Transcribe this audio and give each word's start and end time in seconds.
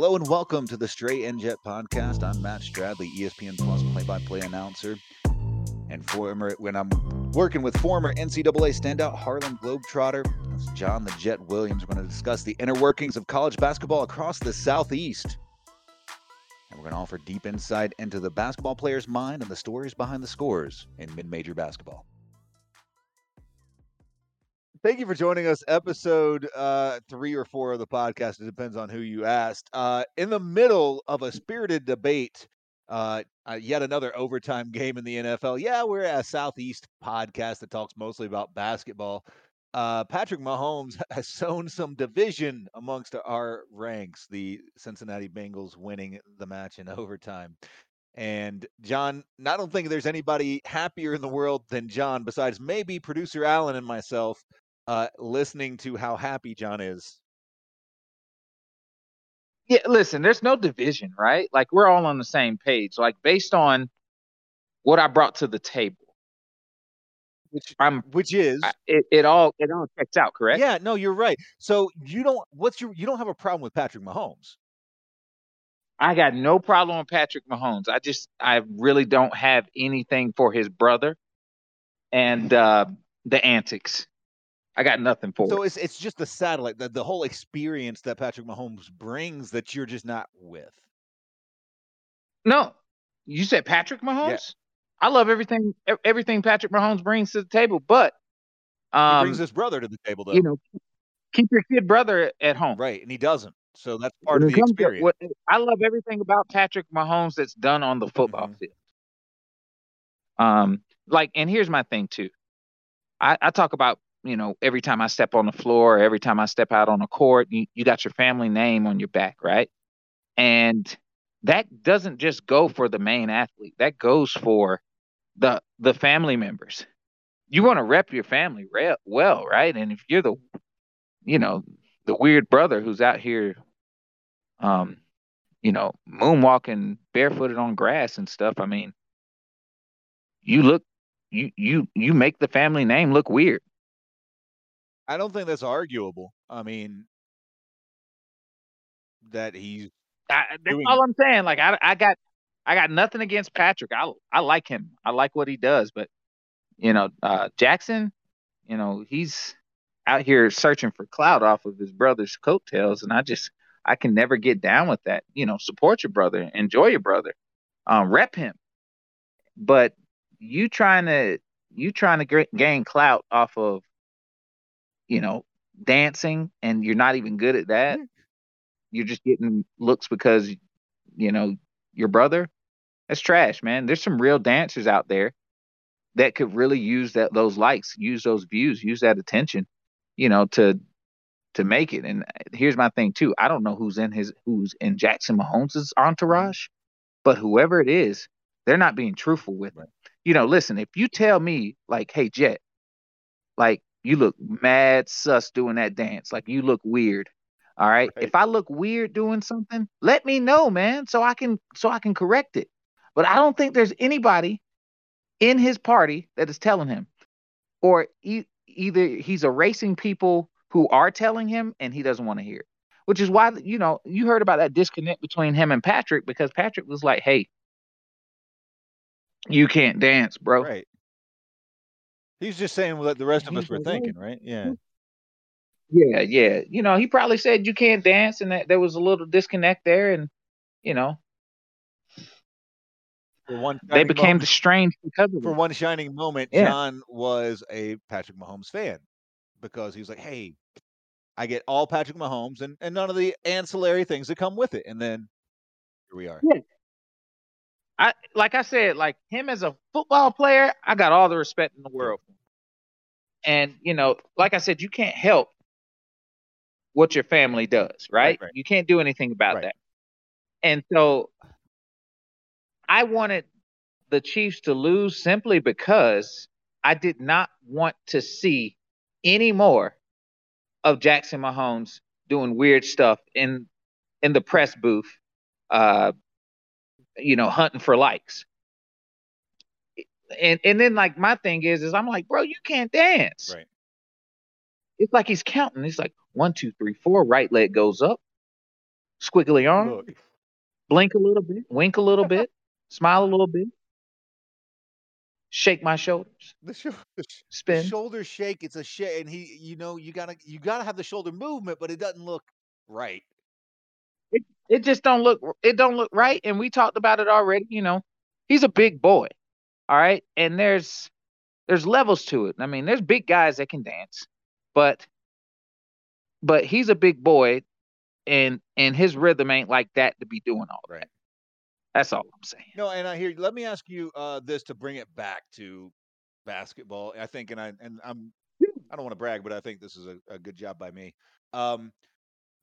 Hello 0.00 0.14
and 0.14 0.28
welcome 0.28 0.64
to 0.68 0.76
the 0.76 0.86
Stray 0.86 1.24
and 1.24 1.40
Jet 1.40 1.56
podcast. 1.66 2.22
I'm 2.22 2.40
Matt 2.40 2.60
Stradley, 2.60 3.12
ESPN 3.16 3.58
Plus 3.58 3.82
play-by-play 3.92 4.42
announcer, 4.42 4.96
and 5.90 6.08
former 6.08 6.54
when 6.58 6.76
I'm 6.76 6.88
working 7.32 7.62
with 7.62 7.76
former 7.78 8.14
NCAA 8.14 8.80
standout 8.80 9.16
Harlem 9.16 9.58
Globetrotter, 9.60 10.24
John 10.76 11.02
the 11.02 11.10
Jet 11.18 11.40
Williams. 11.40 11.84
We're 11.84 11.96
going 11.96 12.06
to 12.06 12.12
discuss 12.12 12.44
the 12.44 12.54
inner 12.60 12.74
workings 12.74 13.16
of 13.16 13.26
college 13.26 13.56
basketball 13.56 14.04
across 14.04 14.38
the 14.38 14.52
Southeast, 14.52 15.36
and 16.70 16.78
we're 16.78 16.84
going 16.84 16.92
to 16.92 16.98
offer 16.98 17.18
deep 17.18 17.44
insight 17.44 17.92
into 17.98 18.20
the 18.20 18.30
basketball 18.30 18.76
player's 18.76 19.08
mind 19.08 19.42
and 19.42 19.50
the 19.50 19.56
stories 19.56 19.94
behind 19.94 20.22
the 20.22 20.28
scores 20.28 20.86
in 20.98 21.12
mid-major 21.16 21.54
basketball. 21.54 22.06
Thank 24.88 25.00
you 25.00 25.06
for 25.06 25.14
joining 25.14 25.46
us. 25.46 25.62
Episode 25.68 26.48
uh, 26.56 27.00
three 27.10 27.34
or 27.34 27.44
four 27.44 27.74
of 27.74 27.78
the 27.78 27.86
podcast. 27.86 28.40
It 28.40 28.46
depends 28.46 28.74
on 28.74 28.88
who 28.88 29.00
you 29.00 29.26
asked. 29.26 29.68
Uh, 29.74 30.02
in 30.16 30.30
the 30.30 30.40
middle 30.40 31.04
of 31.06 31.20
a 31.20 31.30
spirited 31.30 31.84
debate, 31.84 32.48
uh, 32.88 33.22
uh, 33.44 33.58
yet 33.60 33.82
another 33.82 34.16
overtime 34.16 34.70
game 34.70 34.96
in 34.96 35.04
the 35.04 35.16
NFL. 35.16 35.60
Yeah, 35.60 35.82
we're 35.82 36.04
a 36.04 36.24
Southeast 36.24 36.88
podcast 37.04 37.58
that 37.58 37.70
talks 37.70 37.98
mostly 37.98 38.26
about 38.26 38.54
basketball. 38.54 39.26
Uh, 39.74 40.04
Patrick 40.04 40.40
Mahomes 40.40 40.98
has 41.10 41.28
sown 41.28 41.68
some 41.68 41.94
division 41.94 42.66
amongst 42.72 43.14
our 43.26 43.64
ranks. 43.70 44.26
The 44.30 44.58
Cincinnati 44.78 45.28
Bengals 45.28 45.76
winning 45.76 46.18
the 46.38 46.46
match 46.46 46.78
in 46.78 46.88
overtime. 46.88 47.56
And 48.14 48.64
John, 48.80 49.22
I 49.44 49.58
don't 49.58 49.70
think 49.70 49.90
there's 49.90 50.06
anybody 50.06 50.62
happier 50.64 51.12
in 51.12 51.20
the 51.20 51.28
world 51.28 51.64
than 51.68 51.88
John, 51.88 52.24
besides 52.24 52.58
maybe 52.58 52.98
producer 52.98 53.44
Allen 53.44 53.76
and 53.76 53.86
myself, 53.86 54.42
uh, 54.88 55.08
listening 55.18 55.76
to 55.78 55.96
how 55.96 56.16
happy 56.16 56.56
John 56.56 56.80
is. 56.80 57.20
Yeah, 59.68 59.80
listen, 59.86 60.22
there's 60.22 60.42
no 60.42 60.56
division, 60.56 61.12
right? 61.18 61.48
Like 61.52 61.72
we're 61.72 61.88
all 61.88 62.06
on 62.06 62.18
the 62.18 62.24
same 62.24 62.58
page. 62.58 62.98
Like 62.98 63.16
based 63.22 63.54
on 63.54 63.90
what 64.82 64.98
I 64.98 65.08
brought 65.08 65.36
to 65.36 65.46
the 65.46 65.58
table, 65.60 65.96
Which 67.50 67.74
I'm 67.78 68.02
which 68.12 68.34
is 68.34 68.62
I, 68.62 68.72
it, 68.86 69.06
it 69.12 69.24
all 69.26 69.54
it 69.58 69.70
all 69.70 69.86
checks 69.98 70.16
out, 70.16 70.34
correct? 70.34 70.60
yeah, 70.60 70.78
no, 70.80 70.94
you're 70.96 71.14
right. 71.14 71.38
So 71.58 71.90
you 72.04 72.22
don't 72.22 72.40
what's 72.50 72.80
your 72.80 72.92
you 72.94 73.06
don't 73.06 73.18
have 73.18 73.28
a 73.28 73.34
problem 73.34 73.62
with 73.62 73.74
Patrick 73.74 74.04
Mahomes. 74.04 74.56
I 75.98 76.14
got 76.14 76.34
no 76.34 76.58
problem 76.58 76.98
with 76.98 77.08
Patrick 77.08 77.44
Mahomes. 77.48 77.88
I 77.88 77.98
just 78.00 78.28
I 78.40 78.62
really 78.78 79.04
don't 79.04 79.34
have 79.36 79.66
anything 79.76 80.32
for 80.36 80.52
his 80.52 80.68
brother 80.68 81.16
and 82.12 82.52
uh 82.52 82.86
the 83.26 83.44
antics. 83.44 84.06
I 84.78 84.84
got 84.84 85.00
nothing 85.00 85.32
for 85.32 85.50
So 85.50 85.62
it. 85.62 85.66
it's 85.66 85.76
it's 85.76 85.98
just 85.98 86.16
the 86.18 86.24
satellite, 86.24 86.78
the, 86.78 86.88
the 86.88 87.02
whole 87.02 87.24
experience 87.24 88.00
that 88.02 88.16
Patrick 88.16 88.46
Mahomes 88.46 88.88
brings 88.90 89.50
that 89.50 89.74
you're 89.74 89.86
just 89.86 90.04
not 90.04 90.28
with. 90.40 90.70
No, 92.44 92.72
you 93.26 93.42
said 93.42 93.66
Patrick 93.66 94.02
Mahomes. 94.02 94.54
I 95.00 95.08
love 95.08 95.28
everything 95.28 95.74
everything 96.04 96.42
Patrick 96.42 96.70
Mahomes 96.72 97.02
brings 97.02 97.32
to 97.32 97.42
the 97.42 97.48
table, 97.48 97.80
but 97.80 98.14
He 98.92 98.98
um, 98.98 99.24
brings 99.24 99.38
his 99.38 99.50
brother 99.50 99.80
to 99.80 99.88
the 99.88 99.98
table 100.04 100.24
though. 100.24 100.34
you 100.34 100.42
know, 100.42 100.60
keep 101.32 101.48
your 101.50 101.62
kid 101.72 101.88
brother 101.88 102.32
at 102.40 102.56
home. 102.56 102.78
right, 102.78 103.02
and 103.02 103.10
he 103.10 103.18
doesn't. 103.18 103.54
So 103.74 103.98
that's 103.98 104.14
part 104.24 104.42
When 104.42 104.48
of 104.48 104.54
the 104.54 104.60
comes 104.60 104.70
to 104.70 104.74
experience. 104.82 105.02
what 105.02 105.16
I 105.48 105.56
love 105.58 105.78
everything 105.84 106.20
about 106.20 106.48
Patrick 106.48 106.86
Mahomes 106.94 107.34
that's 107.34 107.54
done 107.54 107.82
on 107.82 107.98
the 107.98 108.06
football 108.08 108.46
Mhm. 108.48 108.58
field. 108.58 108.74
Um, 110.38 110.82
like, 111.08 111.32
and 111.34 111.50
here's 111.50 111.68
my 111.68 111.82
thing 111.82 112.06
too. 112.06 112.30
I, 113.20 113.36
I 113.42 113.50
talk 113.50 113.72
about, 113.72 113.98
you 114.24 114.36
know, 114.36 114.54
every 114.62 114.80
time 114.80 115.00
I 115.00 115.06
step 115.08 115.34
on 115.34 115.46
the 115.46 115.52
floor, 115.52 115.98
every 115.98 116.20
time 116.20 116.40
I 116.40 116.46
step 116.46 116.72
out 116.72 116.88
on 116.88 117.02
a 117.02 117.06
court, 117.08 117.48
you, 117.50 117.66
you 117.74 117.84
got 117.84 118.04
your 118.04 118.12
family 118.12 118.48
name 118.48 118.86
on 118.86 118.98
your 119.00 119.08
back, 119.08 119.38
right? 119.42 119.70
And 120.36 120.94
that 121.44 121.82
doesn't 121.82 122.18
just 122.18 122.46
go 122.46 122.68
for 122.68 122.88
the 122.88 122.98
main 122.98 123.30
athlete. 123.30 123.74
That 123.78 123.98
goes 123.98 124.32
for 124.32 124.80
the 125.36 125.62
the 125.78 125.94
family 125.94 126.36
members. 126.36 126.86
You 127.48 127.62
want 127.62 127.78
to 127.78 127.84
rep 127.84 128.12
your 128.12 128.24
family 128.24 128.66
re- 128.70 128.96
well, 129.04 129.46
right? 129.46 129.76
And 129.76 129.92
if 129.92 130.02
you're 130.08 130.22
the, 130.22 130.34
you 131.24 131.38
know, 131.38 131.64
the 132.06 132.16
weird 132.16 132.48
brother 132.50 132.80
who's 132.80 133.00
out 133.00 133.20
here 133.20 133.56
um, 134.60 134.98
you 135.62 135.72
know, 135.72 135.92
moonwalking 136.08 136.98
barefooted 137.12 137.58
on 137.58 137.74
grass 137.74 138.18
and 138.18 138.28
stuff. 138.28 138.54
I 138.58 138.66
mean, 138.66 138.92
you 140.42 140.62
look, 140.62 140.82
you 141.30 141.50
you 141.56 141.88
you 141.94 142.14
make 142.14 142.38
the 142.38 142.48
family 142.48 142.84
name 142.84 143.12
look 143.12 143.28
weird. 143.28 143.60
I 145.08 145.16
don't 145.16 145.32
think 145.32 145.46
that's 145.46 145.62
arguable. 145.62 146.32
I 146.50 146.62
mean 146.62 147.06
that 149.30 149.54
he's 149.54 149.90
I, 150.30 150.44
that's 150.50 150.62
Doing- 150.74 150.86
all 150.86 151.02
I'm 151.02 151.14
saying. 151.18 151.44
Like 151.44 151.58
I 151.58 151.78
I 151.80 151.94
got 151.94 152.16
I 152.66 152.74
got 152.74 152.90
nothing 152.90 153.20
against 153.22 153.54
Patrick. 153.54 153.92
I 153.94 154.12
I 154.32 154.40
like 154.40 154.68
him. 154.68 154.90
I 155.04 155.10
like 155.10 155.34
what 155.34 155.48
he 155.48 155.56
does. 155.56 155.90
But 155.90 156.08
you 156.76 156.92
know, 156.92 157.08
uh, 157.22 157.48
Jackson, 157.56 158.12
you 158.68 158.76
know, 158.76 159.04
he's 159.08 159.54
out 160.06 160.22
here 160.22 160.50
searching 160.50 160.92
for 160.92 161.06
clout 161.06 161.42
off 161.42 161.64
of 161.64 161.76
his 161.78 161.90
brother's 161.90 162.36
coattails, 162.36 163.02
and 163.02 163.12
I 163.12 163.22
just 163.22 163.50
I 163.84 163.96
can 163.96 164.14
never 164.14 164.36
get 164.36 164.60
down 164.60 164.88
with 164.88 165.02
that. 165.04 165.24
You 165.34 165.46
know, 165.46 165.56
support 165.58 166.02
your 166.02 166.10
brother, 166.12 166.50
enjoy 166.54 166.88
your 166.88 167.00
brother, 167.00 167.34
um, 167.86 168.10
rep 168.10 168.34
him. 168.34 168.54
But 169.56 169.94
you 170.38 170.68
trying 170.68 171.06
to 171.06 171.38
you 171.74 171.92
trying 171.92 172.26
to 172.26 172.46
gain 172.54 172.84
clout 172.84 173.24
off 173.30 173.56
of, 173.56 173.82
you 175.08 175.20
know, 175.20 175.44
dancing, 175.82 176.50
and 176.62 176.84
you're 176.84 176.94
not 176.94 177.16
even 177.16 177.36
good 177.36 177.56
at 177.56 177.68
that. 177.68 177.98
Mm. 177.98 178.06
You're 178.90 179.06
just 179.06 179.24
getting 179.24 179.64
looks 179.78 180.08
because, 180.08 180.48
you 181.16 181.32
know, 181.32 181.56
your 181.92 182.08
brother. 182.08 182.48
That's 183.08 183.20
trash, 183.20 183.62
man. 183.62 183.86
There's 183.86 184.02
some 184.02 184.20
real 184.20 184.38
dancers 184.38 184.86
out 184.86 185.08
there 185.08 185.32
that 186.16 186.34
could 186.34 186.54
really 186.54 186.78
use 186.78 187.14
that 187.14 187.32
those 187.32 187.56
likes, 187.56 187.94
use 187.96 188.22
those 188.22 188.44
views, 188.44 188.82
use 188.82 189.00
that 189.00 189.18
attention, 189.18 189.66
you 190.16 190.28
know, 190.28 190.46
to 190.46 190.78
to 191.54 191.64
make 191.64 191.92
it. 191.94 192.04
And 192.04 192.22
uh, 192.22 192.44
here's 192.52 192.76
my 192.76 192.90
thing 192.90 193.12
too. 193.12 193.34
I 193.38 193.48
don't 193.48 193.62
know 193.62 193.76
who's 193.76 193.98
in 193.98 194.12
his 194.12 194.32
who's 194.44 194.74
in 194.80 194.98
Jackson 194.98 195.38
Mahomes' 195.38 195.76
mm. 195.76 195.92
entourage, 195.96 196.66
but 197.24 197.38
whoever 197.38 197.80
it 197.80 197.88
is, 197.88 198.28
they're 198.66 198.76
not 198.76 198.94
being 198.96 199.14
truthful 199.14 199.54
with 199.54 199.76
it. 199.78 199.88
You 200.24 200.34
know, 200.34 200.44
listen, 200.44 200.78
if 200.78 200.90
you 200.94 201.08
tell 201.08 201.40
me 201.40 201.76
like, 201.88 202.10
hey 202.12 202.28
Jet, 202.28 202.60
like 203.56 203.80
you 204.08 204.16
look 204.16 204.34
mad 204.40 205.06
sus 205.08 205.50
doing 205.50 205.76
that 205.76 205.94
dance, 205.94 206.32
like 206.32 206.48
you 206.48 206.62
look 206.62 206.80
weird. 206.82 207.28
All 207.76 207.88
right. 207.88 208.10
Right. 208.16 208.24
If 208.24 208.34
I 208.34 208.44
look 208.44 208.70
weird 208.70 209.12
doing 209.12 209.42
something, 209.42 209.86
let 210.00 210.24
me 210.24 210.40
know, 210.40 210.70
man, 210.70 211.06
so 211.06 211.22
I 211.22 211.34
can 211.34 211.60
so 211.76 211.90
I 211.90 211.98
can 211.98 212.14
correct 212.14 212.56
it. 212.56 212.68
But 213.14 213.26
I 213.26 213.36
don't 213.36 213.54
think 213.54 213.74
there's 213.74 213.92
anybody 213.98 214.62
in 215.40 215.58
his 215.58 215.76
party 215.76 216.30
that 216.36 216.48
is 216.48 216.58
telling 216.58 216.88
him, 216.88 217.06
or 217.82 218.08
e- 218.22 218.46
either 218.66 219.06
he's 219.06 219.44
erasing 219.44 219.94
people 219.94 220.48
who 220.70 220.88
are 220.88 221.10
telling 221.10 221.46
him 221.46 221.74
and 221.78 221.92
he 221.92 222.02
doesn't 222.02 222.24
want 222.24 222.38
to 222.38 222.44
hear 222.44 222.60
it. 222.60 222.66
Which 223.04 223.20
is 223.20 223.30
why 223.30 223.52
you 223.62 223.78
know 223.78 224.00
you 224.06 224.26
heard 224.26 224.40
about 224.42 224.58
that 224.58 224.72
disconnect 224.72 225.20
between 225.20 225.52
him 225.52 225.70
and 225.70 225.82
Patrick 225.82 226.24
because 226.24 226.50
Patrick 226.56 226.86
was 226.86 227.04
like, 227.04 227.22
"Hey, 227.22 227.48
you 229.50 229.68
can't 229.68 230.00
dance, 230.00 230.38
bro." 230.38 230.62
right. 230.62 230.88
He's 232.40 232.58
just 232.58 232.74
saying 232.74 232.96
what 232.98 233.18
the 233.18 233.26
rest 233.26 233.48
of 233.48 233.56
us 233.56 233.68
were 233.68 233.78
thinking, 233.78 234.16
right? 234.16 234.38
Yeah. 234.42 234.72
Yeah, 235.90 236.20
yeah. 236.20 236.60
You 236.68 236.82
know, 236.82 236.96
he 236.96 237.06
probably 237.06 237.38
said 237.38 237.66
you 237.66 237.74
can't 237.74 238.04
dance, 238.04 238.40
and 238.40 238.52
that 238.52 238.68
there 238.68 238.78
was 238.78 238.94
a 238.94 239.00
little 239.00 239.26
disconnect 239.26 239.84
there, 239.84 240.12
and 240.12 240.28
you 240.82 240.94
know 240.94 241.18
For 243.46 243.58
one 243.58 243.80
they 243.88 244.04
became 244.04 244.26
moment, 244.26 244.42
estranged 244.42 244.98
because 245.02 245.34
of 245.34 245.42
for 245.42 245.54
one 245.54 245.72
shining 245.72 246.14
moment, 246.14 246.50
Yeah. 246.52 246.64
John 246.64 247.02
was 247.08 247.64
a 247.70 247.96
Patrick 248.10 248.36
Mahomes 248.36 248.68
fan 248.68 248.98
because 249.62 249.94
he 249.94 250.00
was 250.00 250.10
like, 250.10 250.18
"Hey, 250.18 250.54
I 251.38 251.46
get 251.46 251.62
all 251.66 251.86
Patrick 251.86 252.18
Mahomes 252.18 252.60
and 252.60 252.76
and 252.82 252.94
none 252.94 253.08
of 253.08 253.16
the 253.16 253.34
ancillary 253.46 254.04
things 254.04 254.28
that 254.28 254.36
come 254.36 254.56
with 254.56 254.74
it." 254.74 254.84
And 254.86 255.00
then 255.00 255.28
here 256.10 256.16
we 256.18 256.28
are. 256.28 256.42
I 257.98 258.14
like 258.34 258.54
I 258.54 258.62
said, 258.62 258.96
like 258.96 259.16
him 259.30 259.48
as 259.48 259.62
a 259.62 259.76
football 259.92 260.32
player, 260.32 260.72
I 260.84 260.94
got 260.94 261.12
all 261.12 261.28
the 261.28 261.38
respect 261.38 261.76
in 261.76 261.82
the 261.82 261.90
world. 261.90 262.20
And 263.44 263.76
you 263.82 263.94
know, 263.94 264.16
like 264.36 264.54
I 264.54 264.58
said, 264.58 264.82
you 264.82 264.90
can't 264.90 265.14
help 265.16 265.50
what 266.94 267.14
your 267.14 267.24
family 267.24 267.66
does, 267.66 268.08
right? 268.12 268.38
right. 268.40 268.50
You 268.54 268.64
can't 268.64 268.88
do 268.88 269.00
anything 269.00 269.32
about 269.32 269.56
Right. 269.56 269.64
that. 269.64 269.76
And 270.62 270.84
so 270.92 271.30
I 272.88 273.04
wanted 273.04 273.44
the 274.10 274.20
Chiefs 274.20 274.62
to 274.62 274.74
lose 274.74 275.22
simply 275.22 275.60
because 275.60 276.48
I 276.84 276.94
did 276.94 277.20
not 277.20 277.50
want 277.66 277.96
to 278.08 278.22
see 278.22 278.76
any 279.24 279.52
more 279.52 279.96
of 280.84 281.00
Jackson 281.00 281.40
Mahomes 281.40 282.00
doing 282.28 282.56
weird 282.56 282.84
stuff 282.84 283.20
in 283.34 283.68
in 284.22 284.32
the 284.32 284.40
press 284.40 284.74
booth, 284.76 285.10
uh, 285.70 286.12
you 287.18 287.36
know, 287.36 287.50
hunting 287.50 287.80
for 287.80 287.96
likes. 287.96 288.46
And 290.40 290.60
and 290.64 290.80
then 290.80 290.94
like 290.94 291.18
my 291.18 291.36
thing 291.36 291.62
is 291.62 291.82
is 291.82 291.94
I'm 291.94 292.06
like, 292.06 292.28
bro, 292.28 292.42
you 292.42 292.56
can't 292.64 292.92
dance. 292.92 293.52
Right. 293.54 293.66
It's 294.98 295.12
like 295.12 295.28
he's 295.28 295.42
counting. 295.42 295.84
He's 295.84 295.98
like 295.98 296.12
one, 296.32 296.52
two, 296.54 296.72
three, 296.78 296.94
four. 296.94 297.24
Right 297.24 297.50
leg 297.52 297.72
goes 297.74 298.02
up. 298.02 298.20
squiggly 299.22 299.70
arm, 299.70 299.90
Look. 299.90 300.10
blink 300.88 301.14
a 301.14 301.18
little 301.18 301.42
bit, 301.42 301.64
wink 301.70 301.96
a 301.96 302.00
little 302.02 302.24
bit, 302.36 302.50
smile 302.90 303.24
a 303.24 303.30
little 303.30 303.46
bit, 303.46 303.68
shake 305.50 305.82
my 305.82 305.96
shoulders. 305.96 306.54
The, 306.62 306.74
sh- 306.74 306.86
spin. 307.50 307.82
The 307.82 307.88
shoulder 307.88 308.24
shake. 308.24 308.62
It's 308.62 308.76
a 308.76 308.84
shake, 308.84 309.22
and 309.22 309.30
he, 309.30 309.58
you 309.60 309.76
know, 309.76 309.96
you 309.96 310.12
gotta, 310.12 310.36
you 310.44 310.58
gotta 310.58 310.84
have 310.84 310.96
the 310.96 311.02
shoulder 311.04 311.32
movement, 311.32 311.78
but 311.80 311.90
it 311.90 311.98
doesn't 311.98 312.24
look 312.24 312.44
right. 312.88 313.22
It, 314.68 314.76
it 314.76 314.84
just 314.84 315.02
don't 315.02 315.22
look, 315.22 315.40
it 315.62 315.76
don't 315.76 315.96
look 315.96 316.10
right. 316.12 316.40
And 316.44 316.58
we 316.58 316.70
talked 316.70 316.96
about 316.96 317.20
it 317.20 317.28
already. 317.28 317.66
You 317.68 317.82
know, 317.82 318.02
he's 318.48 318.62
a 318.62 318.68
big 318.68 319.00
boy, 319.00 319.28
all 319.88 319.96
right. 319.96 320.24
And 320.36 320.58
there's, 320.58 321.10
there's 321.66 321.86
levels 321.86 322.24
to 322.26 322.46
it. 322.46 322.56
I 322.58 322.66
mean, 322.66 322.84
there's 322.86 323.00
big 323.00 323.26
guys 323.26 323.56
that 323.56 323.68
can 323.68 323.82
dance, 323.82 324.26
but, 324.74 325.06
but 326.42 326.64
he's 326.64 326.88
a 326.88 326.94
big 326.94 327.22
boy, 327.22 327.62
and 328.26 328.60
and 328.76 328.94
his 328.94 329.16
rhythm 329.16 329.50
ain't 329.50 329.68
like 329.68 329.88
that 329.94 330.18
to 330.20 330.26
be 330.26 330.40
doing 330.44 330.66
all 330.70 330.80
right. 330.88 331.00
that. 331.00 331.08
That's 331.94 332.12
all 332.12 332.20
I'm 332.20 332.44
saying. 332.44 332.64
No, 332.76 332.90
and 332.90 333.08
I 333.08 333.16
hear. 333.16 333.34
Let 333.36 333.54
me 333.54 333.64
ask 333.64 333.88
you 333.88 334.10
uh, 334.14 334.40
this 334.44 334.62
to 334.64 334.74
bring 334.74 334.96
it 334.96 335.08
back 335.16 335.42
to 335.56 335.90
basketball. 336.46 337.14
I 337.18 337.26
think, 337.26 337.50
and 337.50 337.60
I 337.60 337.72
and 337.80 338.00
I'm. 338.04 338.32
I 338.90 338.96
don't 338.96 339.04
want 339.04 339.12
to 339.12 339.16
brag, 339.16 339.42
but 339.42 339.52
I 339.52 339.60
think 339.60 339.80
this 339.80 339.96
is 339.96 340.06
a, 340.06 340.16
a 340.30 340.38
good 340.38 340.56
job 340.56 340.78
by 340.78 340.90
me. 340.90 341.14
Um, 341.52 341.92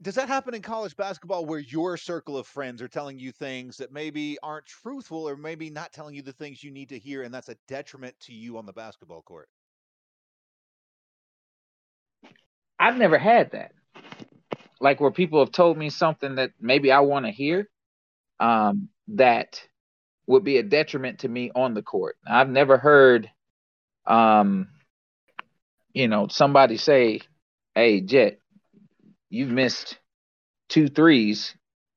does 0.01 0.15
that 0.15 0.27
happen 0.27 0.53
in 0.53 0.61
college 0.61 0.95
basketball 0.97 1.45
where 1.45 1.59
your 1.59 1.97
circle 1.97 2.37
of 2.37 2.47
friends 2.47 2.81
are 2.81 2.87
telling 2.87 3.17
you 3.17 3.31
things 3.31 3.77
that 3.77 3.93
maybe 3.93 4.37
aren't 4.43 4.65
truthful 4.65 5.27
or 5.27 5.37
maybe 5.37 5.69
not 5.69 5.93
telling 5.93 6.15
you 6.15 6.21
the 6.21 6.33
things 6.33 6.63
you 6.63 6.71
need 6.71 6.89
to 6.89 6.99
hear 6.99 7.23
and 7.23 7.33
that's 7.33 7.49
a 7.49 7.55
detriment 7.67 8.15
to 8.19 8.33
you 8.33 8.57
on 8.57 8.65
the 8.65 8.73
basketball 8.73 9.21
court? 9.21 9.47
I've 12.79 12.97
never 12.97 13.17
had 13.17 13.51
that. 13.51 13.71
Like 14.81 14.99
where 14.99 15.11
people 15.11 15.39
have 15.39 15.51
told 15.51 15.77
me 15.77 15.89
something 15.89 16.35
that 16.35 16.51
maybe 16.59 16.91
I 16.91 16.99
want 16.99 17.25
to 17.25 17.31
hear. 17.31 17.69
Um, 18.39 18.89
that 19.09 19.61
would 20.27 20.43
be 20.43 20.57
a 20.57 20.63
detriment 20.63 21.19
to 21.19 21.29
me 21.29 21.51
on 21.55 21.73
the 21.73 21.81
court. 21.81 22.17
I've 22.27 22.49
never 22.49 22.77
heard, 22.77 23.29
um, 24.05 24.67
you 25.93 26.09
know, 26.09 26.27
somebody 26.27 26.75
say, 26.77 27.21
"Hey, 27.73 28.01
Jet, 28.01 28.39
you've 29.35 29.51
missed 29.51 29.99
two 30.69 30.87
threes. 30.87 31.55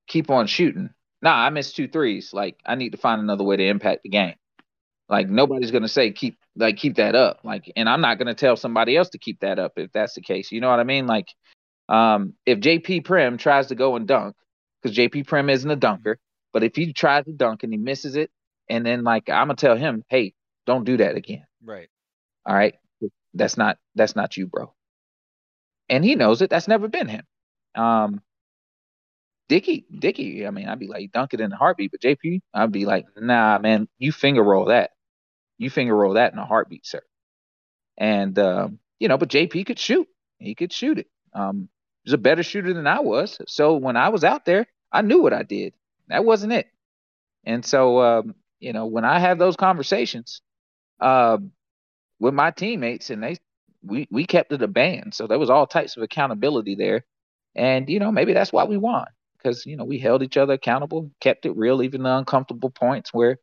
Keep 0.08 0.30
on 0.30 0.46
shooting." 0.46 0.90
Nah, 1.22 1.34
I 1.34 1.50
missed 1.50 1.76
two 1.76 1.88
threes. 1.88 2.32
Like, 2.32 2.60
I 2.64 2.74
need 2.76 2.92
to 2.92 2.98
find 2.98 3.20
another 3.20 3.44
way 3.44 3.56
to 3.56 3.66
impact 3.66 4.02
the 4.04 4.08
game. 4.08 4.34
Like, 5.08 5.28
nobody's 5.28 5.70
gonna 5.70 5.88
say 5.88 6.12
keep 6.12 6.38
like 6.56 6.76
keep 6.76 6.96
that 6.96 7.14
up. 7.14 7.40
Like, 7.44 7.72
and 7.76 7.88
I'm 7.88 8.00
not 8.00 8.18
gonna 8.18 8.34
tell 8.34 8.56
somebody 8.56 8.96
else 8.96 9.10
to 9.10 9.18
keep 9.18 9.40
that 9.40 9.58
up 9.58 9.72
if 9.76 9.90
that's 9.92 10.14
the 10.14 10.20
case. 10.20 10.52
You 10.52 10.60
know 10.60 10.70
what 10.70 10.80
I 10.80 10.84
mean? 10.84 11.06
Like, 11.06 11.28
um, 11.88 12.34
if 12.44 12.60
JP 12.60 13.04
Primm 13.04 13.38
tries 13.38 13.68
to 13.68 13.74
go 13.74 13.96
and 13.96 14.06
dunk, 14.06 14.36
because 14.82 14.96
JP 14.96 15.26
Primm 15.26 15.50
isn't 15.50 15.70
a 15.70 15.76
dunker, 15.76 16.18
but 16.52 16.62
if 16.62 16.76
he 16.76 16.92
tries 16.92 17.24
to 17.24 17.32
dunk 17.32 17.62
and 17.62 17.72
he 17.72 17.78
misses 17.78 18.16
it, 18.16 18.30
and 18.68 18.84
then 18.84 19.02
like 19.02 19.28
I'm 19.30 19.48
gonna 19.48 19.56
tell 19.56 19.76
him, 19.76 20.04
hey, 20.08 20.34
don't 20.66 20.84
do 20.84 20.98
that 20.98 21.16
again. 21.16 21.46
Right. 21.64 21.88
All 22.46 22.54
right. 22.54 22.74
That's 23.34 23.56
not 23.56 23.78
that's 23.94 24.16
not 24.16 24.36
you, 24.36 24.46
bro. 24.46 24.72
And 25.88 26.04
he 26.04 26.14
knows 26.14 26.42
it. 26.42 26.50
That's 26.50 26.68
never 26.68 26.88
been 26.88 27.08
him. 27.08 27.24
Um 27.74 28.22
Dicky, 29.48 29.86
Dicky, 29.98 30.46
I 30.46 30.50
mean, 30.50 30.68
I'd 30.68 30.78
be 30.78 30.88
like, 30.88 31.10
dunk 31.12 31.32
it 31.34 31.40
in 31.40 31.52
a 31.52 31.56
heartbeat, 31.56 31.90
but 31.90 32.00
JP, 32.02 32.40
I'd 32.52 32.72
be 32.72 32.84
like, 32.84 33.06
nah, 33.16 33.58
man, 33.58 33.88
you 33.98 34.12
finger 34.12 34.42
roll 34.42 34.66
that. 34.66 34.90
You 35.58 35.70
finger 35.70 35.96
roll 35.96 36.14
that 36.14 36.32
in 36.32 36.38
a 36.38 36.46
heartbeat, 36.46 36.86
sir. 36.86 37.00
And 37.96 38.38
um, 38.38 38.78
you 39.00 39.08
know, 39.08 39.18
but 39.18 39.30
JP 39.30 39.66
could 39.66 39.78
shoot. 39.78 40.08
He 40.38 40.54
could 40.54 40.72
shoot 40.72 40.98
it. 40.98 41.08
Um, 41.34 41.68
he 42.04 42.08
was 42.10 42.14
a 42.14 42.18
better 42.18 42.42
shooter 42.42 42.72
than 42.74 42.86
I 42.86 43.00
was. 43.00 43.38
So 43.48 43.76
when 43.76 43.96
I 43.96 44.10
was 44.10 44.24
out 44.24 44.44
there, 44.44 44.66
I 44.92 45.02
knew 45.02 45.22
what 45.22 45.32
I 45.32 45.42
did. 45.42 45.74
That 46.08 46.24
wasn't 46.24 46.52
it. 46.52 46.68
And 47.44 47.64
so, 47.64 48.00
um, 48.00 48.34
you 48.60 48.72
know, 48.72 48.86
when 48.86 49.04
I 49.04 49.18
have 49.18 49.38
those 49.38 49.56
conversations 49.56 50.42
uh, 51.00 51.38
with 52.20 52.34
my 52.34 52.50
teammates, 52.50 53.10
and 53.10 53.22
they 53.22 53.36
we 53.82 54.08
we 54.10 54.26
kept 54.26 54.52
it 54.52 54.62
a 54.62 54.68
band, 54.68 55.14
so 55.14 55.26
there 55.26 55.38
was 55.38 55.50
all 55.50 55.66
types 55.66 55.96
of 55.96 56.02
accountability 56.02 56.74
there. 56.74 57.04
And 57.54 57.88
you 57.88 57.98
know, 57.98 58.12
maybe 58.12 58.32
that's 58.32 58.52
why 58.52 58.64
we 58.64 58.76
won 58.76 59.06
because 59.36 59.66
you 59.66 59.76
know 59.76 59.84
we 59.84 59.98
held 59.98 60.22
each 60.22 60.36
other 60.36 60.54
accountable, 60.54 61.10
kept 61.20 61.46
it 61.46 61.56
real, 61.56 61.82
even 61.82 62.02
the 62.02 62.16
uncomfortable 62.16 62.70
points 62.70 63.12
where 63.12 63.38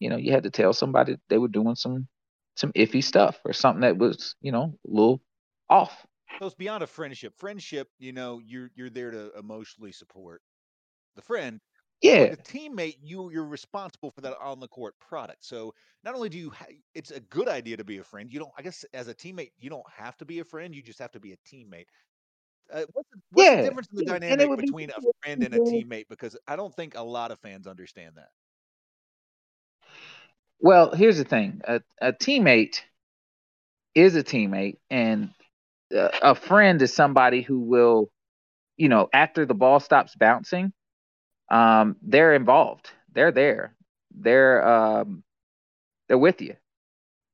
you 0.00 0.08
know 0.08 0.16
you 0.16 0.32
had 0.32 0.44
to 0.44 0.50
tell 0.50 0.72
somebody 0.72 1.16
they 1.28 1.38
were 1.38 1.48
doing 1.48 1.74
some 1.74 2.08
some 2.56 2.72
iffy 2.72 3.02
stuff 3.02 3.38
or 3.44 3.52
something 3.52 3.82
that 3.82 3.96
was 3.96 4.34
you 4.40 4.52
know 4.52 4.74
a 4.86 4.90
little 4.90 5.20
off. 5.68 6.06
So 6.38 6.46
it's 6.46 6.54
beyond 6.54 6.82
a 6.82 6.86
friendship. 6.86 7.34
Friendship, 7.36 7.88
you 7.98 8.12
know, 8.12 8.40
you're 8.44 8.70
you're 8.74 8.90
there 8.90 9.10
to 9.10 9.32
emotionally 9.38 9.92
support 9.92 10.42
the 11.16 11.22
friend. 11.22 11.60
Yeah. 12.04 12.26
The 12.26 12.36
teammate, 12.36 12.98
you 13.02 13.30
you're 13.30 13.46
responsible 13.46 14.10
for 14.10 14.20
that 14.20 14.34
on 14.38 14.60
the 14.60 14.68
court 14.68 14.94
product. 15.00 15.42
So 15.42 15.72
not 16.04 16.14
only 16.14 16.28
do 16.28 16.36
you, 16.36 16.50
ha- 16.50 16.66
it's 16.94 17.10
a 17.10 17.20
good 17.20 17.48
idea 17.48 17.78
to 17.78 17.84
be 17.84 17.96
a 17.96 18.04
friend. 18.04 18.30
You 18.30 18.40
don't, 18.40 18.52
I 18.58 18.62
guess, 18.62 18.84
as 18.92 19.08
a 19.08 19.14
teammate, 19.14 19.52
you 19.58 19.70
don't 19.70 19.88
have 19.90 20.14
to 20.18 20.26
be 20.26 20.40
a 20.40 20.44
friend. 20.44 20.74
You 20.74 20.82
just 20.82 20.98
have 20.98 21.12
to 21.12 21.20
be 21.20 21.32
a 21.32 21.36
teammate. 21.48 21.86
Uh, 22.70 22.82
what's 22.92 23.08
the, 23.10 23.20
what's 23.32 23.48
yeah. 23.48 23.56
the 23.56 23.68
difference 23.68 23.88
in 23.90 23.96
the 23.96 24.04
yeah. 24.04 24.18
dynamic 24.18 24.60
between 24.60 24.90
a 24.90 25.00
friend 25.22 25.42
and 25.44 25.54
a 25.54 25.58
teammate? 25.60 26.04
Because 26.10 26.36
I 26.46 26.56
don't 26.56 26.74
think 26.74 26.94
a 26.94 27.02
lot 27.02 27.30
of 27.30 27.38
fans 27.38 27.66
understand 27.66 28.16
that. 28.16 28.28
Well, 30.60 30.94
here's 30.94 31.16
the 31.16 31.24
thing: 31.24 31.62
a, 31.66 31.80
a 32.02 32.12
teammate 32.12 32.82
is 33.94 34.14
a 34.14 34.22
teammate, 34.22 34.76
and 34.90 35.30
uh, 35.96 36.08
a 36.20 36.34
friend 36.34 36.82
is 36.82 36.92
somebody 36.92 37.40
who 37.40 37.60
will, 37.60 38.10
you 38.76 38.90
know, 38.90 39.08
after 39.10 39.46
the 39.46 39.54
ball 39.54 39.80
stops 39.80 40.14
bouncing, 40.14 40.74
um, 41.50 41.96
they're 42.02 42.34
involved. 42.34 42.90
They're 43.12 43.32
there. 43.32 43.74
They're 44.14 44.66
um, 44.66 45.22
they're 46.08 46.18
with 46.18 46.40
you. 46.40 46.56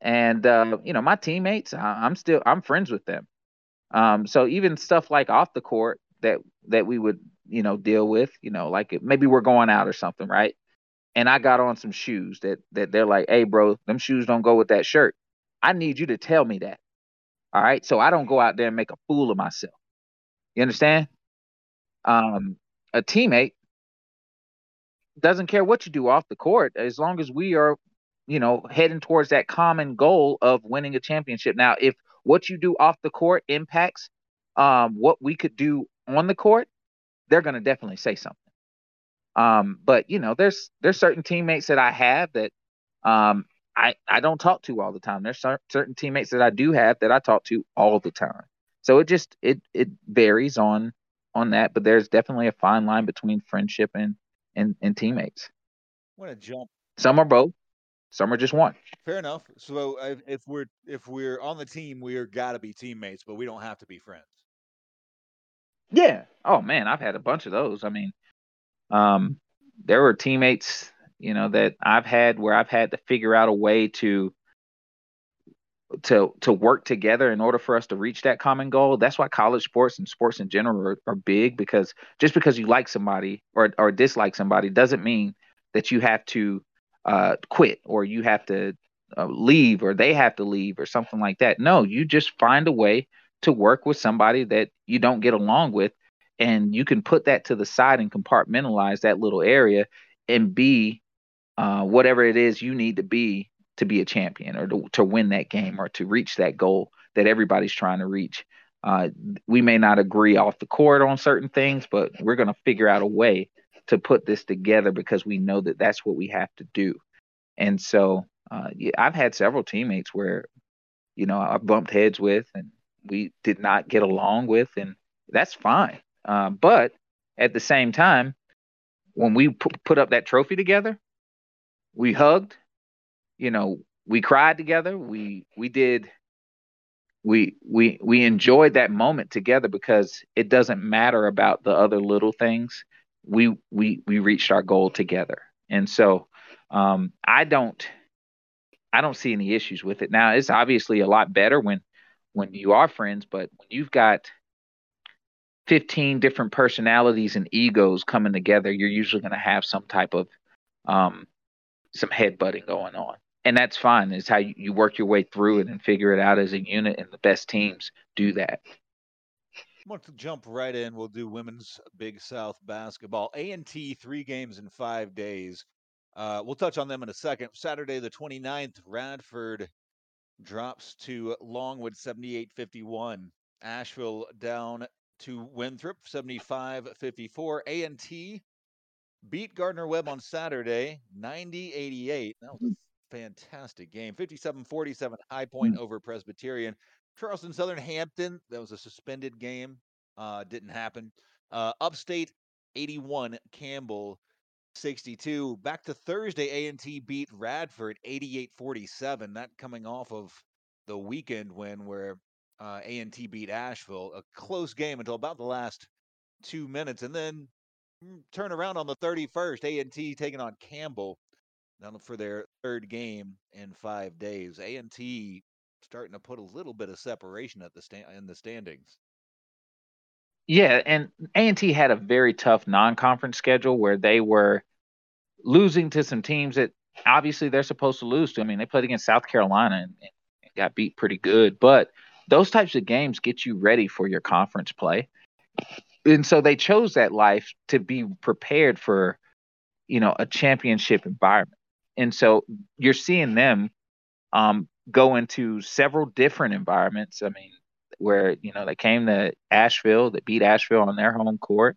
And 0.00 0.44
uh, 0.46 0.78
you 0.84 0.92
know, 0.92 1.02
my 1.02 1.16
teammates, 1.16 1.74
I, 1.74 2.06
am 2.06 2.16
still 2.16 2.42
I'm 2.46 2.62
friends 2.62 2.90
with 2.90 3.04
them. 3.04 3.26
Um, 3.92 4.26
so 4.26 4.46
even 4.46 4.76
stuff 4.76 5.10
like 5.10 5.30
off 5.30 5.52
the 5.52 5.60
court 5.60 6.00
that 6.22 6.38
that 6.68 6.86
we 6.86 6.98
would 6.98 7.20
you 7.48 7.62
know 7.62 7.76
deal 7.76 8.08
with, 8.08 8.30
you 8.42 8.50
know, 8.50 8.70
like 8.70 8.98
maybe 9.02 9.26
we're 9.26 9.40
going 9.40 9.70
out 9.70 9.88
or 9.88 9.92
something, 9.92 10.28
right? 10.28 10.54
And 11.14 11.28
I 11.28 11.38
got 11.38 11.60
on 11.60 11.76
some 11.76 11.92
shoes 11.92 12.40
that 12.40 12.58
that 12.72 12.92
they're 12.92 13.06
like, 13.06 13.26
hey, 13.28 13.44
bro, 13.44 13.76
them 13.86 13.98
shoes 13.98 14.26
don't 14.26 14.42
go 14.42 14.54
with 14.54 14.68
that 14.68 14.86
shirt. 14.86 15.14
I 15.62 15.72
need 15.72 15.98
you 15.98 16.06
to 16.06 16.18
tell 16.18 16.44
me 16.44 16.58
that. 16.60 16.78
All 17.52 17.62
right, 17.62 17.84
so 17.84 17.98
I 17.98 18.10
don't 18.10 18.26
go 18.26 18.40
out 18.40 18.56
there 18.56 18.68
and 18.68 18.76
make 18.76 18.92
a 18.92 18.96
fool 19.08 19.30
of 19.30 19.36
myself. 19.36 19.74
You 20.54 20.62
understand? 20.62 21.08
Um, 22.04 22.56
a 22.94 23.02
teammate 23.02 23.52
doesn't 25.20 25.46
care 25.46 25.64
what 25.64 25.86
you 25.86 25.92
do 25.92 26.08
off 26.08 26.28
the 26.28 26.36
court 26.36 26.72
as 26.76 26.98
long 26.98 27.20
as 27.20 27.30
we 27.30 27.54
are, 27.54 27.76
you 28.26 28.40
know, 28.40 28.62
heading 28.70 29.00
towards 29.00 29.30
that 29.30 29.46
common 29.48 29.96
goal 29.96 30.38
of 30.40 30.62
winning 30.64 30.96
a 30.96 31.00
championship. 31.00 31.56
Now, 31.56 31.76
if 31.80 31.94
what 32.22 32.48
you 32.48 32.58
do 32.58 32.76
off 32.78 32.96
the 33.02 33.10
court 33.10 33.44
impacts 33.48 34.10
um, 34.56 34.94
what 34.98 35.18
we 35.20 35.36
could 35.36 35.56
do 35.56 35.86
on 36.06 36.26
the 36.26 36.34
court, 36.34 36.68
they're 37.28 37.42
going 37.42 37.54
to 37.54 37.60
definitely 37.60 37.96
say 37.96 38.14
something. 38.14 38.36
Um, 39.36 39.78
but 39.84 40.10
you 40.10 40.18
know, 40.18 40.34
there's 40.34 40.70
there's 40.80 40.98
certain 40.98 41.22
teammates 41.22 41.68
that 41.68 41.78
I 41.78 41.92
have 41.92 42.30
that 42.32 42.50
um, 43.04 43.44
I 43.76 43.94
I 44.08 44.20
don't 44.20 44.40
talk 44.40 44.62
to 44.62 44.80
all 44.80 44.92
the 44.92 45.00
time. 45.00 45.22
There's 45.22 45.44
certain 45.70 45.94
teammates 45.94 46.30
that 46.30 46.42
I 46.42 46.50
do 46.50 46.72
have 46.72 46.98
that 47.00 47.12
I 47.12 47.20
talk 47.20 47.44
to 47.44 47.64
all 47.76 48.00
the 48.00 48.10
time. 48.10 48.42
So 48.82 48.98
it 48.98 49.08
just 49.08 49.36
it 49.40 49.62
it 49.72 49.88
varies 50.08 50.58
on 50.58 50.92
on 51.34 51.50
that, 51.50 51.72
but 51.74 51.84
there's 51.84 52.08
definitely 52.08 52.48
a 52.48 52.52
fine 52.52 52.86
line 52.86 53.04
between 53.04 53.40
friendship 53.40 53.90
and 53.94 54.16
and, 54.54 54.74
and 54.82 54.96
teammates. 54.96 55.50
What 56.16 56.30
a 56.30 56.36
jump! 56.36 56.68
Some 56.96 57.18
are 57.18 57.24
both. 57.24 57.52
Some 58.10 58.32
are 58.32 58.36
just 58.36 58.52
one. 58.52 58.74
Fair 59.06 59.18
enough. 59.18 59.42
So 59.56 59.96
if 60.26 60.42
we're 60.46 60.66
if 60.86 61.06
we're 61.06 61.40
on 61.40 61.58
the 61.58 61.64
team, 61.64 62.00
we're 62.00 62.26
got 62.26 62.52
to 62.52 62.58
be 62.58 62.72
teammates, 62.72 63.22
but 63.24 63.36
we 63.36 63.46
don't 63.46 63.62
have 63.62 63.78
to 63.78 63.86
be 63.86 63.98
friends. 64.00 64.24
Yeah. 65.92 66.24
Oh 66.44 66.60
man, 66.60 66.88
I've 66.88 67.00
had 67.00 67.14
a 67.14 67.20
bunch 67.20 67.46
of 67.46 67.52
those. 67.52 67.84
I 67.84 67.88
mean, 67.88 68.12
um, 68.90 69.38
there 69.84 70.02
were 70.02 70.14
teammates, 70.14 70.90
you 71.18 71.34
know, 71.34 71.48
that 71.50 71.76
I've 71.82 72.06
had 72.06 72.38
where 72.38 72.54
I've 72.54 72.68
had 72.68 72.90
to 72.90 72.98
figure 73.08 73.34
out 73.34 73.48
a 73.48 73.52
way 73.52 73.88
to 73.88 74.34
to 76.02 76.34
to 76.40 76.52
work 76.52 76.84
together 76.84 77.32
in 77.32 77.40
order 77.40 77.58
for 77.58 77.76
us 77.76 77.86
to 77.88 77.96
reach 77.96 78.22
that 78.22 78.38
common 78.38 78.70
goal. 78.70 78.96
That's 78.96 79.18
why 79.18 79.28
college 79.28 79.64
sports 79.64 79.98
and 79.98 80.08
sports 80.08 80.40
in 80.40 80.48
general 80.48 80.80
are, 80.86 80.98
are 81.06 81.14
big 81.16 81.56
because 81.56 81.94
just 82.18 82.34
because 82.34 82.58
you 82.58 82.66
like 82.66 82.88
somebody 82.88 83.42
or 83.54 83.72
or 83.78 83.90
dislike 83.92 84.36
somebody 84.36 84.70
doesn't 84.70 85.02
mean 85.02 85.34
that 85.74 85.90
you 85.90 86.00
have 86.00 86.24
to 86.26 86.62
uh, 87.04 87.36
quit 87.48 87.80
or 87.84 88.04
you 88.04 88.22
have 88.22 88.44
to 88.46 88.74
uh, 89.16 89.26
leave 89.26 89.82
or 89.82 89.94
they 89.94 90.14
have 90.14 90.36
to 90.36 90.44
leave 90.44 90.78
or 90.78 90.86
something 90.86 91.20
like 91.20 91.38
that. 91.38 91.58
No, 91.58 91.82
you 91.82 92.04
just 92.04 92.38
find 92.38 92.68
a 92.68 92.72
way 92.72 93.08
to 93.42 93.52
work 93.52 93.86
with 93.86 93.96
somebody 93.96 94.44
that 94.44 94.68
you 94.86 94.98
don't 94.98 95.20
get 95.20 95.34
along 95.34 95.72
with 95.72 95.92
and 96.38 96.74
you 96.74 96.84
can 96.84 97.02
put 97.02 97.26
that 97.26 97.46
to 97.46 97.56
the 97.56 97.66
side 97.66 98.00
and 98.00 98.10
compartmentalize 98.10 99.00
that 99.00 99.18
little 99.18 99.42
area 99.42 99.86
and 100.28 100.54
be 100.54 101.02
uh, 101.58 101.82
whatever 101.82 102.24
it 102.24 102.36
is 102.36 102.62
you 102.62 102.74
need 102.74 102.96
to 102.96 103.02
be 103.02 103.49
to 103.80 103.84
be 103.84 104.00
a 104.00 104.04
champion 104.04 104.56
or 104.56 104.66
to, 104.66 104.84
to 104.92 105.04
win 105.04 105.30
that 105.30 105.50
game 105.50 105.80
or 105.80 105.88
to 105.90 106.06
reach 106.06 106.36
that 106.36 106.56
goal 106.56 106.92
that 107.14 107.26
everybody's 107.26 107.72
trying 107.72 107.98
to 107.98 108.06
reach. 108.06 108.46
Uh, 108.82 109.08
we 109.46 109.60
may 109.60 109.76
not 109.76 109.98
agree 109.98 110.36
off 110.36 110.58
the 110.58 110.66
court 110.66 111.02
on 111.02 111.18
certain 111.18 111.48
things, 111.48 111.86
but 111.90 112.12
we're 112.20 112.36
going 112.36 112.48
to 112.48 112.54
figure 112.64 112.88
out 112.88 113.02
a 113.02 113.06
way 113.06 113.50
to 113.88 113.98
put 113.98 114.24
this 114.24 114.44
together 114.44 114.92
because 114.92 115.26
we 115.26 115.38
know 115.38 115.60
that 115.60 115.78
that's 115.78 116.04
what 116.06 116.16
we 116.16 116.28
have 116.28 116.48
to 116.56 116.64
do. 116.72 116.94
And 117.58 117.80
so 117.80 118.26
uh, 118.50 118.68
I've 118.96 119.14
had 119.14 119.34
several 119.34 119.64
teammates 119.64 120.14
where, 120.14 120.44
you 121.16 121.26
know, 121.26 121.38
I 121.38 121.58
bumped 121.58 121.90
heads 121.90 122.18
with 122.18 122.46
and 122.54 122.70
we 123.04 123.32
did 123.42 123.58
not 123.58 123.88
get 123.88 124.02
along 124.02 124.46
with, 124.46 124.68
and 124.76 124.94
that's 125.28 125.54
fine. 125.54 125.98
Uh, 126.24 126.50
but 126.50 126.92
at 127.38 127.52
the 127.52 127.60
same 127.60 127.92
time, 127.92 128.34
when 129.14 129.34
we 129.34 129.48
p- 129.48 129.70
put 129.84 129.98
up 129.98 130.10
that 130.10 130.26
trophy 130.26 130.56
together, 130.56 130.98
we 131.94 132.12
hugged, 132.12 132.56
you 133.40 133.50
know, 133.50 133.78
we 134.06 134.20
cried 134.20 134.58
together. 134.58 134.98
We 134.98 135.46
we 135.56 135.70
did 135.70 136.10
we 137.24 137.56
we 137.66 137.98
we 138.02 138.24
enjoyed 138.24 138.74
that 138.74 138.90
moment 138.90 139.30
together 139.30 139.68
because 139.68 140.22
it 140.36 140.50
doesn't 140.50 140.82
matter 140.82 141.26
about 141.26 141.64
the 141.64 141.70
other 141.70 142.00
little 142.00 142.32
things. 142.32 142.84
We 143.24 143.56
we 143.70 144.02
we 144.06 144.18
reached 144.18 144.50
our 144.50 144.62
goal 144.62 144.90
together. 144.90 145.38
And 145.70 145.88
so 145.88 146.28
um, 146.70 147.14
I 147.26 147.44
don't 147.44 147.82
I 148.92 149.00
don't 149.00 149.16
see 149.16 149.32
any 149.32 149.54
issues 149.54 149.82
with 149.82 150.02
it. 150.02 150.10
Now 150.10 150.34
it's 150.34 150.50
obviously 150.50 151.00
a 151.00 151.06
lot 151.06 151.32
better 151.32 151.58
when 151.58 151.80
when 152.34 152.52
you 152.52 152.72
are 152.72 152.88
friends, 152.88 153.24
but 153.24 153.48
when 153.56 153.68
you've 153.70 153.90
got 153.90 154.30
15 155.66 156.20
different 156.20 156.52
personalities 156.52 157.36
and 157.36 157.48
egos 157.52 158.04
coming 158.04 158.34
together, 158.34 158.70
you're 158.70 158.88
usually 158.88 159.22
going 159.22 159.32
to 159.32 159.38
have 159.38 159.64
some 159.64 159.86
type 159.86 160.12
of 160.12 160.28
um, 160.86 161.26
some 161.94 162.10
headbutting 162.10 162.66
going 162.66 162.94
on. 162.94 163.16
And 163.44 163.56
that's 163.56 163.76
fine. 163.76 164.12
It's 164.12 164.28
how 164.28 164.36
you, 164.36 164.54
you 164.56 164.72
work 164.72 164.98
your 164.98 165.06
way 165.06 165.22
through 165.22 165.60
it 165.60 165.68
and 165.68 165.80
figure 165.82 166.12
it 166.12 166.20
out 166.20 166.38
as 166.38 166.52
a 166.52 166.60
unit, 166.60 166.96
and 166.98 167.08
the 167.10 167.18
best 167.18 167.48
teams 167.48 167.90
do 168.14 168.32
that. 168.34 168.60
I 168.66 169.82
want 169.86 170.04
to 170.04 170.12
jump 170.12 170.44
right 170.46 170.74
in. 170.74 170.94
We'll 170.94 171.08
do 171.08 171.26
women's 171.26 171.80
Big 171.96 172.20
South 172.20 172.58
basketball. 172.66 173.30
A 173.34 173.52
and 173.52 173.66
T 173.66 173.94
three 173.94 174.24
games 174.24 174.58
in 174.58 174.68
five 174.68 175.14
days. 175.14 175.64
Uh, 176.14 176.42
we'll 176.44 176.54
touch 176.54 176.76
on 176.76 176.86
them 176.86 177.02
in 177.02 177.08
a 177.08 177.14
second. 177.14 177.48
Saturday 177.54 177.98
the 177.98 178.10
29th, 178.10 178.76
Radford 178.84 179.70
drops 180.42 180.94
to 180.96 181.34
Longwood 181.40 181.94
78-51. 181.94 183.30
Asheville 183.62 184.26
down 184.38 184.86
to 185.20 185.48
Winthrop 185.52 185.98
75-54. 186.06 187.60
A&T 187.66 188.42
beat 189.28 189.54
Gardner 189.54 189.86
Webb 189.86 190.08
on 190.08 190.20
Saturday 190.20 191.00
90-88. 191.18 192.34
That 192.40 192.60
was 192.60 192.72
a 192.72 192.89
fantastic 193.10 193.90
game. 193.90 194.14
57-47 194.14 195.16
high 195.30 195.44
point 195.44 195.74
mm-hmm. 195.74 195.82
over 195.82 196.00
Presbyterian. 196.00 196.74
Charleston 197.18 197.52
Southern 197.52 197.78
Hampton, 197.78 198.40
that 198.50 198.60
was 198.60 198.72
a 198.72 198.78
suspended 198.78 199.38
game. 199.38 199.78
Uh, 200.16 200.44
didn't 200.44 200.70
happen. 200.70 201.12
Uh, 201.50 201.72
Upstate 201.80 202.32
81, 202.76 203.38
Campbell 203.52 204.18
62. 204.74 205.56
Back 205.58 205.82
to 205.84 205.94
Thursday, 205.94 206.68
A&T 206.68 207.00
beat 207.00 207.28
Radford 207.32 207.98
88-47. 208.06 209.34
That 209.34 209.50
coming 209.58 209.86
off 209.86 210.12
of 210.12 210.32
the 210.86 210.96
weekend 210.96 211.52
win 211.52 211.86
where 211.86 212.16
uh, 212.60 212.80
A&T 212.84 213.26
beat 213.26 213.50
Asheville. 213.50 214.12
A 214.14 214.22
close 214.34 214.74
game 214.74 215.00
until 215.00 215.14
about 215.14 215.38
the 215.38 215.44
last 215.44 215.86
two 216.42 216.68
minutes, 216.68 217.02
and 217.02 217.14
then 217.14 217.48
mm, 218.04 218.20
turn 218.32 218.52
around 218.52 218.76
on 218.76 218.86
the 218.86 218.96
31st. 218.96 219.64
A&T 219.64 220.14
taking 220.14 220.40
on 220.40 220.54
Campbell 220.60 221.18
for 222.00 222.16
their 222.16 222.46
third 222.62 222.88
game 222.88 223.34
in 223.52 223.72
five 223.72 224.18
days. 224.18 224.58
A&T 224.58 225.42
starting 225.82 226.12
to 226.12 226.18
put 226.18 226.38
a 226.38 226.42
little 226.42 226.74
bit 226.74 226.88
of 226.88 226.98
separation 226.98 227.62
at 227.62 227.74
the 227.74 227.82
stand 227.82 228.04
in 228.16 228.26
the 228.26 228.34
standings. 228.34 228.96
Yeah, 230.46 230.82
and 230.84 231.08
A&T 231.34 231.72
had 231.72 231.90
a 231.90 231.96
very 231.96 232.34
tough 232.34 232.66
non-conference 232.66 233.36
schedule 233.36 233.78
where 233.78 233.96
they 233.96 234.20
were 234.20 234.64
losing 235.44 235.90
to 235.90 236.02
some 236.02 236.22
teams 236.22 236.56
that 236.56 236.72
obviously 237.06 237.48
they're 237.48 237.62
supposed 237.62 238.00
to 238.00 238.06
lose 238.06 238.32
to. 238.32 238.40
I 238.40 238.44
mean, 238.44 238.58
they 238.58 238.66
played 238.66 238.84
against 238.84 239.06
South 239.06 239.26
Carolina 239.26 239.76
and, 239.76 239.94
and 240.02 240.10
got 240.56 240.74
beat 240.74 240.96
pretty 240.96 241.18
good, 241.18 241.60
but 241.60 241.90
those 242.28 242.50
types 242.50 242.74
of 242.74 242.84
games 242.84 243.20
get 243.20 243.44
you 243.46 243.56
ready 243.56 243.88
for 243.88 244.06
your 244.06 244.20
conference 244.20 244.72
play. 244.72 245.08
And 246.04 246.24
so 246.24 246.40
they 246.40 246.56
chose 246.56 246.94
that 246.94 247.12
life 247.12 247.52
to 247.68 247.78
be 247.78 248.04
prepared 248.20 248.78
for, 248.78 249.18
you 249.86 250.00
know, 250.00 250.14
a 250.18 250.26
championship 250.26 251.06
environment. 251.06 251.58
And 252.00 252.14
so 252.14 252.44
you're 252.78 252.94
seeing 252.94 253.34
them 253.34 253.70
um, 254.32 254.68
go 254.90 255.16
into 255.16 255.60
several 255.60 256.06
different 256.06 256.54
environments. 256.54 257.22
I 257.22 257.28
mean, 257.28 257.50
where 257.98 258.36
you 258.40 258.52
know 258.52 258.64
they 258.64 258.74
came 258.74 259.06
to 259.06 259.32
Asheville, 259.50 260.10
they 260.10 260.20
beat 260.24 260.42
Asheville 260.42 260.88
on 260.88 260.96
their 260.96 261.12
home 261.12 261.36
court. 261.36 261.76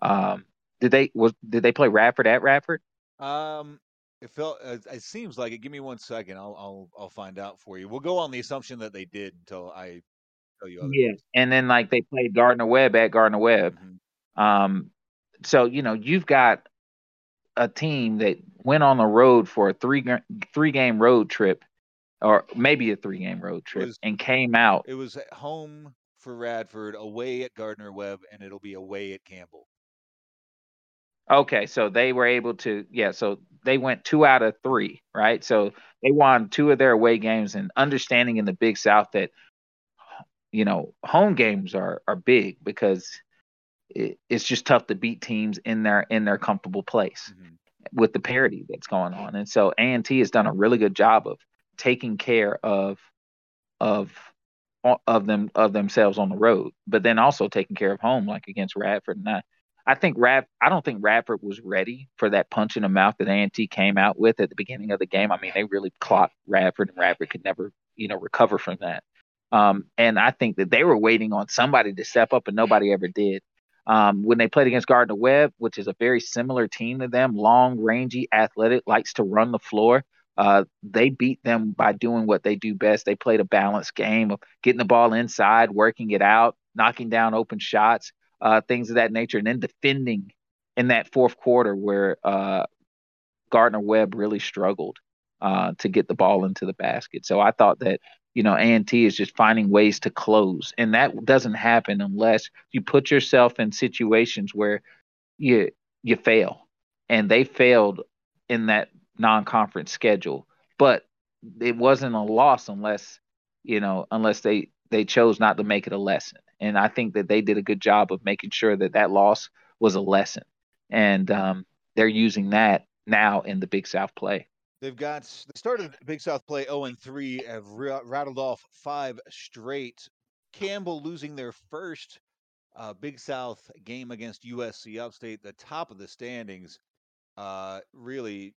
Um, 0.00 0.46
did 0.80 0.90
they 0.90 1.10
was 1.14 1.34
did 1.46 1.62
they 1.62 1.72
play 1.72 1.88
Radford 1.88 2.26
at 2.26 2.42
Radford? 2.42 2.80
Um, 3.18 3.78
it 4.22 4.30
felt 4.30 4.58
it, 4.64 5.02
seems 5.02 5.36
like 5.36 5.52
it. 5.52 5.58
Give 5.58 5.70
me 5.70 5.80
one 5.80 5.98
second. 5.98 6.38
I'll 6.38 6.56
I'll 6.58 6.88
I'll 6.98 7.10
find 7.10 7.38
out 7.38 7.60
for 7.60 7.78
you. 7.78 7.88
We'll 7.88 8.00
go 8.00 8.18
on 8.18 8.30
the 8.30 8.40
assumption 8.40 8.78
that 8.78 8.94
they 8.94 9.04
did 9.04 9.34
until 9.40 9.70
I 9.70 10.02
tell 10.60 10.68
you. 10.68 10.78
Otherwise. 10.78 10.94
yeah, 10.94 11.12
and 11.34 11.52
then 11.52 11.68
like 11.68 11.90
they 11.90 12.00
played 12.00 12.34
Gardner 12.34 12.66
Webb 12.66 12.96
at 12.96 13.10
Gardner 13.10 13.38
Webb. 13.38 13.76
Mm-hmm. 13.76 14.42
Um, 14.42 14.90
so 15.44 15.66
you 15.66 15.82
know 15.82 15.92
you've 15.92 16.26
got 16.26 16.67
a 17.58 17.68
team 17.68 18.18
that 18.18 18.38
went 18.56 18.82
on 18.82 18.96
the 18.96 19.06
road 19.06 19.48
for 19.48 19.70
a 19.70 19.74
three 19.74 20.04
three 20.54 20.70
game 20.70 21.00
road 21.00 21.28
trip, 21.28 21.64
or 22.22 22.46
maybe 22.54 22.90
a 22.92 22.96
three 22.96 23.18
game 23.18 23.40
road 23.40 23.64
trip, 23.64 23.86
was, 23.86 23.98
and 24.02 24.18
came 24.18 24.54
out. 24.54 24.86
It 24.88 24.94
was 24.94 25.16
at 25.16 25.32
home 25.32 25.94
for 26.18 26.34
Radford, 26.34 26.94
away 26.96 27.42
at 27.42 27.54
Gardner 27.54 27.92
Webb, 27.92 28.20
and 28.32 28.42
it'll 28.42 28.58
be 28.58 28.74
away 28.74 29.12
at 29.12 29.24
Campbell. 29.24 29.66
Okay, 31.30 31.66
so 31.66 31.90
they 31.90 32.12
were 32.12 32.26
able 32.26 32.54
to, 32.54 32.86
yeah. 32.90 33.10
So 33.10 33.40
they 33.64 33.76
went 33.76 34.04
two 34.04 34.24
out 34.24 34.42
of 34.42 34.54
three, 34.62 35.02
right? 35.14 35.44
So 35.44 35.72
they 36.02 36.10
won 36.10 36.48
two 36.48 36.70
of 36.70 36.78
their 36.78 36.92
away 36.92 37.18
games, 37.18 37.54
and 37.54 37.70
understanding 37.76 38.38
in 38.38 38.46
the 38.46 38.54
Big 38.54 38.78
South 38.78 39.08
that 39.12 39.30
you 40.52 40.64
know 40.64 40.94
home 41.04 41.34
games 41.34 41.74
are 41.74 42.02
are 42.08 42.16
big 42.16 42.56
because 42.62 43.20
it, 43.90 44.18
it's 44.28 44.44
just 44.44 44.66
tough 44.66 44.86
to 44.88 44.94
beat 44.94 45.20
teams 45.20 45.58
in 45.58 45.82
their 45.82 46.02
in 46.10 46.24
their 46.24 46.38
comfortable 46.38 46.82
place 46.82 47.32
mm-hmm. 47.34 47.54
with 47.92 48.12
the 48.12 48.20
parity 48.20 48.64
that's 48.68 48.86
going 48.86 49.14
on. 49.14 49.34
And 49.34 49.48
so 49.48 49.72
A 49.78 49.82
and 49.82 50.04
T 50.04 50.18
has 50.20 50.30
done 50.30 50.46
a 50.46 50.52
really 50.52 50.78
good 50.78 50.94
job 50.94 51.26
of 51.26 51.38
taking 51.76 52.16
care 52.16 52.58
of 52.64 52.98
of 53.80 54.12
of 55.06 55.26
them 55.26 55.50
of 55.54 55.72
themselves 55.72 56.18
on 56.18 56.28
the 56.28 56.36
road, 56.36 56.72
but 56.86 57.02
then 57.02 57.18
also 57.18 57.48
taking 57.48 57.76
care 57.76 57.92
of 57.92 58.00
home, 58.00 58.26
like 58.26 58.48
against 58.48 58.76
Radford. 58.76 59.18
And 59.18 59.28
I, 59.28 59.42
I 59.86 59.94
think 59.94 60.16
Rad, 60.18 60.46
I 60.60 60.68
don't 60.68 60.84
think 60.84 60.98
Radford 61.00 61.40
was 61.42 61.60
ready 61.60 62.08
for 62.16 62.30
that 62.30 62.50
punch 62.50 62.76
in 62.76 62.82
the 62.82 62.88
mouth 62.88 63.16
that 63.18 63.28
A&T 63.28 63.68
came 63.68 63.96
out 63.96 64.18
with 64.18 64.38
at 64.38 64.50
the 64.50 64.54
beginning 64.54 64.90
of 64.90 64.98
the 64.98 65.06
game. 65.06 65.32
I 65.32 65.40
mean, 65.40 65.52
they 65.54 65.64
really 65.64 65.92
clocked 65.98 66.34
Radford, 66.46 66.90
and 66.90 66.98
Radford 66.98 67.30
could 67.30 67.44
never, 67.44 67.72
you 67.96 68.08
know, 68.08 68.18
recover 68.18 68.58
from 68.58 68.78
that. 68.80 69.02
Um, 69.50 69.86
and 69.96 70.18
I 70.18 70.30
think 70.30 70.56
that 70.56 70.70
they 70.70 70.84
were 70.84 70.96
waiting 70.96 71.32
on 71.32 71.48
somebody 71.48 71.94
to 71.94 72.04
step 72.04 72.32
up, 72.32 72.48
and 72.48 72.56
nobody 72.56 72.92
ever 72.92 73.08
did. 73.08 73.42
Um, 73.88 74.22
when 74.22 74.36
they 74.36 74.48
played 74.48 74.66
against 74.66 74.86
Gardner 74.86 75.14
Webb, 75.14 75.52
which 75.56 75.78
is 75.78 75.88
a 75.88 75.94
very 75.98 76.20
similar 76.20 76.68
team 76.68 77.00
to 77.00 77.08
them, 77.08 77.34
long, 77.34 77.80
rangy, 77.80 78.28
athletic, 78.32 78.82
likes 78.86 79.14
to 79.14 79.22
run 79.22 79.50
the 79.50 79.58
floor. 79.58 80.04
Uh, 80.36 80.64
they 80.82 81.08
beat 81.08 81.42
them 81.42 81.72
by 81.72 81.92
doing 81.92 82.26
what 82.26 82.42
they 82.42 82.54
do 82.54 82.74
best. 82.74 83.06
They 83.06 83.16
played 83.16 83.40
a 83.40 83.44
balanced 83.44 83.94
game 83.94 84.30
of 84.30 84.40
getting 84.62 84.78
the 84.78 84.84
ball 84.84 85.14
inside, 85.14 85.70
working 85.70 86.10
it 86.10 86.22
out, 86.22 86.54
knocking 86.74 87.08
down 87.08 87.34
open 87.34 87.58
shots, 87.58 88.12
uh, 88.40 88.60
things 88.60 88.90
of 88.90 88.96
that 88.96 89.10
nature, 89.10 89.38
and 89.38 89.46
then 89.46 89.58
defending 89.58 90.30
in 90.76 90.88
that 90.88 91.12
fourth 91.12 91.36
quarter 91.36 91.74
where 91.74 92.18
uh, 92.22 92.66
Gardner 93.50 93.80
Webb 93.80 94.14
really 94.14 94.38
struggled 94.38 94.98
uh, 95.40 95.72
to 95.78 95.88
get 95.88 96.06
the 96.08 96.14
ball 96.14 96.44
into 96.44 96.66
the 96.66 96.74
basket. 96.74 97.24
So 97.26 97.40
I 97.40 97.50
thought 97.52 97.80
that 97.80 98.00
you 98.38 98.44
know, 98.44 98.54
A&T 98.54 99.04
is 99.04 99.16
just 99.16 99.34
finding 99.34 99.68
ways 99.68 99.98
to 99.98 100.10
close. 100.10 100.72
And 100.78 100.94
that 100.94 101.24
doesn't 101.24 101.54
happen 101.54 102.00
unless 102.00 102.50
you 102.70 102.80
put 102.80 103.10
yourself 103.10 103.58
in 103.58 103.72
situations 103.72 104.54
where 104.54 104.80
you 105.38 105.72
you 106.04 106.14
fail. 106.14 106.68
And 107.08 107.28
they 107.28 107.42
failed 107.42 108.02
in 108.48 108.66
that 108.66 108.90
non-conference 109.18 109.90
schedule. 109.90 110.46
But 110.78 111.04
it 111.60 111.76
wasn't 111.76 112.14
a 112.14 112.20
loss 112.20 112.68
unless, 112.68 113.18
you 113.64 113.80
know, 113.80 114.06
unless 114.12 114.38
they 114.38 114.68
they 114.92 115.04
chose 115.04 115.40
not 115.40 115.56
to 115.56 115.64
make 115.64 115.88
it 115.88 115.92
a 115.92 115.98
lesson. 115.98 116.38
And 116.60 116.78
I 116.78 116.86
think 116.86 117.14
that 117.14 117.26
they 117.26 117.40
did 117.40 117.58
a 117.58 117.62
good 117.62 117.80
job 117.80 118.12
of 118.12 118.24
making 118.24 118.50
sure 118.50 118.76
that 118.76 118.92
that 118.92 119.10
loss 119.10 119.50
was 119.80 119.96
a 119.96 120.00
lesson. 120.00 120.44
And 120.90 121.28
um, 121.32 121.66
they're 121.96 122.06
using 122.06 122.50
that 122.50 122.86
now 123.04 123.40
in 123.40 123.58
the 123.58 123.66
Big 123.66 123.88
South 123.88 124.14
play. 124.14 124.46
They've 124.80 124.96
got 124.96 125.22
they 125.22 125.58
started 125.58 125.94
Big 126.04 126.20
South 126.20 126.46
play 126.46 126.64
0 126.64 126.84
and 126.84 126.98
3, 126.98 127.42
have 127.46 127.66
rattled 127.68 128.38
off 128.38 128.62
five 128.70 129.18
straight. 129.28 130.08
Campbell 130.52 131.02
losing 131.02 131.36
their 131.36 131.52
first 131.52 132.20
uh, 132.76 132.94
Big 132.94 133.18
South 133.18 133.70
game 133.84 134.10
against 134.10 134.44
USC 134.44 135.00
Upstate, 135.00 135.42
the 135.42 135.52
top 135.54 135.90
of 135.90 135.98
the 135.98 136.06
standings. 136.06 136.78
Uh, 137.36 137.80
really, 137.92 138.54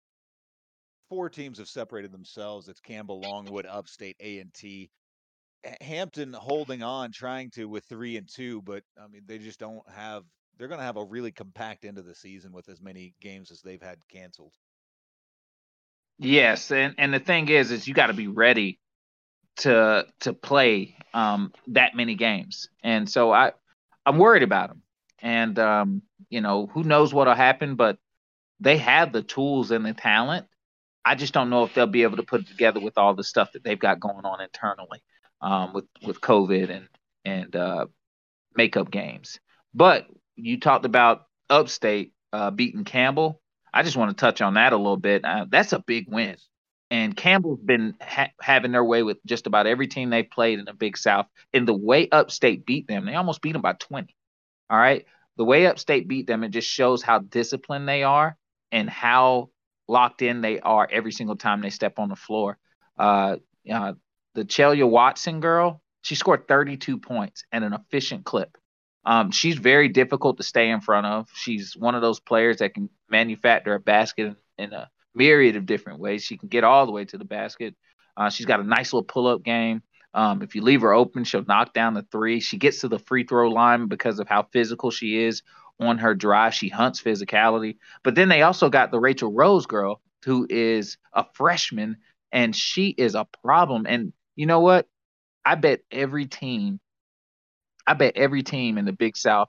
four 1.08 1.30
teams 1.30 1.58
have 1.58 1.68
separated 1.68 2.12
themselves. 2.12 2.68
It's 2.68 2.80
Campbell, 2.80 3.20
Longwood, 3.20 3.66
Upstate, 3.66 4.16
A 4.20 4.38
and 4.38 4.52
T. 4.52 4.90
Hampton 5.80 6.32
holding 6.32 6.82
on, 6.82 7.12
trying 7.12 7.50
to 7.50 7.66
with 7.66 7.84
three 7.84 8.16
and 8.16 8.28
two, 8.28 8.62
but 8.62 8.82
I 9.02 9.08
mean 9.08 9.22
they 9.26 9.38
just 9.38 9.58
don't 9.58 9.88
have. 9.90 10.24
They're 10.56 10.68
going 10.68 10.80
to 10.80 10.84
have 10.84 10.98
a 10.98 11.04
really 11.04 11.32
compact 11.32 11.86
end 11.86 11.96
of 11.96 12.04
the 12.04 12.14
season 12.14 12.52
with 12.52 12.68
as 12.68 12.82
many 12.82 13.14
games 13.20 13.50
as 13.50 13.62
they've 13.62 13.80
had 13.80 13.98
canceled. 14.08 14.52
Yes, 16.20 16.70
and 16.70 16.94
and 16.98 17.14
the 17.14 17.18
thing 17.18 17.48
is, 17.48 17.70
is 17.70 17.88
you 17.88 17.94
got 17.94 18.08
to 18.08 18.12
be 18.12 18.28
ready 18.28 18.78
to 19.58 20.06
to 20.20 20.34
play 20.34 20.96
um, 21.14 21.52
that 21.68 21.96
many 21.96 22.14
games, 22.14 22.68
and 22.84 23.08
so 23.08 23.32
I 23.32 23.52
I'm 24.04 24.18
worried 24.18 24.42
about 24.42 24.68
them, 24.68 24.82
and 25.22 25.58
um, 25.58 26.02
you 26.28 26.42
know 26.42 26.66
who 26.66 26.84
knows 26.84 27.14
what'll 27.14 27.34
happen, 27.34 27.76
but 27.76 27.98
they 28.60 28.76
have 28.78 29.12
the 29.12 29.22
tools 29.22 29.70
and 29.70 29.86
the 29.86 29.94
talent. 29.94 30.46
I 31.04 31.14
just 31.14 31.32
don't 31.32 31.50
know 31.50 31.64
if 31.64 31.72
they'll 31.74 31.86
be 31.86 32.02
able 32.02 32.18
to 32.18 32.22
put 32.22 32.42
it 32.42 32.48
together 32.48 32.80
with 32.80 32.98
all 32.98 33.14
the 33.14 33.24
stuff 33.24 33.52
that 33.52 33.64
they've 33.64 33.78
got 33.78 33.98
going 34.00 34.26
on 34.26 34.42
internally 34.42 35.02
um, 35.40 35.72
with 35.72 35.86
with 36.06 36.20
COVID 36.20 36.70
and 36.70 36.88
and 37.24 37.56
uh, 37.56 37.86
makeup 38.56 38.90
games. 38.90 39.40
But 39.74 40.06
you 40.36 40.60
talked 40.60 40.84
about 40.84 41.22
Upstate 41.48 42.12
uh, 42.32 42.50
beating 42.50 42.84
Campbell. 42.84 43.40
I 43.72 43.82
just 43.82 43.96
want 43.96 44.10
to 44.10 44.20
touch 44.20 44.40
on 44.40 44.54
that 44.54 44.72
a 44.72 44.76
little 44.76 44.96
bit. 44.96 45.24
Uh, 45.24 45.46
that's 45.48 45.72
a 45.72 45.78
big 45.78 46.06
win. 46.08 46.36
And 46.90 47.16
Campbell's 47.16 47.60
been 47.60 47.94
ha- 48.00 48.32
having 48.40 48.72
their 48.72 48.84
way 48.84 49.02
with 49.02 49.18
just 49.24 49.46
about 49.46 49.66
every 49.66 49.86
team 49.86 50.10
they've 50.10 50.28
played 50.28 50.58
in 50.58 50.64
the 50.64 50.72
Big 50.72 50.96
South. 50.96 51.26
And 51.54 51.66
the 51.66 51.74
way 51.74 52.08
Upstate 52.10 52.66
beat 52.66 52.88
them, 52.88 53.06
they 53.06 53.14
almost 53.14 53.42
beat 53.42 53.52
them 53.52 53.62
by 53.62 53.74
20. 53.74 54.14
All 54.68 54.78
right. 54.78 55.06
The 55.36 55.44
way 55.44 55.66
Upstate 55.66 56.08
beat 56.08 56.26
them, 56.26 56.42
it 56.42 56.50
just 56.50 56.68
shows 56.68 57.02
how 57.02 57.20
disciplined 57.20 57.88
they 57.88 58.02
are 58.02 58.36
and 58.72 58.90
how 58.90 59.50
locked 59.86 60.22
in 60.22 60.40
they 60.40 60.58
are 60.60 60.88
every 60.90 61.12
single 61.12 61.36
time 61.36 61.60
they 61.60 61.70
step 61.70 61.98
on 61.98 62.08
the 62.08 62.16
floor. 62.16 62.58
Uh, 62.98 63.36
uh, 63.72 63.94
the 64.34 64.44
Chellia 64.44 64.88
Watson 64.88 65.40
girl, 65.40 65.80
she 66.02 66.14
scored 66.16 66.48
32 66.48 66.98
points 66.98 67.44
and 67.52 67.64
an 67.64 67.72
efficient 67.72 68.24
clip. 68.24 68.56
Um, 69.04 69.30
she's 69.30 69.56
very 69.56 69.88
difficult 69.88 70.36
to 70.38 70.42
stay 70.42 70.70
in 70.70 70.80
front 70.80 71.06
of. 71.06 71.28
She's 71.34 71.76
one 71.76 71.94
of 71.94 72.02
those 72.02 72.20
players 72.20 72.58
that 72.58 72.74
can 72.74 72.90
manufacture 73.10 73.74
a 73.74 73.80
basket 73.80 74.36
in, 74.58 74.72
a 74.72 74.88
myriad 75.14 75.56
of 75.56 75.66
different 75.66 75.98
ways. 75.98 76.22
She 76.22 76.36
can 76.36 76.48
get 76.48 76.64
all 76.64 76.86
the 76.86 76.92
way 76.92 77.04
to 77.06 77.18
the 77.18 77.24
basket. 77.24 77.74
Uh, 78.16 78.30
she's 78.30 78.46
got 78.46 78.60
a 78.60 78.64
nice 78.64 78.92
little 78.92 79.04
pull 79.04 79.26
up 79.26 79.42
game. 79.42 79.82
Um, 80.12 80.42
if 80.42 80.54
you 80.54 80.62
leave 80.62 80.82
her 80.82 80.92
open, 80.92 81.24
she'll 81.24 81.44
knock 81.44 81.72
down 81.72 81.94
the 81.94 82.06
three. 82.10 82.40
She 82.40 82.58
gets 82.58 82.80
to 82.80 82.88
the 82.88 82.98
free 82.98 83.24
throw 83.24 83.48
line 83.48 83.86
because 83.86 84.18
of 84.18 84.28
how 84.28 84.44
physical 84.52 84.90
she 84.90 85.24
is 85.24 85.42
on 85.80 85.98
her 85.98 86.14
drive. 86.14 86.54
She 86.54 86.68
hunts 86.68 87.00
physicality. 87.00 87.76
But 88.02 88.14
then 88.14 88.28
they 88.28 88.42
also 88.42 88.68
got 88.68 88.90
the 88.90 89.00
Rachel 89.00 89.32
Rose 89.32 89.66
girl, 89.66 90.00
who 90.24 90.46
is 90.50 90.98
a 91.12 91.24
freshman, 91.34 91.96
and 92.32 92.54
she 92.54 92.88
is 92.88 93.14
a 93.14 93.26
problem. 93.42 93.86
And 93.88 94.12
you 94.36 94.46
know 94.46 94.60
what? 94.60 94.88
I 95.44 95.54
bet 95.54 95.80
every 95.90 96.26
team 96.26 96.80
I 97.86 97.94
bet 97.94 98.16
every 98.16 98.42
team 98.44 98.78
in 98.78 98.84
the 98.84 98.92
Big 98.92 99.16
South 99.16 99.48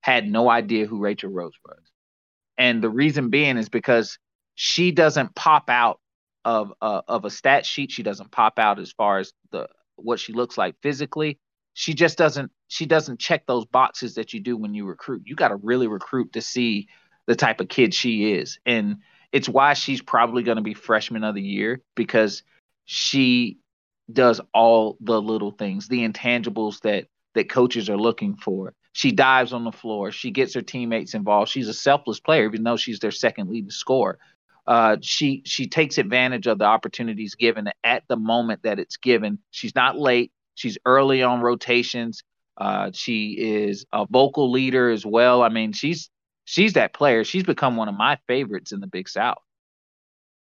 had 0.00 0.28
no 0.28 0.48
idea 0.48 0.86
who 0.86 1.00
Rachel 1.00 1.30
Rose 1.30 1.54
was. 1.64 1.89
And 2.60 2.82
the 2.82 2.90
reason 2.90 3.30
being 3.30 3.56
is 3.56 3.70
because 3.70 4.18
she 4.54 4.92
doesn't 4.92 5.34
pop 5.34 5.70
out 5.70 5.98
of 6.44 6.74
uh, 6.82 7.00
of 7.08 7.24
a 7.24 7.30
stat 7.30 7.64
sheet. 7.64 7.90
She 7.90 8.02
doesn't 8.02 8.30
pop 8.30 8.58
out 8.58 8.78
as 8.78 8.92
far 8.92 9.18
as 9.18 9.32
the 9.50 9.66
what 9.96 10.20
she 10.20 10.34
looks 10.34 10.58
like 10.58 10.76
physically. 10.82 11.38
She 11.72 11.94
just 11.94 12.18
doesn't 12.18 12.52
she 12.68 12.84
doesn't 12.84 13.18
check 13.18 13.46
those 13.46 13.64
boxes 13.64 14.16
that 14.16 14.34
you 14.34 14.40
do 14.40 14.58
when 14.58 14.74
you 14.74 14.84
recruit. 14.84 15.22
You 15.24 15.36
got 15.36 15.48
to 15.48 15.56
really 15.56 15.86
recruit 15.86 16.34
to 16.34 16.42
see 16.42 16.88
the 17.26 17.34
type 17.34 17.60
of 17.60 17.68
kid 17.68 17.94
she 17.94 18.34
is. 18.34 18.58
And 18.66 18.98
it's 19.32 19.48
why 19.48 19.72
she's 19.72 20.02
probably 20.02 20.42
going 20.42 20.56
to 20.56 20.62
be 20.62 20.74
freshman 20.74 21.24
of 21.24 21.34
the 21.34 21.42
year 21.42 21.80
because 21.96 22.42
she 22.84 23.58
does 24.12 24.38
all 24.52 24.98
the 25.00 25.20
little 25.20 25.52
things, 25.52 25.88
the 25.88 26.06
intangibles 26.06 26.80
that 26.82 27.06
that 27.34 27.48
coaches 27.48 27.88
are 27.88 27.96
looking 27.96 28.36
for. 28.36 28.74
She 28.92 29.12
dives 29.12 29.52
on 29.52 29.64
the 29.64 29.72
floor. 29.72 30.10
She 30.10 30.30
gets 30.30 30.54
her 30.54 30.62
teammates 30.62 31.14
involved. 31.14 31.50
She's 31.50 31.68
a 31.68 31.74
selfless 31.74 32.20
player, 32.20 32.46
even 32.46 32.64
though 32.64 32.76
she's 32.76 32.98
their 32.98 33.12
second 33.12 33.48
leading 33.48 33.70
scorer. 33.70 34.18
Uh, 34.66 34.96
she 35.00 35.42
she 35.46 35.68
takes 35.68 35.98
advantage 35.98 36.46
of 36.46 36.58
the 36.58 36.64
opportunities 36.64 37.34
given 37.34 37.68
at 37.82 38.04
the 38.08 38.16
moment 38.16 38.62
that 38.62 38.78
it's 38.78 38.96
given. 38.96 39.38
She's 39.50 39.74
not 39.74 39.98
late. 39.98 40.32
She's 40.54 40.78
early 40.84 41.22
on 41.22 41.40
rotations. 41.40 42.22
Uh, 42.56 42.90
she 42.92 43.36
is 43.38 43.86
a 43.92 44.06
vocal 44.06 44.50
leader 44.50 44.90
as 44.90 45.06
well. 45.06 45.42
I 45.42 45.48
mean, 45.48 45.72
she's 45.72 46.10
she's 46.44 46.74
that 46.74 46.92
player. 46.92 47.24
She's 47.24 47.44
become 47.44 47.76
one 47.76 47.88
of 47.88 47.96
my 47.96 48.18
favorites 48.26 48.72
in 48.72 48.80
the 48.80 48.86
Big 48.86 49.08
South. 49.08 49.42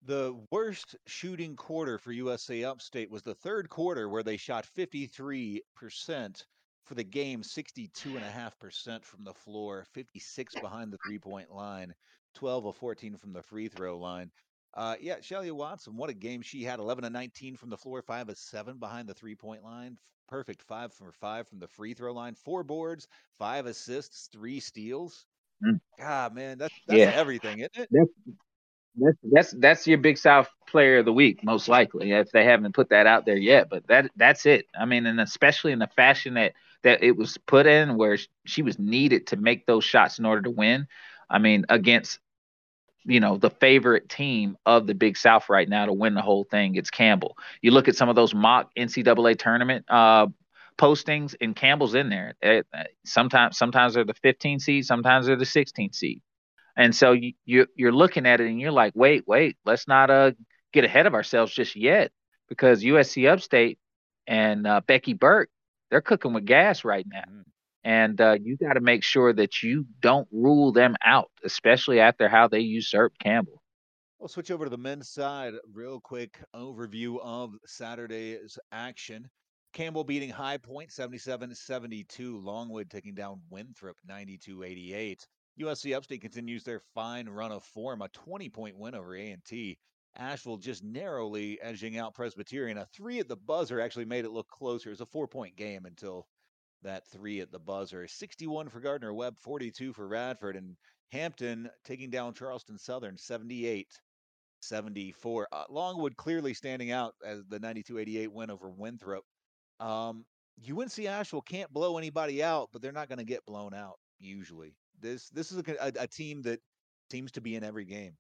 The 0.04 0.36
worst 0.52 0.96
shooting 1.08 1.56
quarter 1.56 1.98
for 1.98 2.12
USA 2.12 2.64
Upstate 2.64 3.10
was 3.10 3.24
the 3.24 3.34
third 3.34 3.70
quarter, 3.70 4.08
where 4.08 4.22
they 4.22 4.38
shot 4.38 4.68
53% 4.78 5.62
for 6.86 6.96
the 6.96 7.04
game 7.04 7.42
62.5% 7.42 9.04
from 9.04 9.24
the 9.24 9.34
floor, 9.34 9.86
56 9.94 10.56
behind 10.62 10.94
the 10.94 10.98
three 11.06 11.20
point 11.20 11.54
line, 11.54 11.94
12 12.36 12.68
of 12.68 12.76
14 12.76 13.18
from 13.18 13.34
the 13.34 13.42
free 13.42 13.68
throw 13.68 13.98
line. 13.98 14.32
Uh, 14.74 14.96
yeah, 15.00 15.16
Chellia 15.18 15.54
Watson, 15.54 15.96
what 15.96 16.10
a 16.10 16.14
game 16.14 16.42
she 16.42 16.64
had 16.64 16.80
11 16.80 17.06
of 17.06 17.12
19 17.12 17.56
from 17.56 17.70
the 17.70 17.78
floor, 17.78 18.02
5 18.02 18.30
of 18.30 18.38
7 18.38 18.78
behind 18.78 19.08
the 19.08 19.14
three 19.14 19.36
point 19.36 19.64
line. 19.64 19.98
Perfect 20.28 20.62
5 20.64 20.94
for 20.94 21.12
5 21.12 21.48
from 21.48 21.60
the 21.60 21.68
free 21.68 21.94
throw 21.94 22.14
line, 22.14 22.36
four 22.36 22.64
boards, 22.64 23.08
five 23.38 23.66
assists, 23.68 24.28
three 24.32 24.60
steals. 24.60 25.26
Mm. 25.64 25.80
God, 26.00 26.36
man, 26.36 26.58
that's, 26.58 26.74
that's 26.88 27.00
yeah. 27.00 27.12
everything, 27.14 27.60
isn't 27.60 27.78
it? 27.78 27.90
That's, 27.92 28.10
that's, 28.98 29.18
that's 29.24 29.52
that's 29.52 29.88
your 29.88 29.98
Big 29.98 30.18
South 30.18 30.50
Player 30.68 31.00
of 31.00 31.06
the 31.06 31.14
Week, 31.14 31.44
most 31.44 31.68
likely, 31.68 32.12
if 32.12 32.32
they 32.32 32.46
haven't 32.46 32.74
put 32.74 32.90
that 32.90 33.08
out 33.08 33.26
there 33.26 33.38
yet. 33.38 33.68
But 33.70 33.88
that 33.88 34.10
that's 34.16 34.46
it. 34.46 34.68
I 34.78 34.86
mean, 34.86 35.06
and 35.06 35.20
especially 35.20 35.74
in 35.74 35.80
the 35.80 35.90
fashion 35.96 36.36
that 36.36 36.54
that 36.86 37.04
it 37.04 37.18
was 37.18 37.38
put 37.48 37.66
in 37.66 37.98
where 37.98 38.18
she 38.46 38.62
was 38.62 38.80
needed 38.80 39.28
to 39.28 39.38
make 39.38 39.66
those 39.66 39.84
shots 39.84 40.20
in 40.20 40.26
order 40.26 40.44
to 40.44 40.52
win. 40.52 40.88
I 41.30 41.40
mean, 41.40 41.66
against 41.68 42.20
you 43.04 43.20
know 43.20 43.38
the 43.38 43.50
favorite 43.50 44.08
team 44.08 44.56
of 44.66 44.88
the 44.88 44.94
Big 44.94 45.18
South 45.18 45.50
right 45.50 45.68
now 45.68 45.88
to 45.88 45.94
win 45.94 46.14
the 46.14 46.22
whole 46.22 46.46
thing, 46.46 46.76
it's 46.76 46.92
Campbell. 46.92 47.38
You 47.62 47.72
look 47.72 47.88
at 47.88 47.96
some 47.96 48.08
of 48.08 48.16
those 48.16 48.34
mock 48.34 48.70
NCAA 48.78 49.38
tournament 49.38 49.86
uh, 49.90 50.28
postings, 50.78 51.36
and 51.42 51.56
Campbell's 51.56 51.96
in 51.96 52.10
there. 52.10 52.36
It, 52.42 52.68
sometimes, 53.04 53.58
sometimes 53.58 53.96
they're 53.96 54.06
the 54.06 54.14
15 54.14 54.60
seed, 54.60 54.86
sometimes 54.86 55.26
they're 55.26 55.36
the 55.36 55.46
16 55.46 55.92
seed, 55.92 56.22
and 56.78 56.96
so 56.96 57.14
you, 57.14 57.34
you 57.46 57.68
you're 57.76 57.92
looking 57.92 58.28
at 58.28 58.42
it 58.42 58.48
and 58.48 58.62
you're 58.62 58.72
like, 58.72 58.94
wait, 58.96 59.28
wait, 59.28 59.58
let's 59.66 59.88
not 59.88 60.12
uh 60.12 60.32
get 60.72 60.84
ahead 60.84 61.08
of 61.08 61.16
ourselves 61.16 61.52
just 61.52 61.76
yet 61.76 62.12
because 62.48 62.84
USC 62.84 63.28
Upstate 63.32 63.80
and 64.28 64.68
uh, 64.68 64.82
Becky 64.86 65.14
Burke 65.14 65.50
they're 65.96 66.02
cooking 66.02 66.34
with 66.34 66.44
gas 66.44 66.84
right 66.84 67.08
now. 67.10 67.24
Mm. 67.32 67.44
And 67.86 68.20
uh, 68.20 68.36
you 68.44 68.58
got 68.58 68.74
to 68.74 68.82
make 68.82 69.02
sure 69.02 69.32
that 69.32 69.64
you 69.64 69.86
don't 70.02 70.28
rule 70.30 70.74
them 70.74 70.98
out, 71.06 71.32
especially 71.46 72.02
after 72.02 72.28
how 72.28 72.50
they 72.50 72.60
usurped 72.60 73.18
Campbell. 73.20 73.62
We'll 74.20 74.28
switch 74.28 74.52
over 74.52 74.66
to 74.66 74.70
the 74.70 74.78
men's 74.78 75.10
side. 75.10 75.54
Real 75.74 76.02
quick 76.02 76.44
overview 76.54 77.18
of 77.24 77.54
Saturday's 77.66 78.60
action. 78.74 79.30
Campbell 79.72 80.04
beating 80.04 80.30
High 80.30 80.58
Point 80.58 80.92
77 80.92 81.56
72. 81.56 82.40
Longwood 82.40 82.90
taking 82.90 83.16
down 83.16 83.40
Winthrop 83.50 83.96
92 84.06 84.64
88. 84.64 85.26
USC 85.62 85.96
Upstate 85.96 86.20
continues 86.20 86.66
their 86.66 86.82
fine 86.94 87.30
run 87.30 87.54
of 87.54 87.64
form, 87.64 88.02
a 88.02 88.10
20 88.10 88.50
point 88.50 88.78
win 88.78 88.96
over 88.96 89.16
A&T. 89.16 89.78
Asheville 90.18 90.58
just 90.58 90.84
narrowly 90.84 91.60
edging 91.62 91.98
out 91.98 92.16
Presbyterian. 92.16 92.78
A 92.78 92.86
three 92.86 93.20
at 93.20 93.28
the 93.28 93.36
buzzer 93.36 93.80
actually 93.82 94.06
made 94.06 94.26
it 94.26 94.32
look 94.32 94.48
closer. 94.50 94.90
It 94.90 94.94
was 94.94 95.02
a 95.02 95.06
four 95.06 95.28
point 95.28 95.56
game 95.56 95.86
until 95.86 96.28
that 96.84 97.08
three 97.08 97.42
at 97.42 97.52
the 97.52 97.60
buzzer. 97.60 98.08
61 98.08 98.70
for 98.70 98.80
Gardner 98.80 99.14
Webb, 99.14 99.38
42 99.40 99.94
for 99.94 100.08
Radford, 100.08 100.56
and 100.56 100.78
Hampton 101.12 101.70
taking 101.84 102.10
down 102.10 102.34
Charleston 102.34 102.78
Southern 102.78 103.18
78 103.18 103.88
74. 104.62 105.48
Uh, 105.52 105.64
Longwood 105.70 106.18
clearly 106.18 106.54
standing 106.54 106.92
out 106.92 107.14
as 107.26 107.46
the 107.48 107.60
92 107.60 108.00
88 108.00 108.32
win 108.32 108.50
over 108.50 108.70
Winthrop. 108.70 109.24
Um, 109.80 110.26
UNC 110.70 110.98
Asheville 111.06 111.42
can't 111.42 111.72
blow 111.74 111.98
anybody 111.98 112.42
out, 112.42 112.70
but 112.72 112.82
they're 112.82 112.92
not 112.92 113.10
going 113.10 113.20
to 113.20 113.26
get 113.26 113.46
blown 113.46 113.74
out 113.74 114.00
usually. 114.20 114.76
This 115.00 115.30
this 115.30 115.52
is 115.52 115.58
a, 115.58 115.76
a, 115.82 116.04
a 116.04 116.08
team 116.08 116.42
that 116.44 116.60
seems 117.12 117.32
to 117.34 117.42
be 117.42 117.56
in 117.56 117.64
every 117.64 117.86
game. 117.86 118.14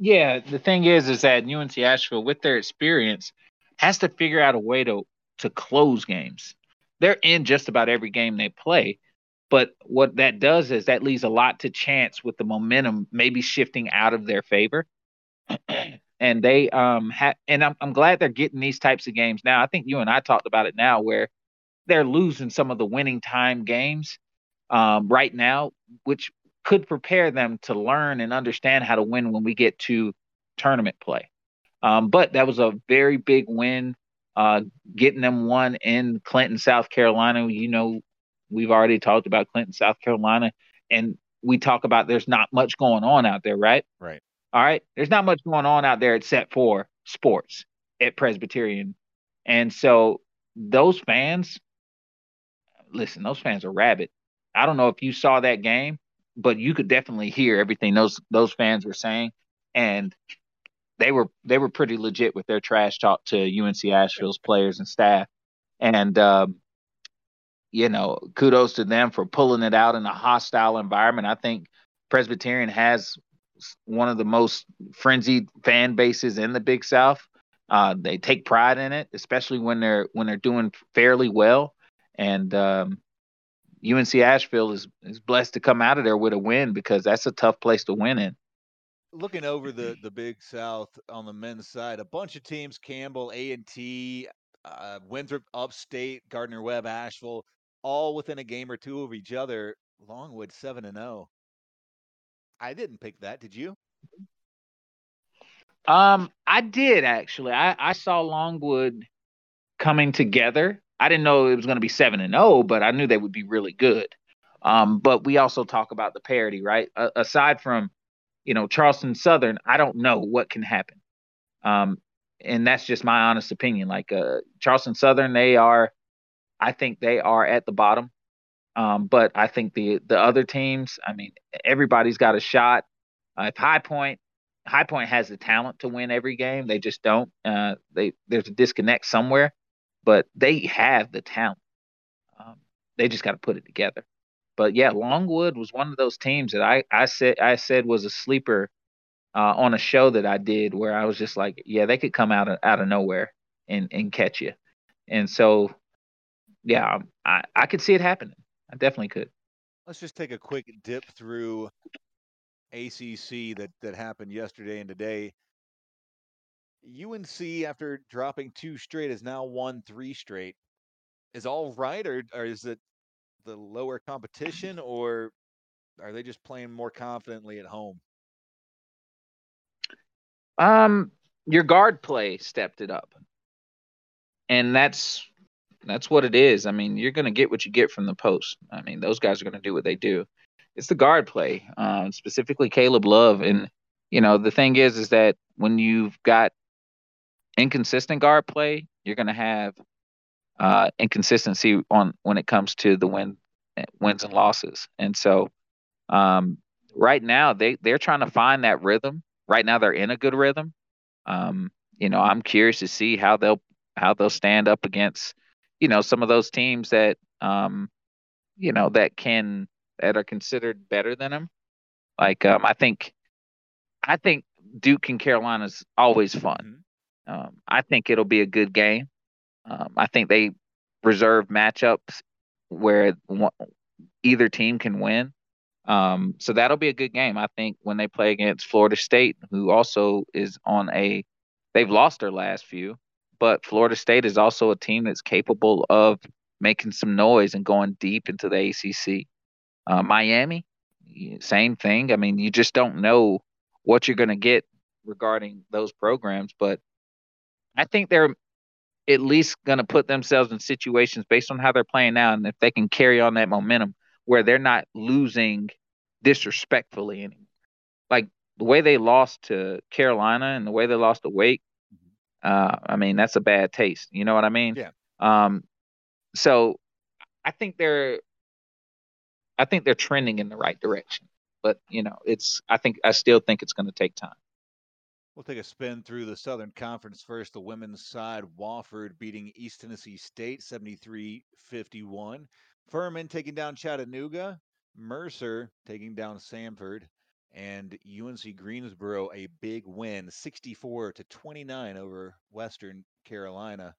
Yeah, 0.00 0.40
the 0.40 0.58
thing 0.58 0.84
is, 0.84 1.08
is 1.10 1.22
that 1.22 1.44
UNC 1.46 1.84
Asheville, 1.84 2.24
with 2.24 2.42
their 2.42 2.56
experience, 2.56 3.32
has 3.78 3.98
to 4.00 4.08
figure 4.08 4.40
out 4.40 4.56
a 4.56 4.60
way 4.60 4.84
to 4.84 5.06
to 5.40 5.50
close 5.50 6.04
games. 6.06 6.54
They're 7.00 7.18
in 7.22 7.44
just 7.46 7.68
about 7.68 7.88
every 7.90 8.10
game 8.10 8.36
they 8.38 8.50
play, 8.50 8.98
but 9.50 9.70
what 9.84 10.16
that 10.16 10.40
does 10.40 10.70
is 10.70 10.86
that 10.86 11.02
leaves 11.02 11.24
a 11.24 11.28
lot 11.30 11.60
to 11.60 11.70
chance 11.70 12.24
with 12.24 12.36
the 12.38 12.44
momentum 12.44 13.08
maybe 13.12 13.42
shifting 13.42 13.90
out 13.90 14.14
of 14.14 14.26
their 14.26 14.42
favor. 14.42 14.86
and 16.20 16.42
they 16.44 16.70
um 16.70 17.10
have, 17.10 17.36
and 17.48 17.64
I'm 17.64 17.76
I'm 17.80 17.94
glad 17.94 18.20
they're 18.20 18.30
getting 18.30 18.60
these 18.60 18.80
types 18.80 19.08
of 19.08 19.14
games 19.14 19.42
now. 19.44 19.62
I 19.62 19.68
think 19.68 19.86
you 19.88 20.00
and 20.00 20.10
I 20.10 20.20
talked 20.20 20.46
about 20.48 20.66
it 20.66 20.76
now, 20.76 21.02
where 21.02 21.28
they're 21.88 22.04
losing 22.04 22.50
some 22.50 22.70
of 22.70 22.78
the 22.78 22.86
winning 22.86 23.20
time 23.20 23.64
games 23.64 24.18
um, 24.70 25.08
right 25.08 25.34
now, 25.34 25.72
which 26.04 26.32
could 26.64 26.86
prepare 26.86 27.30
them 27.30 27.58
to 27.62 27.74
learn 27.74 28.20
and 28.20 28.32
understand 28.32 28.84
how 28.84 28.96
to 28.96 29.02
win 29.02 29.32
when 29.32 29.44
we 29.44 29.54
get 29.54 29.78
to 29.78 30.12
tournament 30.56 30.96
play. 31.02 31.30
Um, 31.82 32.08
but 32.08 32.34
that 32.34 32.46
was 32.46 32.58
a 32.58 32.72
very 32.88 33.16
big 33.16 33.46
win 33.48 33.96
uh, 34.36 34.62
getting 34.94 35.20
them 35.20 35.46
one 35.46 35.76
in 35.76 36.20
Clinton, 36.24 36.58
South 36.58 36.88
Carolina. 36.88 37.48
You 37.48 37.68
know, 37.68 38.00
we've 38.50 38.70
already 38.70 38.98
talked 38.98 39.26
about 39.26 39.48
Clinton, 39.48 39.72
South 39.72 39.98
Carolina, 40.00 40.52
and 40.90 41.18
we 41.42 41.58
talk 41.58 41.84
about 41.84 42.06
there's 42.06 42.28
not 42.28 42.48
much 42.52 42.76
going 42.76 43.04
on 43.04 43.26
out 43.26 43.42
there, 43.42 43.56
right? 43.56 43.84
Right. 43.98 44.20
All 44.52 44.62
right. 44.62 44.82
There's 44.96 45.10
not 45.10 45.24
much 45.24 45.42
going 45.44 45.66
on 45.66 45.84
out 45.84 46.00
there 46.00 46.14
except 46.14 46.52
for 46.52 46.88
sports 47.04 47.64
at 48.00 48.16
Presbyterian. 48.16 48.94
And 49.46 49.72
so 49.72 50.20
those 50.56 50.98
fans, 51.00 51.58
listen, 52.92 53.22
those 53.22 53.38
fans 53.38 53.64
are 53.64 53.72
rabid. 53.72 54.10
I 54.54 54.66
don't 54.66 54.76
know 54.76 54.88
if 54.88 55.02
you 55.02 55.12
saw 55.12 55.40
that 55.40 55.62
game, 55.62 55.98
but 56.40 56.58
you 56.58 56.74
could 56.74 56.88
definitely 56.88 57.30
hear 57.30 57.58
everything 57.58 57.94
those 57.94 58.20
those 58.30 58.52
fans 58.52 58.84
were 58.84 58.94
saying. 58.94 59.32
And 59.74 60.14
they 60.98 61.12
were 61.12 61.28
they 61.44 61.58
were 61.58 61.68
pretty 61.68 61.96
legit 61.96 62.34
with 62.34 62.46
their 62.46 62.60
trash 62.60 62.98
talk 62.98 63.24
to 63.26 63.60
UNC 63.60 63.84
Asheville's 63.84 64.38
players 64.38 64.78
and 64.78 64.88
staff. 64.88 65.28
And 65.80 66.18
um, 66.18 66.56
you 67.72 67.88
know, 67.88 68.18
kudos 68.34 68.74
to 68.74 68.84
them 68.84 69.10
for 69.10 69.26
pulling 69.26 69.62
it 69.62 69.74
out 69.74 69.94
in 69.94 70.04
a 70.04 70.12
hostile 70.12 70.78
environment. 70.78 71.26
I 71.26 71.36
think 71.36 71.66
Presbyterian 72.10 72.68
has 72.68 73.14
one 73.84 74.08
of 74.08 74.18
the 74.18 74.24
most 74.24 74.64
frenzied 74.92 75.48
fan 75.64 75.94
bases 75.94 76.38
in 76.38 76.52
the 76.52 76.60
Big 76.60 76.84
South. 76.84 77.26
Uh, 77.68 77.94
they 77.98 78.18
take 78.18 78.44
pride 78.44 78.78
in 78.78 78.92
it, 78.92 79.08
especially 79.12 79.58
when 79.58 79.80
they're 79.80 80.08
when 80.12 80.26
they're 80.26 80.36
doing 80.36 80.72
fairly 80.94 81.28
well. 81.28 81.74
And 82.16 82.52
um, 82.54 82.98
UNC 83.84 84.14
Asheville 84.14 84.72
is 84.72 84.88
is 85.02 85.20
blessed 85.20 85.54
to 85.54 85.60
come 85.60 85.80
out 85.80 85.98
of 85.98 86.04
there 86.04 86.16
with 86.16 86.32
a 86.32 86.38
win 86.38 86.72
because 86.72 87.04
that's 87.04 87.26
a 87.26 87.32
tough 87.32 87.60
place 87.60 87.84
to 87.84 87.94
win 87.94 88.18
in. 88.18 88.36
Looking 89.12 89.44
over 89.44 89.72
the 89.72 89.96
the 90.02 90.10
Big 90.10 90.42
South 90.42 90.90
on 91.08 91.26
the 91.26 91.32
men's 91.32 91.68
side, 91.68 91.98
a 91.98 92.04
bunch 92.04 92.36
of 92.36 92.42
teams: 92.42 92.78
Campbell, 92.78 93.32
A 93.34 93.52
and 93.52 93.66
T, 93.66 94.28
uh, 94.64 95.00
Winthrop, 95.08 95.44
Upstate, 95.54 96.28
Gardner 96.28 96.62
Webb, 96.62 96.86
Asheville, 96.86 97.44
all 97.82 98.14
within 98.14 98.38
a 98.38 98.44
game 98.44 98.70
or 98.70 98.76
two 98.76 99.02
of 99.02 99.14
each 99.14 99.32
other. 99.32 99.76
Longwood 100.06 100.52
seven 100.52 100.84
and 100.84 100.96
zero. 100.96 101.28
Oh. 101.28 101.28
I 102.60 102.74
didn't 102.74 103.00
pick 103.00 103.18
that. 103.20 103.40
Did 103.40 103.54
you? 103.54 103.76
Um, 105.88 106.30
I 106.46 106.60
did 106.60 107.04
actually. 107.04 107.52
I 107.52 107.74
I 107.78 107.92
saw 107.94 108.20
Longwood 108.20 109.06
coming 109.78 110.12
together. 110.12 110.82
I 111.00 111.08
didn't 111.08 111.24
know 111.24 111.46
it 111.46 111.56
was 111.56 111.66
going 111.66 111.76
to 111.76 111.80
be 111.80 111.88
seven 111.88 112.20
and 112.20 112.34
zero, 112.34 112.62
but 112.62 112.82
I 112.82 112.90
knew 112.92 113.06
they 113.06 113.16
would 113.16 113.32
be 113.32 113.44
really 113.44 113.72
good. 113.72 114.06
Um, 114.62 115.00
but 115.00 115.24
we 115.24 115.38
also 115.38 115.64
talk 115.64 115.90
about 115.90 116.12
the 116.14 116.20
parity, 116.20 116.62
right? 116.62 116.90
A- 116.94 117.10
aside 117.16 117.62
from, 117.62 117.90
you 118.44 118.52
know, 118.54 118.68
Charleston 118.68 119.14
Southern, 119.14 119.58
I 119.64 119.78
don't 119.78 119.96
know 119.96 120.20
what 120.20 120.50
can 120.50 120.62
happen. 120.62 121.00
Um, 121.64 121.96
and 122.42 122.66
that's 122.66 122.84
just 122.84 123.02
my 123.02 123.30
honest 123.30 123.50
opinion. 123.52 123.88
Like 123.88 124.12
uh, 124.12 124.38
Charleston 124.60 124.94
Southern, 124.94 125.32
they 125.32 125.56
are, 125.56 125.92
I 126.60 126.72
think 126.72 127.00
they 127.00 127.18
are 127.20 127.46
at 127.46 127.64
the 127.64 127.72
bottom. 127.72 128.10
Um, 128.76 129.06
but 129.06 129.32
I 129.34 129.48
think 129.48 129.74
the 129.74 130.00
the 130.06 130.18
other 130.18 130.44
teams, 130.44 130.98
I 131.06 131.12
mean, 131.12 131.32
everybody's 131.64 132.18
got 132.18 132.36
a 132.36 132.40
shot. 132.40 132.84
Uh, 133.36 133.44
if 133.44 133.56
High 133.56 133.80
Point, 133.80 134.20
High 134.66 134.84
Point 134.84 135.08
has 135.08 135.28
the 135.28 135.36
talent 135.36 135.80
to 135.80 135.88
win 135.88 136.10
every 136.10 136.36
game, 136.36 136.66
they 136.66 136.78
just 136.78 137.02
don't. 137.02 137.30
Uh, 137.44 137.74
they 137.92 138.12
there's 138.28 138.46
a 138.46 138.52
disconnect 138.52 139.06
somewhere, 139.06 139.52
but 140.04 140.26
they 140.34 140.60
have 140.66 141.12
the 141.12 141.22
talent. 141.22 141.58
Um, 142.38 142.56
they 142.96 143.08
just 143.08 143.22
got 143.22 143.32
to 143.32 143.38
put 143.38 143.56
it 143.56 143.66
together. 143.66 144.04
But 144.56 144.74
yeah, 144.74 144.90
Longwood 144.90 145.56
was 145.56 145.72
one 145.72 145.88
of 145.88 145.96
those 145.96 146.18
teams 146.18 146.52
that 146.52 146.62
I 146.62 146.84
I 146.90 147.06
said 147.06 147.38
I 147.40 147.56
said 147.56 147.86
was 147.86 148.04
a 148.04 148.10
sleeper 148.10 148.70
uh, 149.34 149.54
on 149.56 149.74
a 149.74 149.78
show 149.78 150.10
that 150.10 150.26
I 150.26 150.38
did 150.38 150.74
where 150.74 150.94
I 150.94 151.04
was 151.04 151.16
just 151.16 151.36
like, 151.36 151.62
yeah, 151.64 151.86
they 151.86 151.98
could 151.98 152.12
come 152.12 152.32
out 152.32 152.48
of 152.48 152.58
out 152.62 152.80
of 152.80 152.88
nowhere 152.88 153.32
and 153.68 153.88
and 153.92 154.12
catch 154.12 154.40
you. 154.40 154.52
And 155.08 155.28
so, 155.28 155.74
yeah, 156.64 156.98
I 157.24 157.42
I 157.54 157.66
could 157.66 157.80
see 157.80 157.94
it 157.94 158.00
happening. 158.00 158.36
I 158.70 158.76
definitely 158.76 159.08
could. 159.08 159.30
Let's 159.86 160.00
just 160.00 160.16
take 160.16 160.30
a 160.30 160.38
quick 160.38 160.70
dip 160.84 161.04
through 161.16 161.70
ACC 162.72 163.56
that 163.56 163.70
that 163.82 163.94
happened 163.94 164.32
yesterday 164.32 164.80
and 164.80 164.88
today. 164.88 165.32
UNC, 166.84 167.64
after 167.64 168.00
dropping 168.10 168.52
two 168.54 168.78
straight, 168.78 169.10
has 169.10 169.22
now 169.22 169.44
won 169.44 169.82
three 169.86 170.14
straight. 170.14 170.56
Is 171.34 171.46
all 171.46 171.72
right, 171.74 172.06
or 172.06 172.22
or 172.34 172.44
is 172.44 172.64
it 172.64 172.78
the 173.44 173.56
lower 173.56 173.98
competition, 173.98 174.78
or 174.78 175.30
are 176.02 176.12
they 176.12 176.22
just 176.22 176.42
playing 176.42 176.72
more 176.72 176.90
confidently 176.90 177.58
at 177.58 177.66
home? 177.66 178.00
Um, 180.58 181.12
your 181.46 181.62
guard 181.62 182.02
play 182.02 182.38
stepped 182.38 182.80
it 182.80 182.90
up, 182.90 183.14
and 184.48 184.74
that's 184.74 185.24
that's 185.86 186.10
what 186.10 186.24
it 186.24 186.34
is. 186.34 186.66
I 186.66 186.72
mean, 186.72 186.96
you're 186.96 187.12
going 187.12 187.24
to 187.24 187.30
get 187.30 187.50
what 187.50 187.64
you 187.64 187.72
get 187.72 187.90
from 187.90 188.06
the 188.06 188.14
post. 188.14 188.58
I 188.70 188.82
mean, 188.82 189.00
those 189.00 189.18
guys 189.18 189.40
are 189.40 189.44
going 189.44 189.54
to 189.54 189.60
do 189.60 189.74
what 189.74 189.84
they 189.84 189.96
do. 189.96 190.26
It's 190.76 190.88
the 190.88 190.94
guard 190.94 191.26
play, 191.26 191.66
um, 191.76 192.12
specifically 192.12 192.68
Caleb 192.68 193.04
Love. 193.04 193.40
And, 193.40 193.70
you 194.10 194.20
know, 194.20 194.38
the 194.38 194.50
thing 194.50 194.76
is, 194.76 194.98
is 194.98 195.08
that 195.08 195.36
when 195.56 195.78
you've 195.78 196.18
got 196.22 196.52
inconsistent 197.56 198.20
guard 198.20 198.46
play, 198.46 198.86
you're 199.04 199.16
going 199.16 199.26
to 199.26 199.32
have 199.32 199.74
uh, 200.58 200.90
inconsistency 200.98 201.80
on 201.90 202.14
when 202.22 202.38
it 202.38 202.46
comes 202.46 202.74
to 202.76 202.96
the 202.96 203.06
win, 203.06 203.36
wins 204.00 204.24
and 204.24 204.32
losses. 204.32 204.88
And 204.98 205.16
so, 205.16 205.48
um, 206.08 206.58
right 206.94 207.22
now, 207.22 207.52
they 207.52 207.76
they're 207.80 207.98
trying 207.98 208.20
to 208.20 208.30
find 208.30 208.64
that 208.64 208.82
rhythm. 208.82 209.22
Right 209.48 209.64
now, 209.64 209.78
they're 209.78 209.92
in 209.92 210.10
a 210.10 210.16
good 210.16 210.34
rhythm. 210.34 210.74
Um, 211.26 211.70
you 211.98 212.08
know, 212.08 212.20
I'm 212.20 212.42
curious 212.42 212.80
to 212.80 212.88
see 212.88 213.16
how 213.16 213.36
they'll 213.36 213.60
how 213.96 214.14
they'll 214.14 214.30
stand 214.30 214.68
up 214.68 214.84
against 214.84 215.34
you 215.80 215.88
know 215.88 216.02
some 216.02 216.22
of 216.22 216.28
those 216.28 216.50
teams 216.50 216.90
that 216.90 217.16
um 217.40 217.88
you 218.56 218.72
know 218.72 218.90
that 218.90 219.16
can 219.16 219.66
that 219.98 220.16
are 220.16 220.24
considered 220.24 220.88
better 220.88 221.16
than 221.16 221.30
them 221.30 221.50
like 222.18 222.44
um 222.44 222.64
i 222.64 222.74
think 222.74 223.12
i 224.06 224.16
think 224.16 224.44
duke 224.78 225.08
and 225.08 225.18
Carolina 225.18 225.64
is 225.64 225.82
always 225.98 226.34
fun 226.34 226.58
mm-hmm. 226.62 226.80
Um 227.26 227.56
i 227.68 227.82
think 227.82 228.10
it'll 228.10 228.24
be 228.24 228.40
a 228.40 228.46
good 228.46 228.72
game 228.72 229.08
um 229.68 229.92
i 229.96 230.06
think 230.06 230.28
they 230.28 230.50
reserve 231.02 231.48
matchups 231.48 232.20
where 232.68 233.14
either 234.22 234.48
team 234.48 234.78
can 234.78 235.00
win 235.00 235.32
um 235.86 236.34
so 236.38 236.52
that'll 236.52 236.76
be 236.76 236.88
a 236.88 236.92
good 236.92 237.12
game 237.12 237.36
i 237.36 237.46
think 237.56 237.76
when 237.82 237.96
they 237.96 238.08
play 238.08 238.30
against 238.30 238.66
florida 238.66 238.96
state 238.96 239.36
who 239.50 239.70
also 239.70 240.24
is 240.34 240.58
on 240.64 240.90
a 240.94 241.24
they've 241.74 241.90
lost 241.90 242.20
their 242.20 242.32
last 242.32 242.64
few 242.64 242.96
but 243.40 243.64
Florida 243.64 243.96
State 243.96 244.24
is 244.24 244.38
also 244.38 244.70
a 244.70 244.76
team 244.76 245.04
that's 245.04 245.22
capable 245.22 245.84
of 245.90 246.20
making 246.60 246.92
some 246.92 247.16
noise 247.16 247.54
and 247.54 247.64
going 247.64 247.96
deep 247.98 248.28
into 248.28 248.48
the 248.48 248.68
ACC. 248.68 249.26
Uh, 249.86 250.02
Miami, 250.02 250.64
same 251.40 251.74
thing. 251.74 252.12
I 252.12 252.16
mean, 252.16 252.38
you 252.38 252.50
just 252.50 252.74
don't 252.74 253.00
know 253.00 253.40
what 253.82 254.06
you're 254.06 254.14
going 254.14 254.28
to 254.28 254.36
get 254.36 254.64
regarding 255.06 255.64
those 255.70 255.90
programs, 255.90 256.52
but 256.56 256.80
I 257.76 257.84
think 257.84 258.10
they're 258.10 258.34
at 259.08 259.20
least 259.20 259.56
going 259.64 259.78
to 259.78 259.84
put 259.84 260.06
themselves 260.06 260.52
in 260.52 260.58
situations 260.58 261.24
based 261.28 261.50
on 261.50 261.58
how 261.58 261.72
they're 261.72 261.84
playing 261.84 262.14
now, 262.14 262.32
and 262.32 262.46
if 262.46 262.54
they 262.60 262.70
can 262.70 262.88
carry 262.88 263.20
on 263.20 263.34
that 263.34 263.48
momentum 263.48 263.94
where 264.24 264.42
they're 264.42 264.58
not 264.58 264.84
losing 264.94 265.68
disrespectfully 266.22 267.24
anymore. 267.24 267.46
Like 268.10 268.28
the 268.58 268.64
way 268.64 268.80
they 268.80 268.98
lost 268.98 269.42
to 269.44 269.80
Carolina 269.90 270.46
and 270.46 270.66
the 270.66 270.70
way 270.70 270.86
they 270.86 270.94
lost 270.94 271.22
to 271.22 271.30
Wake, 271.30 271.62
uh, 272.42 272.76
I 272.86 272.96
mean, 272.96 273.16
that's 273.16 273.36
a 273.36 273.40
bad 273.40 273.72
taste. 273.72 274.08
You 274.12 274.24
know 274.24 274.34
what 274.34 274.44
I 274.44 274.48
mean? 274.48 274.76
Yeah. 274.76 274.90
Um, 275.18 275.64
so 276.34 276.78
I 277.44 277.50
think 277.50 277.76
they're, 277.76 278.20
I 279.58 279.64
think 279.64 279.84
they're 279.84 279.94
trending 279.94 280.38
in 280.38 280.48
the 280.48 280.56
right 280.56 280.78
direction. 280.80 281.28
But 281.62 281.78
you 281.88 282.02
know, 282.02 282.16
it's. 282.24 282.62
I 282.68 282.78
think 282.78 282.98
I 283.04 283.10
still 283.10 283.40
think 283.40 283.62
it's 283.62 283.74
going 283.74 283.86
to 283.86 283.92
take 283.92 284.14
time. 284.14 284.30
We'll 285.40 285.56
take 285.56 285.64
a 285.64 285.66
spin 285.66 286.02
through 286.02 286.26
the 286.26 286.36
Southern 286.36 286.70
Conference 286.76 287.22
first. 287.22 287.54
The 287.54 287.60
women's 287.60 288.04
side, 288.04 288.44
Wofford 288.58 289.18
beating 289.18 289.50
East 289.56 289.80
Tennessee 289.80 290.18
State 290.18 290.62
73 290.62 291.42
51. 291.56 292.46
Furman 292.90 293.26
taking 293.26 293.54
down 293.54 293.74
Chattanooga. 293.74 294.60
Mercer 294.98 295.70
taking 295.86 296.14
down 296.14 296.36
Samford 296.36 297.04
and 297.54 297.96
UNC 298.04 298.54
Greensboro 298.54 299.30
a 299.32 299.48
big 299.62 299.84
win, 299.86 300.30
64 300.30 301.12
to 301.14 301.24
29 301.24 301.96
over 301.96 302.34
Western 302.50 303.02
Carolina. 303.24 303.94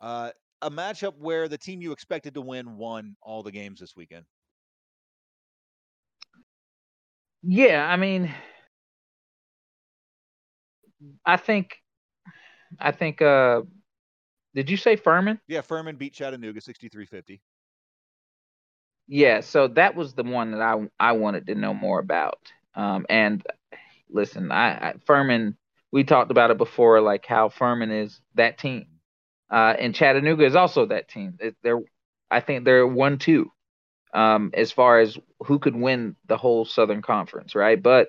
Uh, 0.00 0.32
a 0.60 0.72
matchup 0.72 1.16
where 1.20 1.46
the 1.46 1.56
team 1.56 1.80
you 1.80 1.92
expected 1.92 2.34
to 2.34 2.40
win 2.40 2.76
won 2.76 3.14
all 3.22 3.44
the 3.44 3.52
games 3.52 3.78
this 3.78 3.94
weekend. 3.94 4.24
Yeah, 7.42 7.88
I 7.88 7.96
mean, 7.96 8.34
I 11.24 11.36
think, 11.36 11.76
I 12.78 12.92
think. 12.92 13.22
uh 13.22 13.62
Did 14.54 14.70
you 14.70 14.76
say 14.76 14.96
Furman? 14.96 15.40
Yeah, 15.48 15.60
Furman 15.62 15.96
beat 15.96 16.14
Chattanooga 16.14 16.60
63-50. 16.60 17.40
Yeah, 19.06 19.40
so 19.40 19.68
that 19.68 19.96
was 19.96 20.14
the 20.14 20.22
one 20.22 20.52
that 20.52 20.60
I 20.60 20.88
I 20.98 21.12
wanted 21.12 21.46
to 21.48 21.54
know 21.54 21.74
more 21.74 21.98
about. 21.98 22.38
Um, 22.74 23.06
and 23.08 23.44
listen, 24.10 24.52
I, 24.52 24.90
I 24.90 24.94
Furman, 25.06 25.56
we 25.92 26.04
talked 26.04 26.30
about 26.30 26.50
it 26.50 26.58
before, 26.58 27.00
like 27.00 27.26
how 27.26 27.48
Furman 27.48 27.90
is 27.90 28.20
that 28.34 28.58
team. 28.58 28.86
Uh, 29.50 29.74
and 29.78 29.94
Chattanooga 29.94 30.44
is 30.44 30.56
also 30.56 30.86
that 30.86 31.08
team. 31.08 31.38
They're, 31.62 31.80
I 32.30 32.40
think 32.40 32.64
they're 32.64 32.86
one 32.86 33.18
two, 33.18 33.52
um, 34.14 34.50
as 34.54 34.72
far 34.72 35.00
as 35.00 35.18
who 35.46 35.58
could 35.58 35.76
win 35.76 36.16
the 36.26 36.36
whole 36.36 36.64
Southern 36.64 37.02
Conference, 37.02 37.54
right? 37.54 37.82
But 37.82 38.08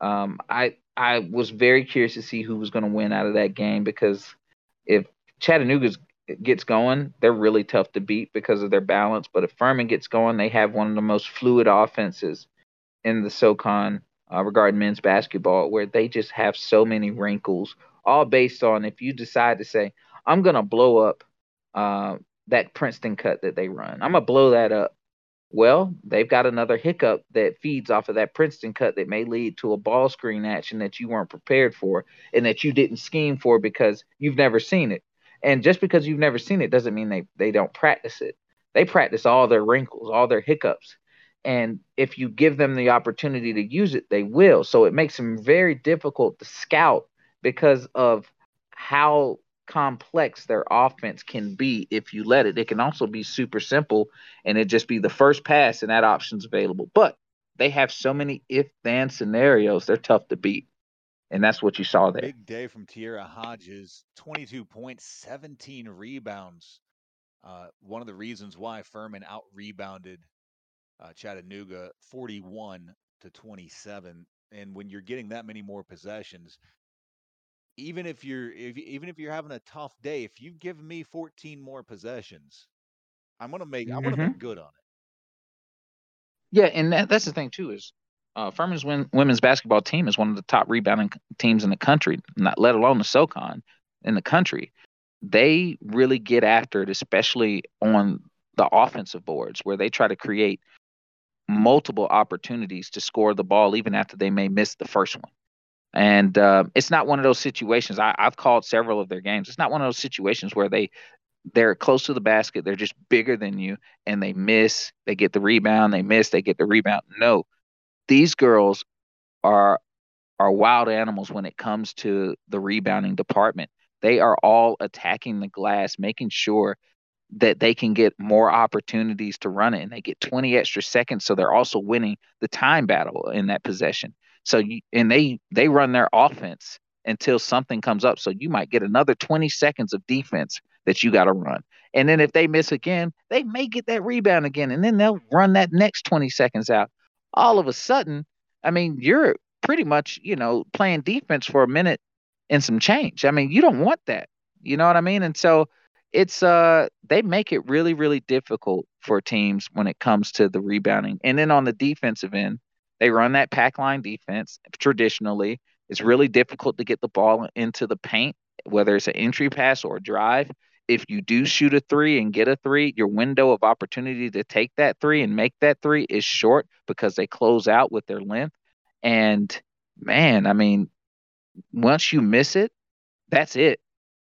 um, 0.00 0.40
I 0.48 0.76
I 0.96 1.20
was 1.20 1.50
very 1.50 1.84
curious 1.84 2.14
to 2.14 2.22
see 2.22 2.42
who 2.42 2.56
was 2.56 2.70
going 2.70 2.84
to 2.84 2.90
win 2.90 3.12
out 3.12 3.26
of 3.26 3.34
that 3.34 3.54
game 3.54 3.84
because 3.84 4.34
if 4.86 5.06
Chattanooga 5.40 5.90
gets 6.42 6.64
going, 6.64 7.14
they're 7.20 7.32
really 7.32 7.64
tough 7.64 7.92
to 7.92 8.00
beat 8.00 8.32
because 8.32 8.62
of 8.62 8.70
their 8.70 8.80
balance. 8.80 9.28
But 9.32 9.44
if 9.44 9.52
Furman 9.52 9.86
gets 9.86 10.06
going, 10.06 10.36
they 10.36 10.48
have 10.50 10.72
one 10.72 10.88
of 10.88 10.94
the 10.94 11.02
most 11.02 11.28
fluid 11.28 11.66
offenses 11.66 12.46
in 13.04 13.22
the 13.22 13.30
SoCon 13.30 14.02
uh, 14.32 14.44
regarding 14.44 14.78
men's 14.78 15.00
basketball, 15.00 15.70
where 15.70 15.86
they 15.86 16.08
just 16.08 16.30
have 16.32 16.56
so 16.56 16.84
many 16.84 17.10
wrinkles, 17.10 17.74
all 18.04 18.24
based 18.24 18.62
on 18.62 18.84
if 18.84 19.00
you 19.00 19.12
decide 19.12 19.58
to 19.58 19.64
say, 19.64 19.92
I'm 20.26 20.42
going 20.42 20.54
to 20.54 20.62
blow 20.62 20.98
up 20.98 21.24
uh, 21.74 22.16
that 22.48 22.74
Princeton 22.74 23.16
cut 23.16 23.42
that 23.42 23.56
they 23.56 23.68
run. 23.68 24.02
I'm 24.02 24.12
going 24.12 24.22
to 24.22 24.26
blow 24.26 24.50
that 24.50 24.72
up. 24.72 24.94
Well, 25.54 25.94
they've 26.02 26.28
got 26.28 26.46
another 26.46 26.78
hiccup 26.78 27.24
that 27.32 27.58
feeds 27.60 27.90
off 27.90 28.08
of 28.08 28.14
that 28.14 28.34
Princeton 28.34 28.72
cut 28.72 28.96
that 28.96 29.06
may 29.06 29.24
lead 29.24 29.58
to 29.58 29.74
a 29.74 29.76
ball 29.76 30.08
screen 30.08 30.46
action 30.46 30.78
that 30.78 30.98
you 30.98 31.08
weren't 31.08 31.28
prepared 31.28 31.74
for 31.74 32.06
and 32.32 32.46
that 32.46 32.64
you 32.64 32.72
didn't 32.72 32.96
scheme 32.96 33.36
for 33.36 33.58
because 33.58 34.02
you've 34.18 34.36
never 34.36 34.58
seen 34.58 34.92
it. 34.92 35.04
And 35.42 35.62
just 35.62 35.80
because 35.80 36.06
you've 36.06 36.18
never 36.18 36.38
seen 36.38 36.62
it 36.62 36.70
doesn't 36.70 36.94
mean 36.94 37.10
they, 37.10 37.26
they 37.36 37.50
don't 37.50 37.72
practice 37.74 38.22
it. 38.22 38.36
They 38.72 38.86
practice 38.86 39.26
all 39.26 39.46
their 39.46 39.62
wrinkles, 39.62 40.08
all 40.10 40.26
their 40.26 40.40
hiccups. 40.40 40.96
And 41.44 41.80
if 41.98 42.16
you 42.16 42.30
give 42.30 42.56
them 42.56 42.74
the 42.74 42.90
opportunity 42.90 43.52
to 43.52 43.62
use 43.62 43.94
it, 43.94 44.08
they 44.08 44.22
will. 44.22 44.64
So 44.64 44.86
it 44.86 44.94
makes 44.94 45.18
them 45.18 45.42
very 45.42 45.74
difficult 45.74 46.38
to 46.38 46.46
scout 46.46 47.08
because 47.42 47.86
of 47.94 48.32
how 48.70 49.38
complex 49.66 50.46
their 50.46 50.64
offense 50.70 51.22
can 51.22 51.54
be 51.54 51.86
if 51.90 52.12
you 52.12 52.24
let 52.24 52.46
it. 52.46 52.58
It 52.58 52.68
can 52.68 52.80
also 52.80 53.06
be 53.06 53.22
super 53.22 53.60
simple 53.60 54.08
and 54.44 54.58
it 54.58 54.66
just 54.66 54.88
be 54.88 54.98
the 54.98 55.08
first 55.08 55.44
pass 55.44 55.82
and 55.82 55.90
that 55.90 56.04
option's 56.04 56.44
available. 56.44 56.90
But 56.94 57.16
they 57.56 57.70
have 57.70 57.92
so 57.92 58.12
many 58.12 58.42
if 58.48 58.68
then 58.82 59.10
scenarios, 59.10 59.86
they're 59.86 59.96
tough 59.96 60.28
to 60.28 60.36
beat. 60.36 60.68
And 61.30 61.42
that's 61.42 61.62
what 61.62 61.78
you 61.78 61.84
saw 61.84 62.10
there. 62.10 62.22
Big 62.22 62.44
day 62.44 62.66
from 62.66 62.84
Tierra 62.84 63.24
Hodges, 63.24 64.04
22 64.16 64.66
points, 64.66 65.06
17 65.06 65.88
rebounds. 65.88 66.80
Uh, 67.42 67.68
one 67.80 68.02
of 68.02 68.06
the 68.06 68.14
reasons 68.14 68.58
why 68.58 68.82
Furman 68.82 69.24
out 69.26 69.44
rebounded 69.54 70.20
uh, 71.00 71.12
Chattanooga 71.14 71.90
41 72.10 72.94
to 73.22 73.30
27. 73.30 74.26
And 74.52 74.74
when 74.74 74.90
you're 74.90 75.00
getting 75.00 75.30
that 75.30 75.46
many 75.46 75.62
more 75.62 75.82
possessions, 75.82 76.58
even 77.76 78.06
if 78.06 78.24
you're 78.24 78.52
if, 78.52 78.76
even 78.76 79.08
if 79.08 79.18
you're 79.18 79.32
having 79.32 79.52
a 79.52 79.60
tough 79.60 79.94
day, 80.02 80.24
if 80.24 80.40
you 80.40 80.52
give 80.52 80.80
me 80.80 81.02
14 81.02 81.60
more 81.60 81.82
possessions, 81.82 82.66
I'm 83.40 83.50
gonna 83.50 83.66
make 83.66 83.88
mm-hmm. 83.88 83.96
I'm 83.96 84.02
gonna 84.04 84.28
make 84.28 84.38
good 84.38 84.58
on 84.58 84.66
it. 84.66 84.82
Yeah, 86.52 86.66
and 86.66 86.92
that, 86.92 87.08
that's 87.08 87.24
the 87.24 87.32
thing 87.32 87.50
too 87.50 87.70
is 87.70 87.92
uh, 88.36 88.50
Furman's 88.50 88.84
win, 88.84 89.08
women's 89.12 89.40
basketball 89.40 89.82
team 89.82 90.08
is 90.08 90.16
one 90.16 90.30
of 90.30 90.36
the 90.36 90.42
top 90.42 90.68
rebounding 90.68 91.10
teams 91.38 91.64
in 91.64 91.70
the 91.70 91.76
country, 91.76 92.18
not 92.36 92.58
let 92.58 92.74
alone 92.74 92.98
the 92.98 93.04
SoCon 93.04 93.62
in 94.04 94.14
the 94.14 94.22
country. 94.22 94.72
They 95.22 95.78
really 95.82 96.18
get 96.18 96.44
after 96.44 96.82
it, 96.82 96.90
especially 96.90 97.64
on 97.80 98.20
the 98.56 98.66
offensive 98.66 99.24
boards, 99.24 99.60
where 99.64 99.76
they 99.76 99.88
try 99.88 100.08
to 100.08 100.16
create 100.16 100.60
multiple 101.48 102.06
opportunities 102.06 102.90
to 102.90 103.00
score 103.00 103.34
the 103.34 103.44
ball, 103.44 103.76
even 103.76 103.94
after 103.94 104.16
they 104.16 104.30
may 104.30 104.48
miss 104.48 104.74
the 104.76 104.88
first 104.88 105.16
one. 105.16 105.30
And 105.94 106.36
uh, 106.38 106.64
it's 106.74 106.90
not 106.90 107.06
one 107.06 107.18
of 107.18 107.22
those 107.22 107.38
situations. 107.38 107.98
I, 107.98 108.14
I've 108.18 108.36
called 108.36 108.64
several 108.64 109.00
of 109.00 109.08
their 109.08 109.20
games. 109.20 109.48
It's 109.48 109.58
not 109.58 109.70
one 109.70 109.82
of 109.82 109.86
those 109.86 109.98
situations 109.98 110.54
where 110.54 110.68
they 110.68 110.90
they're 111.54 111.74
close 111.74 112.04
to 112.04 112.14
the 112.14 112.20
basket, 112.20 112.64
they're 112.64 112.76
just 112.76 112.94
bigger 113.08 113.36
than 113.36 113.58
you, 113.58 113.76
and 114.06 114.22
they 114.22 114.32
miss. 114.32 114.92
They 115.06 115.16
get 115.16 115.32
the 115.32 115.40
rebound, 115.40 115.92
they 115.92 116.02
miss, 116.02 116.28
they 116.28 116.40
get 116.40 116.56
the 116.56 116.66
rebound. 116.66 117.02
No, 117.18 117.46
these 118.08 118.34
girls 118.34 118.84
are 119.44 119.80
are 120.38 120.52
wild 120.52 120.88
animals 120.88 121.30
when 121.30 121.46
it 121.46 121.56
comes 121.56 121.94
to 121.94 122.36
the 122.48 122.60
rebounding 122.60 123.14
department. 123.14 123.70
They 124.02 124.20
are 124.20 124.36
all 124.42 124.76
attacking 124.80 125.40
the 125.40 125.48
glass, 125.48 125.96
making 125.98 126.30
sure 126.30 126.76
that 127.36 127.60
they 127.60 127.74
can 127.74 127.94
get 127.94 128.14
more 128.18 128.50
opportunities 128.52 129.38
to 129.38 129.48
run 129.48 129.74
it 129.74 129.82
and 129.82 129.90
they 129.90 130.00
get 130.00 130.20
20 130.20 130.56
extra 130.56 130.82
seconds 130.82 131.24
so 131.24 131.34
they're 131.34 131.52
also 131.52 131.78
winning 131.78 132.16
the 132.40 132.48
time 132.48 132.86
battle 132.86 133.30
in 133.30 133.46
that 133.46 133.62
possession 133.62 134.14
so 134.44 134.58
you 134.58 134.80
and 134.92 135.10
they 135.10 135.38
they 135.50 135.68
run 135.68 135.92
their 135.92 136.08
offense 136.12 136.78
until 137.04 137.38
something 137.38 137.80
comes 137.80 138.04
up. 138.04 138.18
So 138.18 138.30
you 138.30 138.48
might 138.48 138.70
get 138.70 138.82
another 138.82 139.14
20 139.14 139.48
seconds 139.48 139.92
of 139.92 140.06
defense 140.06 140.60
that 140.86 141.02
you 141.02 141.10
got 141.10 141.24
to 141.24 141.32
run. 141.32 141.62
And 141.94 142.08
then 142.08 142.20
if 142.20 142.32
they 142.32 142.46
miss 142.46 142.72
again, 142.72 143.12
they 143.28 143.42
may 143.42 143.66
get 143.66 143.86
that 143.86 144.04
rebound 144.04 144.46
again. 144.46 144.70
And 144.70 144.82
then 144.82 144.96
they'll 144.96 145.20
run 145.32 145.54
that 145.54 145.72
next 145.72 146.04
20 146.04 146.30
seconds 146.30 146.70
out. 146.70 146.90
All 147.34 147.58
of 147.58 147.66
a 147.66 147.72
sudden, 147.72 148.24
I 148.62 148.70
mean, 148.70 148.98
you're 149.00 149.36
pretty 149.62 149.84
much, 149.84 150.18
you 150.22 150.36
know, 150.36 150.64
playing 150.72 151.02
defense 151.02 151.46
for 151.46 151.62
a 151.62 151.68
minute 151.68 152.00
and 152.48 152.62
some 152.62 152.78
change. 152.78 153.24
I 153.24 153.30
mean, 153.30 153.50
you 153.50 153.60
don't 153.60 153.80
want 153.80 154.00
that. 154.06 154.28
You 154.62 154.76
know 154.76 154.86
what 154.86 154.96
I 154.96 155.00
mean? 155.00 155.22
And 155.22 155.36
so 155.36 155.68
it's 156.12 156.42
uh 156.42 156.88
they 157.08 157.22
make 157.22 157.52
it 157.52 157.68
really, 157.68 157.94
really 157.94 158.20
difficult 158.20 158.86
for 159.00 159.20
teams 159.20 159.68
when 159.72 159.86
it 159.86 159.98
comes 159.98 160.32
to 160.32 160.48
the 160.48 160.60
rebounding. 160.60 161.18
And 161.24 161.38
then 161.38 161.50
on 161.50 161.64
the 161.64 161.72
defensive 161.72 162.34
end, 162.34 162.58
they 163.02 163.10
run 163.10 163.32
that 163.32 163.50
pack 163.50 163.78
line 163.78 164.00
defense 164.00 164.60
traditionally. 164.78 165.60
It's 165.88 166.00
really 166.00 166.28
difficult 166.28 166.78
to 166.78 166.84
get 166.84 167.00
the 167.00 167.08
ball 167.08 167.48
into 167.56 167.88
the 167.88 167.96
paint, 167.96 168.36
whether 168.64 168.94
it's 168.94 169.08
an 169.08 169.16
entry 169.16 169.50
pass 169.50 169.82
or 169.82 169.96
a 169.96 170.00
drive. 170.00 170.48
If 170.86 171.06
you 171.08 171.20
do 171.20 171.44
shoot 171.44 171.74
a 171.74 171.80
three 171.80 172.20
and 172.20 172.32
get 172.32 172.46
a 172.46 172.54
three, 172.54 172.94
your 172.96 173.08
window 173.08 173.50
of 173.50 173.64
opportunity 173.64 174.30
to 174.30 174.44
take 174.44 174.70
that 174.76 175.00
three 175.00 175.22
and 175.22 175.34
make 175.34 175.52
that 175.60 175.78
three 175.82 176.04
is 176.04 176.22
short 176.22 176.68
because 176.86 177.16
they 177.16 177.26
close 177.26 177.66
out 177.66 177.90
with 177.90 178.06
their 178.06 178.20
length. 178.20 178.54
And 179.02 179.60
man, 179.98 180.46
I 180.46 180.52
mean, 180.52 180.88
once 181.72 182.12
you 182.12 182.22
miss 182.22 182.54
it, 182.54 182.70
that's 183.30 183.56
it. 183.56 183.80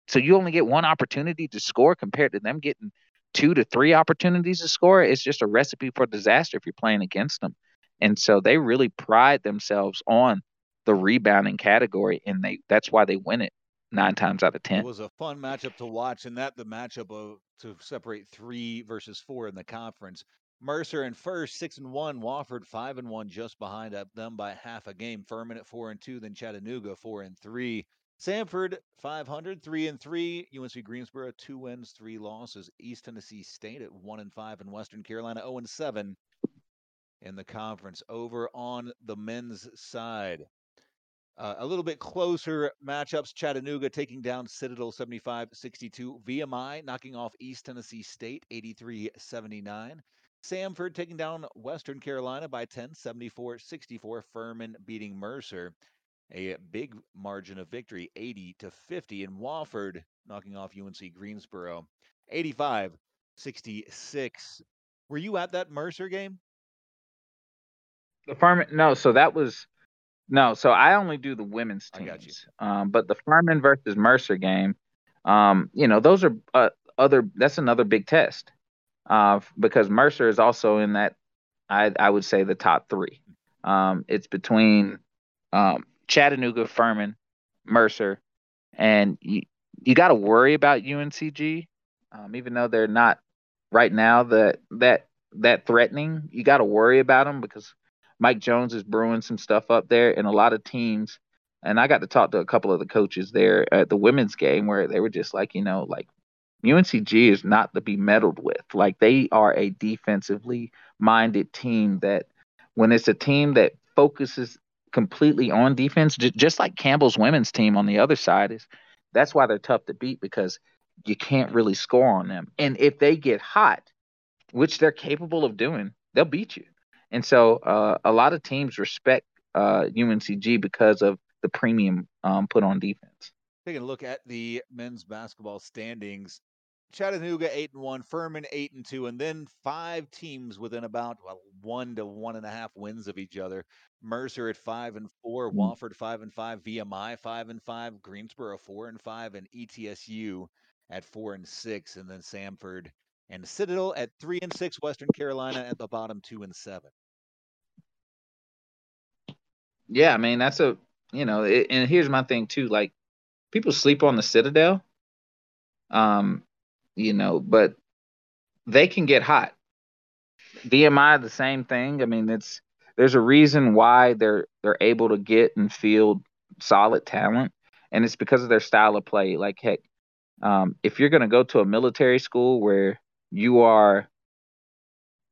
So 0.08 0.18
you 0.18 0.34
only 0.34 0.50
get 0.50 0.66
one 0.66 0.86
opportunity 0.86 1.46
to 1.48 1.60
score 1.60 1.94
compared 1.94 2.32
to 2.32 2.40
them 2.40 2.58
getting 2.58 2.90
two 3.34 3.52
to 3.52 3.64
three 3.64 3.92
opportunities 3.92 4.62
to 4.62 4.68
score. 4.68 5.02
It's 5.02 5.22
just 5.22 5.42
a 5.42 5.46
recipe 5.46 5.90
for 5.94 6.06
disaster 6.06 6.56
if 6.56 6.64
you're 6.64 6.72
playing 6.72 7.02
against 7.02 7.42
them. 7.42 7.54
And 8.02 8.18
so 8.18 8.40
they 8.40 8.58
really 8.58 8.88
pride 8.88 9.42
themselves 9.44 10.02
on 10.06 10.42
the 10.86 10.94
rebounding 10.94 11.56
category, 11.56 12.20
and 12.26 12.42
they 12.42 12.58
that's 12.68 12.90
why 12.90 13.04
they 13.04 13.16
win 13.16 13.40
it 13.40 13.52
nine 13.92 14.16
times 14.16 14.42
out 14.42 14.56
of 14.56 14.62
ten. 14.62 14.80
It 14.80 14.84
was 14.84 14.98
a 14.98 15.08
fun 15.08 15.38
matchup 15.38 15.76
to 15.76 15.86
watch, 15.86 16.24
and 16.24 16.36
that 16.36 16.56
the 16.56 16.66
matchup 16.66 17.10
of 17.12 17.38
to 17.60 17.76
separate 17.80 18.26
three 18.28 18.82
versus 18.82 19.20
four 19.20 19.46
in 19.46 19.54
the 19.54 19.62
conference. 19.62 20.24
Mercer 20.60 21.04
in 21.04 21.14
first, 21.14 21.58
six 21.58 21.78
and 21.78 21.92
one. 21.92 22.20
Wofford 22.20 22.66
five 22.66 22.98
and 22.98 23.08
one, 23.08 23.28
just 23.28 23.58
behind 23.60 23.94
up 23.94 24.08
them 24.14 24.36
by 24.36 24.54
half 24.62 24.88
a 24.88 24.94
game. 24.94 25.24
Furman 25.28 25.56
at 25.56 25.66
four 25.66 25.92
and 25.92 26.00
two, 26.00 26.18
then 26.18 26.34
Chattanooga 26.34 26.96
four 26.96 27.22
and 27.22 27.38
three. 27.38 27.86
Samford 28.20 28.76
500, 29.00 29.62
three 29.62 29.88
and 29.88 30.00
three. 30.00 30.48
UNC 30.56 30.84
Greensboro 30.84 31.32
two 31.36 31.58
wins, 31.58 31.92
three 31.92 32.18
losses. 32.18 32.70
East 32.80 33.04
Tennessee 33.04 33.42
State 33.42 33.82
at 33.82 33.92
one 33.92 34.20
and 34.20 34.32
five, 34.32 34.60
and 34.60 34.70
Western 34.72 35.02
Carolina 35.02 35.40
zero 35.40 35.58
and 35.58 35.68
seven 35.68 36.16
in 37.22 37.36
the 37.36 37.44
conference 37.44 38.02
over 38.08 38.48
on 38.54 38.92
the 39.04 39.16
men's 39.16 39.68
side. 39.74 40.46
Uh, 41.38 41.54
a 41.58 41.66
little 41.66 41.82
bit 41.82 41.98
closer 41.98 42.70
matchups. 42.86 43.32
Chattanooga 43.34 43.88
taking 43.88 44.20
down 44.20 44.46
Citadel 44.46 44.92
75 44.92 45.48
62. 45.52 46.20
VMI 46.26 46.84
knocking 46.84 47.16
off 47.16 47.34
East 47.40 47.64
Tennessee 47.64 48.02
State 48.02 48.44
83 48.50 49.10
79. 49.16 50.02
Samford 50.44 50.94
taking 50.94 51.16
down 51.16 51.46
Western 51.54 52.00
Carolina 52.00 52.48
by 52.48 52.64
10 52.64 52.94
74 52.94 53.58
64. 53.58 54.22
Furman 54.32 54.76
beating 54.84 55.16
Mercer. 55.16 55.72
A 56.34 56.56
big 56.70 56.94
margin 57.14 57.58
of 57.58 57.68
victory 57.68 58.10
80 58.14 58.56
to 58.58 58.70
50. 58.70 59.24
And 59.24 59.40
Wofford 59.40 60.02
knocking 60.26 60.56
off 60.56 60.76
UNC 60.78 61.14
Greensboro 61.14 61.86
85 62.28 62.96
66. 63.36 64.62
Were 65.08 65.18
you 65.18 65.38
at 65.38 65.52
that 65.52 65.70
Mercer 65.70 66.08
game? 66.08 66.38
The 68.26 68.34
Furman, 68.34 68.68
no. 68.72 68.94
So 68.94 69.12
that 69.12 69.34
was 69.34 69.66
no. 70.28 70.54
So 70.54 70.70
I 70.70 70.94
only 70.96 71.16
do 71.18 71.34
the 71.34 71.44
women's 71.44 71.90
teams. 71.90 72.46
Um, 72.58 72.90
but 72.90 73.08
the 73.08 73.16
Furman 73.26 73.60
versus 73.60 73.96
Mercer 73.96 74.36
game, 74.36 74.76
um, 75.24 75.70
you 75.72 75.88
know, 75.88 76.00
those 76.00 76.24
are 76.24 76.36
uh, 76.54 76.70
other. 76.98 77.28
That's 77.34 77.58
another 77.58 77.84
big 77.84 78.06
test, 78.06 78.52
uh, 79.08 79.40
because 79.58 79.90
Mercer 79.90 80.28
is 80.28 80.38
also 80.38 80.78
in 80.78 80.94
that. 80.94 81.16
I 81.68 81.92
I 81.98 82.10
would 82.10 82.24
say 82.24 82.44
the 82.44 82.54
top 82.54 82.88
three. 82.88 83.20
Um, 83.64 84.04
it's 84.08 84.26
between 84.26 84.98
um, 85.52 85.84
Chattanooga, 86.08 86.66
Furman, 86.66 87.16
Mercer, 87.64 88.20
and 88.74 89.18
you 89.20 89.42
you 89.82 89.94
got 89.94 90.08
to 90.08 90.14
worry 90.14 90.54
about 90.54 90.82
UNCG, 90.82 91.66
um, 92.12 92.36
even 92.36 92.54
though 92.54 92.68
they're 92.68 92.86
not 92.88 93.18
right 93.72 93.92
now 93.92 94.24
that 94.24 94.60
that 94.72 95.08
that 95.32 95.66
threatening. 95.66 96.28
You 96.30 96.44
got 96.44 96.58
to 96.58 96.64
worry 96.64 97.00
about 97.00 97.26
them 97.26 97.40
because 97.40 97.74
Mike 98.22 98.38
Jones 98.38 98.72
is 98.72 98.84
brewing 98.84 99.20
some 99.20 99.36
stuff 99.36 99.68
up 99.68 99.88
there, 99.88 100.16
and 100.16 100.28
a 100.28 100.30
lot 100.30 100.52
of 100.52 100.62
teams. 100.62 101.18
And 101.64 101.80
I 101.80 101.88
got 101.88 102.02
to 102.02 102.06
talk 102.06 102.30
to 102.30 102.38
a 102.38 102.44
couple 102.44 102.70
of 102.70 102.78
the 102.78 102.86
coaches 102.86 103.32
there 103.32 103.72
at 103.74 103.88
the 103.88 103.96
women's 103.96 104.36
game 104.36 104.68
where 104.68 104.86
they 104.86 105.00
were 105.00 105.08
just 105.08 105.34
like, 105.34 105.56
you 105.56 105.62
know, 105.62 105.86
like 105.88 106.06
UNCG 106.64 107.32
is 107.32 107.42
not 107.42 107.74
to 107.74 107.80
be 107.80 107.96
meddled 107.96 108.38
with. 108.40 108.62
Like 108.74 109.00
they 109.00 109.28
are 109.32 109.52
a 109.56 109.70
defensively 109.70 110.70
minded 111.00 111.52
team 111.52 111.98
that 112.02 112.26
when 112.74 112.92
it's 112.92 113.08
a 113.08 113.14
team 113.14 113.54
that 113.54 113.72
focuses 113.96 114.56
completely 114.92 115.50
on 115.50 115.74
defense, 115.74 116.16
just 116.16 116.60
like 116.60 116.76
Campbell's 116.76 117.18
women's 117.18 117.50
team 117.50 117.76
on 117.76 117.86
the 117.86 117.98
other 117.98 118.16
side 118.16 118.52
is, 118.52 118.68
that's 119.12 119.34
why 119.34 119.48
they're 119.48 119.58
tough 119.58 119.84
to 119.86 119.94
beat 119.94 120.20
because 120.20 120.60
you 121.06 121.16
can't 121.16 121.52
really 121.52 121.74
score 121.74 122.08
on 122.08 122.28
them. 122.28 122.52
And 122.56 122.78
if 122.78 123.00
they 123.00 123.16
get 123.16 123.40
hot, 123.40 123.82
which 124.52 124.78
they're 124.78 124.92
capable 124.92 125.44
of 125.44 125.56
doing, 125.56 125.92
they'll 126.14 126.24
beat 126.24 126.56
you. 126.56 126.64
And 127.12 127.24
so 127.24 127.56
uh, 127.56 127.98
a 128.04 128.10
lot 128.10 128.32
of 128.32 128.42
teams 128.42 128.78
respect 128.78 129.26
uh, 129.54 129.84
UNCG 129.94 130.60
because 130.60 131.02
of 131.02 131.18
the 131.42 131.48
premium 131.50 132.08
um, 132.24 132.48
put 132.48 132.64
on 132.64 132.80
defense. 132.80 133.32
Taking 133.66 133.82
a 133.82 133.84
look 133.84 134.02
at 134.02 134.20
the 134.26 134.62
men's 134.72 135.04
basketball 135.04 135.60
standings, 135.60 136.40
Chattanooga 136.92 137.56
eight 137.56 137.72
and 137.72 137.82
one, 137.82 138.02
Furman 138.02 138.46
eight 138.50 138.72
and 138.72 138.84
two, 138.84 139.06
and 139.06 139.18
then 139.18 139.46
five 139.62 140.10
teams 140.10 140.58
within 140.58 140.84
about 140.84 141.18
well, 141.24 141.40
one 141.60 141.96
to 141.96 142.04
one 142.04 142.36
and 142.36 142.46
a 142.46 142.50
half 142.50 142.70
wins 142.74 143.08
of 143.08 143.18
each 143.18 143.36
other. 143.38 143.64
Mercer 144.02 144.48
at 144.48 144.56
five 144.56 144.96
and 144.96 145.08
four, 145.22 145.50
mm-hmm. 145.50 145.60
Wofford 145.60 145.94
five 145.94 146.22
and 146.22 146.32
five, 146.32 146.62
VMI 146.62 147.18
five 147.18 147.50
and 147.50 147.62
five, 147.62 148.02
Greensboro 148.02 148.58
four 148.58 148.88
and 148.88 149.00
five, 149.00 149.34
and 149.34 149.48
ETSU 149.54 150.46
at 150.90 151.04
four 151.04 151.34
and 151.34 151.46
six, 151.46 151.96
and 151.96 152.10
then 152.10 152.20
Samford 152.20 152.88
and 153.30 153.46
Citadel 153.46 153.94
at 153.96 154.10
three 154.20 154.38
and 154.42 154.52
six, 154.52 154.76
Western 154.82 155.08
Carolina 155.14 155.60
at 155.60 155.78
the 155.78 155.88
bottom 155.88 156.20
two 156.20 156.42
and 156.42 156.54
seven. 156.54 156.90
Yeah, 159.92 160.14
I 160.14 160.16
mean 160.16 160.38
that's 160.38 160.60
a 160.60 160.76
you 161.12 161.26
know, 161.26 161.44
it, 161.44 161.66
and 161.70 161.88
here's 161.88 162.08
my 162.08 162.22
thing 162.22 162.46
too. 162.46 162.68
Like 162.68 162.92
people 163.52 163.72
sleep 163.72 164.02
on 164.02 164.16
the 164.16 164.22
Citadel, 164.22 164.82
um, 165.90 166.42
you 166.96 167.12
know, 167.12 167.40
but 167.40 167.74
they 168.66 168.88
can 168.88 169.06
get 169.06 169.22
hot. 169.22 169.54
VMI 170.64 171.18
the 171.18 171.30
same 171.30 171.64
thing. 171.64 172.02
I 172.02 172.06
mean, 172.06 172.28
it's 172.28 172.60
there's 172.96 173.14
a 173.14 173.20
reason 173.20 173.74
why 173.74 174.14
they're 174.14 174.46
they're 174.62 174.78
able 174.80 175.10
to 175.10 175.18
get 175.18 175.56
and 175.56 175.72
field 175.72 176.22
solid 176.60 177.06
talent, 177.06 177.52
and 177.92 178.04
it's 178.04 178.16
because 178.16 178.42
of 178.42 178.48
their 178.48 178.60
style 178.60 178.96
of 178.96 179.04
play. 179.04 179.36
Like 179.36 179.58
heck, 179.60 179.80
um, 180.42 180.76
if 180.82 181.00
you're 181.00 181.10
going 181.10 181.22
to 181.22 181.28
go 181.28 181.44
to 181.44 181.60
a 181.60 181.66
military 181.66 182.18
school 182.18 182.60
where 182.60 183.00
you 183.32 183.60
are 183.60 184.08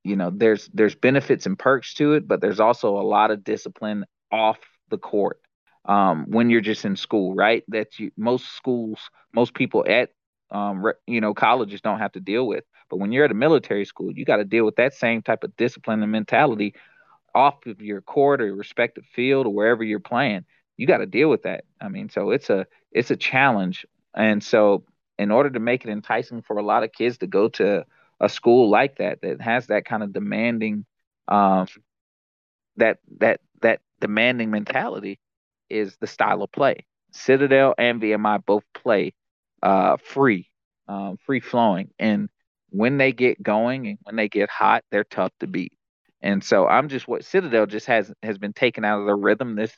you 0.04 0.16
know 0.16 0.30
there's 0.34 0.68
there's 0.72 0.94
benefits 0.94 1.46
and 1.46 1.58
perks 1.58 1.94
to 1.94 2.14
it 2.14 2.26
but 2.26 2.40
there's 2.40 2.60
also 2.60 2.98
a 2.98 3.02
lot 3.02 3.30
of 3.30 3.44
discipline 3.44 4.04
off 4.32 4.58
the 4.90 4.98
court 4.98 5.40
um, 5.86 6.26
when 6.28 6.50
you're 6.50 6.60
just 6.60 6.84
in 6.84 6.96
school 6.96 7.34
right? 7.34 7.64
That 7.68 7.98
you 7.98 8.10
most 8.16 8.46
schools 8.54 8.98
most 9.34 9.54
people 9.54 9.84
at 9.88 10.10
um, 10.50 10.84
re, 10.84 10.92
you 11.06 11.20
know 11.20 11.34
colleges 11.34 11.80
don't 11.80 11.98
have 11.98 12.12
to 12.12 12.20
deal 12.20 12.46
with. 12.46 12.64
But 12.88 12.98
when 12.98 13.12
you're 13.12 13.24
at 13.24 13.30
a 13.30 13.34
military 13.34 13.84
school 13.84 14.12
you 14.12 14.24
got 14.24 14.36
to 14.36 14.44
deal 14.44 14.64
with 14.64 14.76
that 14.76 14.94
same 14.94 15.22
type 15.22 15.44
of 15.44 15.56
discipline 15.56 16.02
and 16.02 16.12
mentality 16.12 16.74
off 17.34 17.64
of 17.66 17.80
your 17.80 18.00
court 18.00 18.40
or 18.40 18.46
your 18.46 18.56
respective 18.56 19.04
field 19.06 19.46
or 19.46 19.54
wherever 19.54 19.84
you're 19.84 20.00
playing. 20.00 20.44
You 20.76 20.86
got 20.86 20.98
to 20.98 21.06
deal 21.06 21.28
with 21.30 21.42
that. 21.42 21.64
I 21.80 21.88
mean 21.88 22.08
so 22.08 22.30
it's 22.30 22.50
a 22.50 22.66
it's 22.92 23.10
a 23.10 23.16
challenge. 23.16 23.86
And 24.14 24.42
so 24.42 24.84
in 25.18 25.30
order 25.30 25.50
to 25.50 25.60
make 25.60 25.84
it 25.84 25.90
enticing 25.90 26.42
for 26.42 26.56
a 26.58 26.62
lot 26.64 26.82
of 26.82 26.92
kids 26.92 27.18
to 27.18 27.26
go 27.26 27.48
to 27.50 27.84
a 28.20 28.28
school 28.28 28.70
like 28.70 28.96
that 28.98 29.20
that 29.22 29.40
has 29.40 29.66
that 29.68 29.84
kind 29.84 30.02
of 30.02 30.12
demanding 30.12 30.84
um, 31.28 31.66
that 32.76 32.98
that 33.18 33.40
that 33.40 33.40
demanding 34.00 34.50
mentality 34.50 35.20
is 35.68 35.96
the 36.00 36.06
style 36.06 36.42
of 36.42 36.52
play. 36.52 36.86
Citadel 37.12 37.74
and 37.78 38.00
VMI 38.00 38.44
both 38.44 38.64
play 38.74 39.14
uh, 39.62 39.96
free, 39.96 40.50
um, 40.88 41.16
free 41.24 41.40
flowing, 41.40 41.90
and 41.98 42.28
when 42.70 42.98
they 42.98 43.12
get 43.12 43.42
going 43.42 43.88
and 43.88 43.98
when 44.02 44.16
they 44.16 44.28
get 44.28 44.48
hot, 44.48 44.84
they're 44.90 45.04
tough 45.04 45.32
to 45.40 45.46
beat. 45.46 45.72
And 46.22 46.42
so 46.42 46.66
I'm 46.66 46.88
just 46.88 47.08
what 47.08 47.24
Citadel 47.24 47.66
just 47.66 47.86
has 47.86 48.12
has 48.22 48.38
been 48.38 48.52
taken 48.52 48.84
out 48.84 49.00
of 49.00 49.06
the 49.06 49.14
rhythm 49.14 49.56
this 49.56 49.72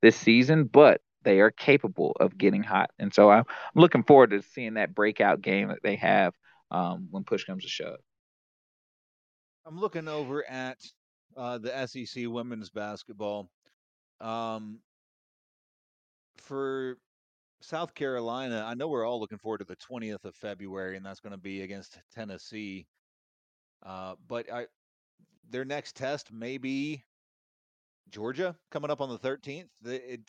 this 0.00 0.16
season, 0.16 0.64
but 0.64 1.00
they 1.24 1.40
are 1.40 1.50
capable 1.50 2.16
of 2.20 2.38
getting 2.38 2.62
hot. 2.62 2.90
And 2.98 3.12
so 3.12 3.30
I'm 3.30 3.44
looking 3.74 4.04
forward 4.04 4.30
to 4.30 4.42
seeing 4.42 4.74
that 4.74 4.94
breakout 4.94 5.42
game 5.42 5.68
that 5.68 5.82
they 5.82 5.96
have 5.96 6.32
um, 6.70 7.08
when 7.10 7.24
push 7.24 7.44
comes 7.44 7.64
to 7.64 7.68
shove. 7.68 7.98
I'm 9.66 9.78
looking 9.78 10.08
over 10.08 10.48
at 10.48 10.78
uh, 11.36 11.58
the 11.58 11.86
SEC 11.86 12.24
women's 12.28 12.70
basketball. 12.70 13.50
Um, 14.20 14.80
for 16.38 16.98
South 17.60 17.94
Carolina, 17.94 18.64
I 18.66 18.74
know 18.74 18.88
we're 18.88 19.06
all 19.06 19.20
looking 19.20 19.38
forward 19.38 19.58
to 19.58 19.64
the 19.64 19.76
20th 19.76 20.24
of 20.24 20.34
February, 20.34 20.96
and 20.96 21.04
that's 21.04 21.20
going 21.20 21.32
to 21.32 21.38
be 21.38 21.62
against 21.62 21.98
Tennessee. 22.14 22.86
Uh, 23.84 24.14
but 24.26 24.52
I, 24.52 24.66
their 25.50 25.64
next 25.64 25.96
test 25.96 26.32
may 26.32 26.58
be 26.58 27.04
Georgia 28.10 28.56
coming 28.70 28.90
up 28.90 29.00
on 29.00 29.08
the 29.08 29.18
13th. 29.18 29.68
It, 29.84 30.20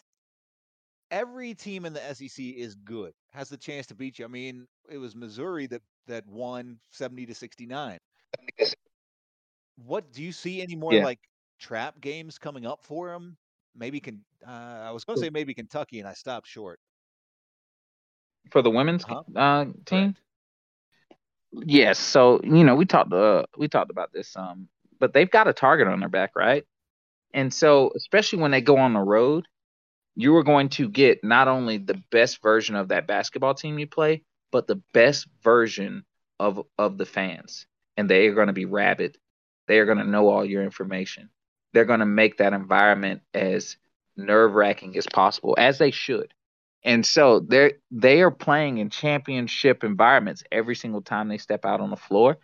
every 1.12 1.54
team 1.54 1.86
in 1.86 1.94
the 1.94 2.14
SEC 2.14 2.44
is 2.44 2.76
good, 2.76 3.14
has 3.32 3.50
the 3.50 3.58
chance 3.58 3.88
to 3.88 3.96
beat 3.96 4.20
you. 4.20 4.26
I 4.26 4.28
mean, 4.28 4.68
it 4.90 4.98
was 4.98 5.16
Missouri 5.16 5.68
that 5.68 5.82
that 6.08 6.28
won 6.28 6.80
70 6.92 7.28
to 7.28 7.36
69. 7.36 8.00
What 9.86 10.12
do 10.12 10.24
you 10.24 10.32
see 10.32 10.62
any 10.62 10.76
more 10.76 10.94
yeah. 10.94 11.06
like 11.06 11.20
trap 11.60 12.02
games 12.02 12.38
coming 12.38 12.66
up 12.66 12.84
for 12.84 13.10
them? 13.10 13.38
Maybe 13.76 14.00
can 14.00 14.22
uh, 14.48 14.52
I 14.52 14.92
was 14.92 15.04
going 15.04 15.18
to 15.18 15.24
say 15.24 15.30
maybe 15.30 15.54
Kentucky, 15.54 16.00
and 16.00 16.08
I 16.08 16.14
stopped 16.14 16.48
short. 16.48 16.80
For 18.52 18.62
the 18.62 18.70
women's 18.70 19.04
uh-huh. 19.06 19.24
uh, 19.36 19.66
team. 19.86 20.16
Correct. 20.16 20.18
Yes, 21.52 21.98
so 21.98 22.40
you 22.44 22.64
know 22.64 22.76
we 22.76 22.86
talked 22.86 23.12
uh, 23.12 23.46
we 23.58 23.68
talked 23.68 23.90
about 23.90 24.14
this 24.14 24.36
um, 24.36 24.68
but 25.00 25.14
they've 25.14 25.30
got 25.30 25.48
a 25.48 25.54
target 25.54 25.88
on 25.88 26.00
their 26.00 26.10
back, 26.10 26.32
right? 26.36 26.66
And 27.34 27.54
so 27.54 27.92
especially 27.96 28.40
when 28.40 28.52
they 28.52 28.62
go 28.62 28.78
on 28.78 28.94
the 28.94 29.00
road, 29.00 29.48
you 30.16 30.36
are 30.36 30.44
going 30.44 30.70
to 30.70 30.90
get 30.90 31.24
not 31.24 31.48
only 31.48 31.78
the 31.78 32.02
best 32.12 32.42
version 32.42 32.76
of 32.76 32.90
that 32.90 33.08
basketball 33.08 33.54
team 33.54 33.80
you 33.80 33.88
play, 33.88 34.24
but 34.52 34.68
the 34.68 34.82
best 34.94 35.28
version 35.44 36.04
of 36.40 36.66
of 36.78 36.98
the 36.98 37.06
fans. 37.06 37.66
And 37.98 38.10
they 38.10 38.28
are 38.28 38.34
going 38.34 38.48
to 38.48 38.54
be 38.54 38.66
rabid. 38.66 39.18
They 39.68 39.80
are 39.80 39.86
going 39.86 39.98
to 40.00 40.04
know 40.04 40.30
all 40.30 40.46
your 40.46 40.64
information. 40.64 41.30
They're 41.74 41.86
going 41.86 42.00
to 42.00 42.06
make 42.06 42.38
that 42.38 42.54
environment 42.54 43.22
as 43.34 43.78
nerve 44.18 44.54
wracking 44.54 44.98
as 44.98 45.08
possible, 45.08 45.56
as 45.58 45.78
they 45.78 45.92
should. 45.92 46.34
And 46.84 47.06
so 47.06 47.42
they're 47.42 47.74
they 47.92 48.22
are 48.22 48.32
playing 48.32 48.78
in 48.78 48.90
championship 48.90 49.84
environments 49.84 50.44
every 50.52 50.76
single 50.76 51.02
time 51.02 51.28
they 51.28 51.38
step 51.38 51.66
out 51.66 51.82
on 51.82 51.90
the 51.90 51.98
floor. 51.98 52.38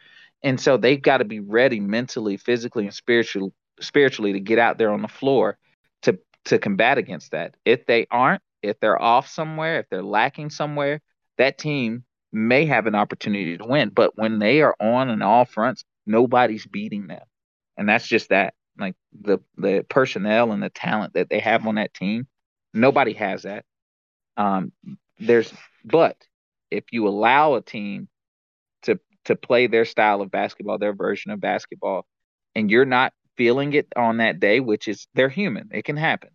And 0.44 0.60
so 0.60 0.78
they've 0.78 1.02
got 1.02 1.18
to 1.18 1.26
be 1.26 1.40
ready 1.40 1.80
mentally, 1.80 2.38
physically, 2.38 2.84
and 2.86 2.94
spiritually 2.94 3.52
spiritually 3.80 4.34
to 4.34 4.40
get 4.40 4.60
out 4.60 4.78
there 4.78 4.92
on 4.92 5.02
the 5.02 5.08
floor 5.08 5.58
to 6.04 6.20
to 6.46 6.60
combat 6.60 6.98
against 6.98 7.32
that. 7.32 7.56
If 7.66 7.86
they 7.86 8.08
aren't, 8.12 8.42
if 8.62 8.80
they're 8.80 9.02
off 9.02 9.28
somewhere, 9.28 9.80
if 9.80 9.90
they're 9.90 10.04
lacking 10.04 10.50
somewhere, 10.50 11.02
that 11.38 11.58
team 11.58 12.04
may 12.32 12.66
have 12.66 12.88
an 12.88 12.96
opportunity 12.96 13.58
to 13.58 13.66
win. 13.66 13.90
But 13.90 14.18
when 14.18 14.40
they 14.40 14.62
are 14.62 14.76
on 14.80 15.10
and 15.10 15.24
all 15.24 15.46
fronts, 15.46 15.86
nobody's 16.06 16.66
beating 16.66 17.08
them. 17.08 17.24
And 17.78 17.88
that's 17.88 18.08
just 18.08 18.30
that. 18.30 18.54
Like 18.78 18.96
the 19.14 19.40
the 19.58 19.86
personnel 19.90 20.52
and 20.52 20.62
the 20.62 20.70
talent 20.70 21.14
that 21.14 21.30
they 21.30 21.40
have 21.40 21.66
on 21.68 21.76
that 21.76 21.94
team, 21.94 22.28
nobody 22.74 23.14
has 23.14 23.44
that. 23.44 23.66
Um, 24.38 24.72
there's 25.20 25.54
but 25.84 26.18
if 26.72 26.86
you 26.92 27.08
allow 27.08 27.56
a 27.56 27.62
team 27.62 28.08
to 28.84 29.00
to 29.26 29.36
play 29.36 29.68
their 29.68 29.86
style 29.86 30.22
of 30.22 30.32
basketball, 30.32 30.78
their 30.78 30.94
version 30.94 31.32
of 31.32 31.40
basketball, 31.40 32.06
and 32.56 32.70
you're 32.70 32.86
not 32.86 33.14
feeling 33.38 33.74
it 33.74 33.88
on 33.96 34.18
that 34.18 34.40
day, 34.40 34.60
which 34.60 34.88
is 34.88 35.08
they're 35.14 35.30
human, 35.30 35.70
it 35.72 35.84
can 35.86 35.98
happen. 35.98 36.30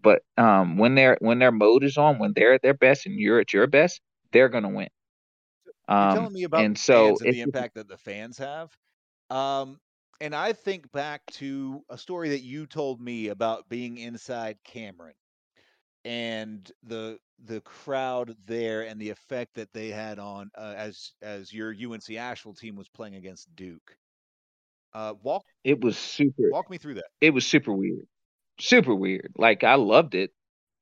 But 0.00 0.22
um, 0.36 0.78
when 0.78 0.94
their 0.94 1.16
when 1.20 1.38
their 1.38 1.52
mode 1.52 1.84
is 1.84 1.96
on, 1.96 2.18
when 2.18 2.32
they're 2.34 2.54
at 2.54 2.62
their 2.62 2.74
best 2.74 3.06
and 3.06 3.18
you're 3.18 3.40
at 3.40 3.52
your 3.52 3.66
best, 3.66 4.00
they're 4.32 4.48
gonna 4.48 4.68
win. 4.68 4.88
Um, 5.88 6.16
telling 6.16 6.32
me 6.32 6.44
about 6.44 6.60
and 6.60 6.78
so 6.78 7.18
and 7.24 7.34
the 7.34 7.40
impact 7.40 7.74
that 7.74 7.88
the 7.88 7.96
fans 7.96 8.38
have. 8.38 8.76
Um, 9.30 9.80
and 10.20 10.34
I 10.34 10.52
think 10.52 10.90
back 10.92 11.22
to 11.32 11.82
a 11.88 11.98
story 11.98 12.30
that 12.30 12.42
you 12.42 12.66
told 12.66 13.00
me 13.00 13.28
about 13.28 13.68
being 13.68 13.98
inside 13.98 14.58
Cameron 14.64 15.14
and 16.04 16.70
the 16.84 17.18
the 17.44 17.60
crowd 17.62 18.34
there 18.46 18.82
and 18.82 19.00
the 19.00 19.10
effect 19.10 19.54
that 19.56 19.72
they 19.72 19.88
had 19.88 20.18
on 20.18 20.50
uh, 20.56 20.74
as 20.76 21.12
as 21.20 21.52
your 21.52 21.70
UNC 21.74 22.10
Asheville 22.10 22.54
team 22.54 22.76
was 22.76 22.88
playing 22.88 23.16
against 23.16 23.54
Duke. 23.56 23.96
Uh, 24.94 25.14
walk. 25.22 25.44
It 25.64 25.82
was 25.82 25.98
super. 25.98 26.50
Walk 26.50 26.70
me 26.70 26.78
through 26.78 26.94
that. 26.94 27.06
It 27.20 27.30
was 27.30 27.44
super 27.46 27.72
weird, 27.72 28.06
super 28.58 28.94
weird. 28.94 29.32
Like 29.36 29.64
I 29.64 29.74
loved 29.74 30.14
it, 30.14 30.30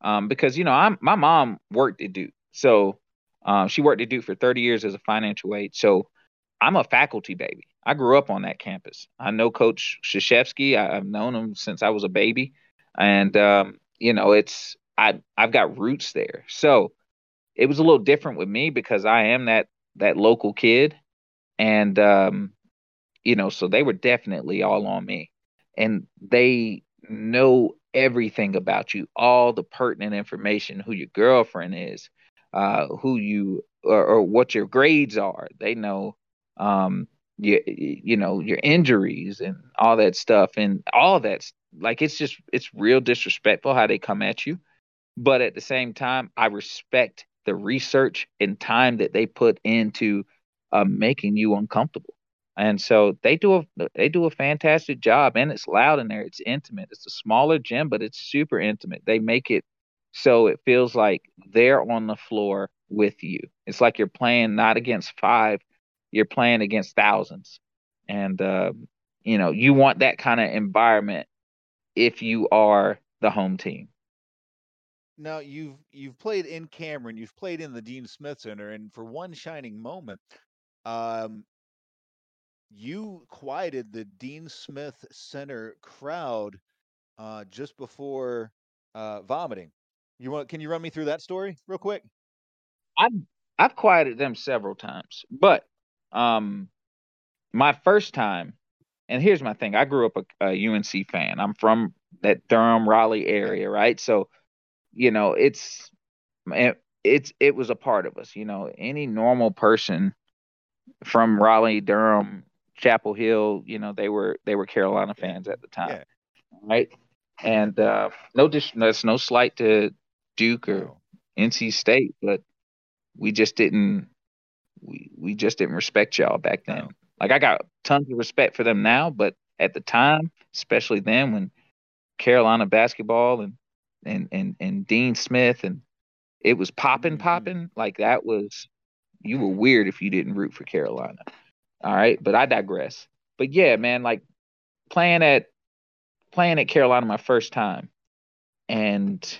um, 0.03 0.28
because 0.28 0.57
you 0.57 0.64
know 0.64 0.72
I'm 0.72 0.99
my 1.01 1.16
mom 1.16 1.59
worked 1.72 2.03
at 2.03 2.12
Duke, 2.12 2.35
so 2.53 2.99
um, 3.45 3.68
she 3.68 3.80
worked 3.82 4.03
at 4.03 4.09
Duke 4.11 4.24
for 4.24 4.35
30 4.35 4.61
years 4.61 4.85
as 4.85 4.95
a 4.95 4.99
financial 5.01 5.55
aide. 5.57 5.74
So 5.74 6.09
I'm 6.61 6.77
a 6.77 6.85
faculty 6.85 7.35
baby. 7.35 7.67
I 7.85 7.95
grew 7.95 8.17
up 8.17 8.31
on 8.31 8.43
that 8.43 8.59
campus. 8.59 9.07
I 9.19 9.31
know 9.31 9.51
Coach 9.51 9.99
Krzyzewski. 10.05 10.77
I, 10.77 10.95
have 10.95 11.07
known 11.07 11.35
him 11.35 11.55
since 11.55 11.83
I 11.83 11.91
was 11.91 12.05
a 12.05 12.09
baby, 12.09 12.55
and 12.97 13.37
um, 13.37 13.79
you 13.99 14.13
know 14.15 14.33
it's 14.33 14.77
I 14.97 15.21
I've 15.37 15.53
got 15.53 15.79
roots 15.79 16.13
there. 16.13 16.45
So 16.49 16.93
it 17.55 17.67
was 17.67 17.79
a 17.79 17.83
little 17.83 17.99
different 17.99 18.39
with 18.39 18.49
me 18.49 18.71
because 18.71 19.05
I 19.05 19.27
am 19.27 19.47
that 19.47 19.69
that 19.97 20.17
local 20.17 20.53
kid, 20.55 20.97
and 21.59 21.99
um, 21.99 22.53
you 23.23 23.37
know, 23.37 23.51
so 23.51 23.69
they 23.69 23.83
were 23.83 23.93
definitely 23.93 24.63
all 24.63 24.87
on 24.87 25.05
me, 25.05 25.31
and 25.77 26.07
they 26.21 26.83
know 27.09 27.75
everything 27.93 28.57
about 28.57 28.93
you, 28.95 29.07
all 29.15 29.53
the 29.53 29.63
pertinent 29.63 30.15
information, 30.15 30.81
who 30.81 30.93
your 30.93 31.09
girlfriend 31.15 31.75
is, 31.77 32.11
uh, 32.53 32.87
who 32.87 33.17
you 33.17 33.63
or, 33.83 34.05
or 34.05 34.23
what 34.23 34.55
your 34.55 34.67
grades 34.67 35.17
are. 35.17 35.49
They 35.59 35.75
know 35.75 36.17
um, 36.57 37.09
you, 37.39 37.61
you 37.67 38.17
know 38.17 38.41
your 38.41 38.59
injuries 38.63 39.41
and 39.41 39.57
all 39.79 39.97
that 39.97 40.17
stuff, 40.17 40.53
and 40.57 40.83
all 40.93 41.21
that's 41.21 41.53
like 41.79 42.03
it's 42.03 42.17
just 42.19 42.37
it's 42.53 42.71
real 42.75 43.01
disrespectful 43.01 43.75
how 43.75 43.87
they 43.87 43.99
come 43.99 44.23
at 44.23 44.47
you. 44.47 44.59
But 45.17 45.41
at 45.43 45.55
the 45.55 45.61
same 45.61 45.95
time, 45.95 46.31
I 46.37 46.47
respect 46.47 47.27
the 47.47 47.55
research 47.55 48.29
and 48.41 48.59
time 48.59 48.99
that 48.99 49.13
they 49.13 49.27
put 49.27 49.61
into 49.65 50.25
uh, 50.73 50.85
making 50.87 51.37
you 51.37 51.55
uncomfortable. 51.55 52.15
And 52.57 52.81
so 52.81 53.19
they 53.23 53.37
do 53.37 53.57
a 53.57 53.65
they 53.97 54.09
do 54.09 54.27
a 54.27 54.31
fantastic 54.31 55.01
job, 55.01 55.37
and 55.37 55.51
it's 55.51 55.67
loud 55.67 55.99
in 55.99 56.09
there. 56.09 56.23
It's 56.23 56.41
intimate. 56.45 56.89
It's 56.93 57.07
a 57.07 57.11
smaller 57.11 57.59
gym, 57.59 57.89
but 57.89 58.03
it's 58.03 58.19
super 58.19 58.61
intimate. 58.61 59.03
They 59.07 59.19
make 59.19 59.51
it 59.51 59.65
so 60.13 60.47
it 60.47 60.61
feels 60.65 60.95
like 60.95 61.23
they're 61.51 61.83
on 61.83 62.07
the 62.07 62.17
floor 62.17 62.71
with 62.89 63.23
you. 63.25 63.41
It's 63.67 63.81
like 63.81 63.99
you're 63.99 64.07
playing 64.07 64.55
not 64.55 64.77
against 64.77 65.19
five, 65.21 65.61
you're 66.15 66.25
playing 66.25 66.62
against 66.62 66.95
thousands. 66.95 67.59
And 68.09 68.41
uh, 68.41 68.73
you 69.25 69.39
know, 69.39 69.51
you 69.51 69.75
want 69.75 69.99
that 69.99 70.19
kind 70.19 70.41
of 70.41 70.51
environment 70.51 71.27
if 71.97 72.23
you 72.23 72.49
are 72.51 72.99
the 73.21 73.31
home 73.31 73.57
team. 73.57 73.89
Now 75.19 75.39
you've 75.39 75.77
you've 75.93 76.19
played 76.19 76.47
in 76.47 76.67
Cameron, 76.67 77.17
you've 77.17 77.37
played 77.37 77.61
in 77.61 77.73
the 77.73 77.83
Dean 77.83 78.07
Smith 78.07 78.41
Center, 78.41 78.71
and 78.71 78.93
for 78.93 79.05
one 79.05 79.33
shining 79.33 79.81
moment, 79.81 80.21
um, 80.85 81.45
you 82.71 83.25
quieted 83.29 83.93
the 83.93 84.05
Dean 84.05 84.49
Smith 84.49 85.05
Center 85.11 85.77
crowd 85.83 86.59
uh, 87.19 87.45
just 87.51 87.77
before 87.77 88.53
uh, 88.95 89.23
vomiting. 89.23 89.71
You 90.19 90.31
want? 90.31 90.49
Can 90.49 90.61
you 90.61 90.69
run 90.69 90.83
me 90.83 90.91
through 90.91 91.07
that 91.07 91.23
story 91.23 91.59
real 91.67 91.79
quick? 91.79 92.03
I've 92.99 93.12
I've 93.59 93.77
quieted 93.77 94.19
them 94.19 94.35
several 94.35 94.75
times, 94.75 95.25
but 95.31 95.65
um, 96.15 96.69
my 97.53 97.73
first 97.85 98.15
time, 98.15 98.55
and 99.09 99.23
here's 99.23 99.43
my 99.43 99.55
thing: 99.55 99.75
I 99.75 99.85
grew 99.85 100.07
up 100.07 100.17
a, 100.41 100.47
a 100.47 100.69
UNC 100.69 101.11
fan. 101.11 101.39
I'm 101.39 101.55
from 101.55 101.95
that 102.23 102.47
Durham 102.49 102.89
Raleigh 102.89 103.27
area, 103.27 103.69
right? 103.69 103.99
So, 104.01 104.29
you 104.93 105.11
know, 105.11 105.33
it's 105.33 105.91
it, 106.47 106.81
it's 107.03 107.33
it 107.41 107.55
was 107.55 107.71
a 107.71 107.75
part 107.75 108.07
of 108.07 108.17
us. 108.17 108.35
You 108.35 108.45
know, 108.45 108.71
any 108.77 109.07
normal 109.07 109.51
person 109.51 110.15
from 111.05 111.43
Raleigh, 111.43 111.81
Durham, 111.81 112.45
Chapel 112.77 113.15
Hill, 113.15 113.62
you 113.67 113.79
know, 113.79 113.93
they 113.93 114.09
were 114.09 114.39
they 114.45 114.55
were 114.55 114.67
Carolina 114.67 115.15
fans 115.15 115.49
at 115.49 115.61
the 115.61 115.69
time, 115.69 115.91
yeah. 115.91 116.05
right? 116.62 116.89
And 117.43 117.79
uh, 117.79 118.11
no, 118.35 118.49
dis- 118.49 118.73
that's 118.75 119.05
no 119.05 119.17
slight 119.17 119.57
to 119.57 119.91
Duke 120.37 120.69
or 120.69 120.93
NC 121.39 121.73
State, 121.73 122.15
but 122.23 122.43
we 123.17 123.33
just 123.33 123.57
didn't 123.57 124.09
we 124.85 125.11
we 125.16 125.35
just 125.35 125.59
didn't 125.59 125.74
respect 125.74 126.18
y'all 126.18 126.39
back 126.39 126.64
then. 126.64 126.78
No. 126.78 126.89
Like 127.20 127.30
I 127.30 127.39
got 127.39 127.62
tons 127.82 128.11
of 128.11 128.18
respect 128.18 128.57
for 128.57 128.64
them 128.64 128.82
now, 128.82 129.11
but 129.11 129.35
at 129.59 129.74
the 129.74 129.80
time, 129.80 130.30
especially 130.55 131.01
then 131.01 131.32
when 131.32 131.51
Carolina 132.18 132.66
basketball 132.66 133.41
and 133.41 133.55
and 134.05 134.28
and, 134.32 134.57
and 134.61 134.87
Dean 134.87 135.14
Smith 135.14 135.64
and 135.64 135.80
it 136.41 136.55
was 136.55 136.70
popping 136.70 137.14
mm-hmm. 137.14 137.22
popping, 137.22 137.70
like 137.76 137.99
that 137.99 138.24
was 138.24 138.68
you 139.22 139.39
were 139.39 139.49
weird 139.49 139.89
if 139.89 140.03
you 140.03 140.11
didn't 140.11 140.35
root 140.35 140.53
for 140.53 140.64
Carolina. 140.64 141.22
All 141.82 141.95
right, 141.95 142.22
but 142.22 142.35
I 142.35 142.47
digress. 142.47 143.07
But 143.39 143.53
yeah, 143.53 143.76
man, 143.76 144.03
like 144.03 144.22
playing 144.91 145.22
at 145.22 145.47
playing 146.32 146.59
at 146.59 146.68
Carolina 146.68 147.07
my 147.07 147.16
first 147.16 147.53
time 147.53 147.89
and 148.68 149.39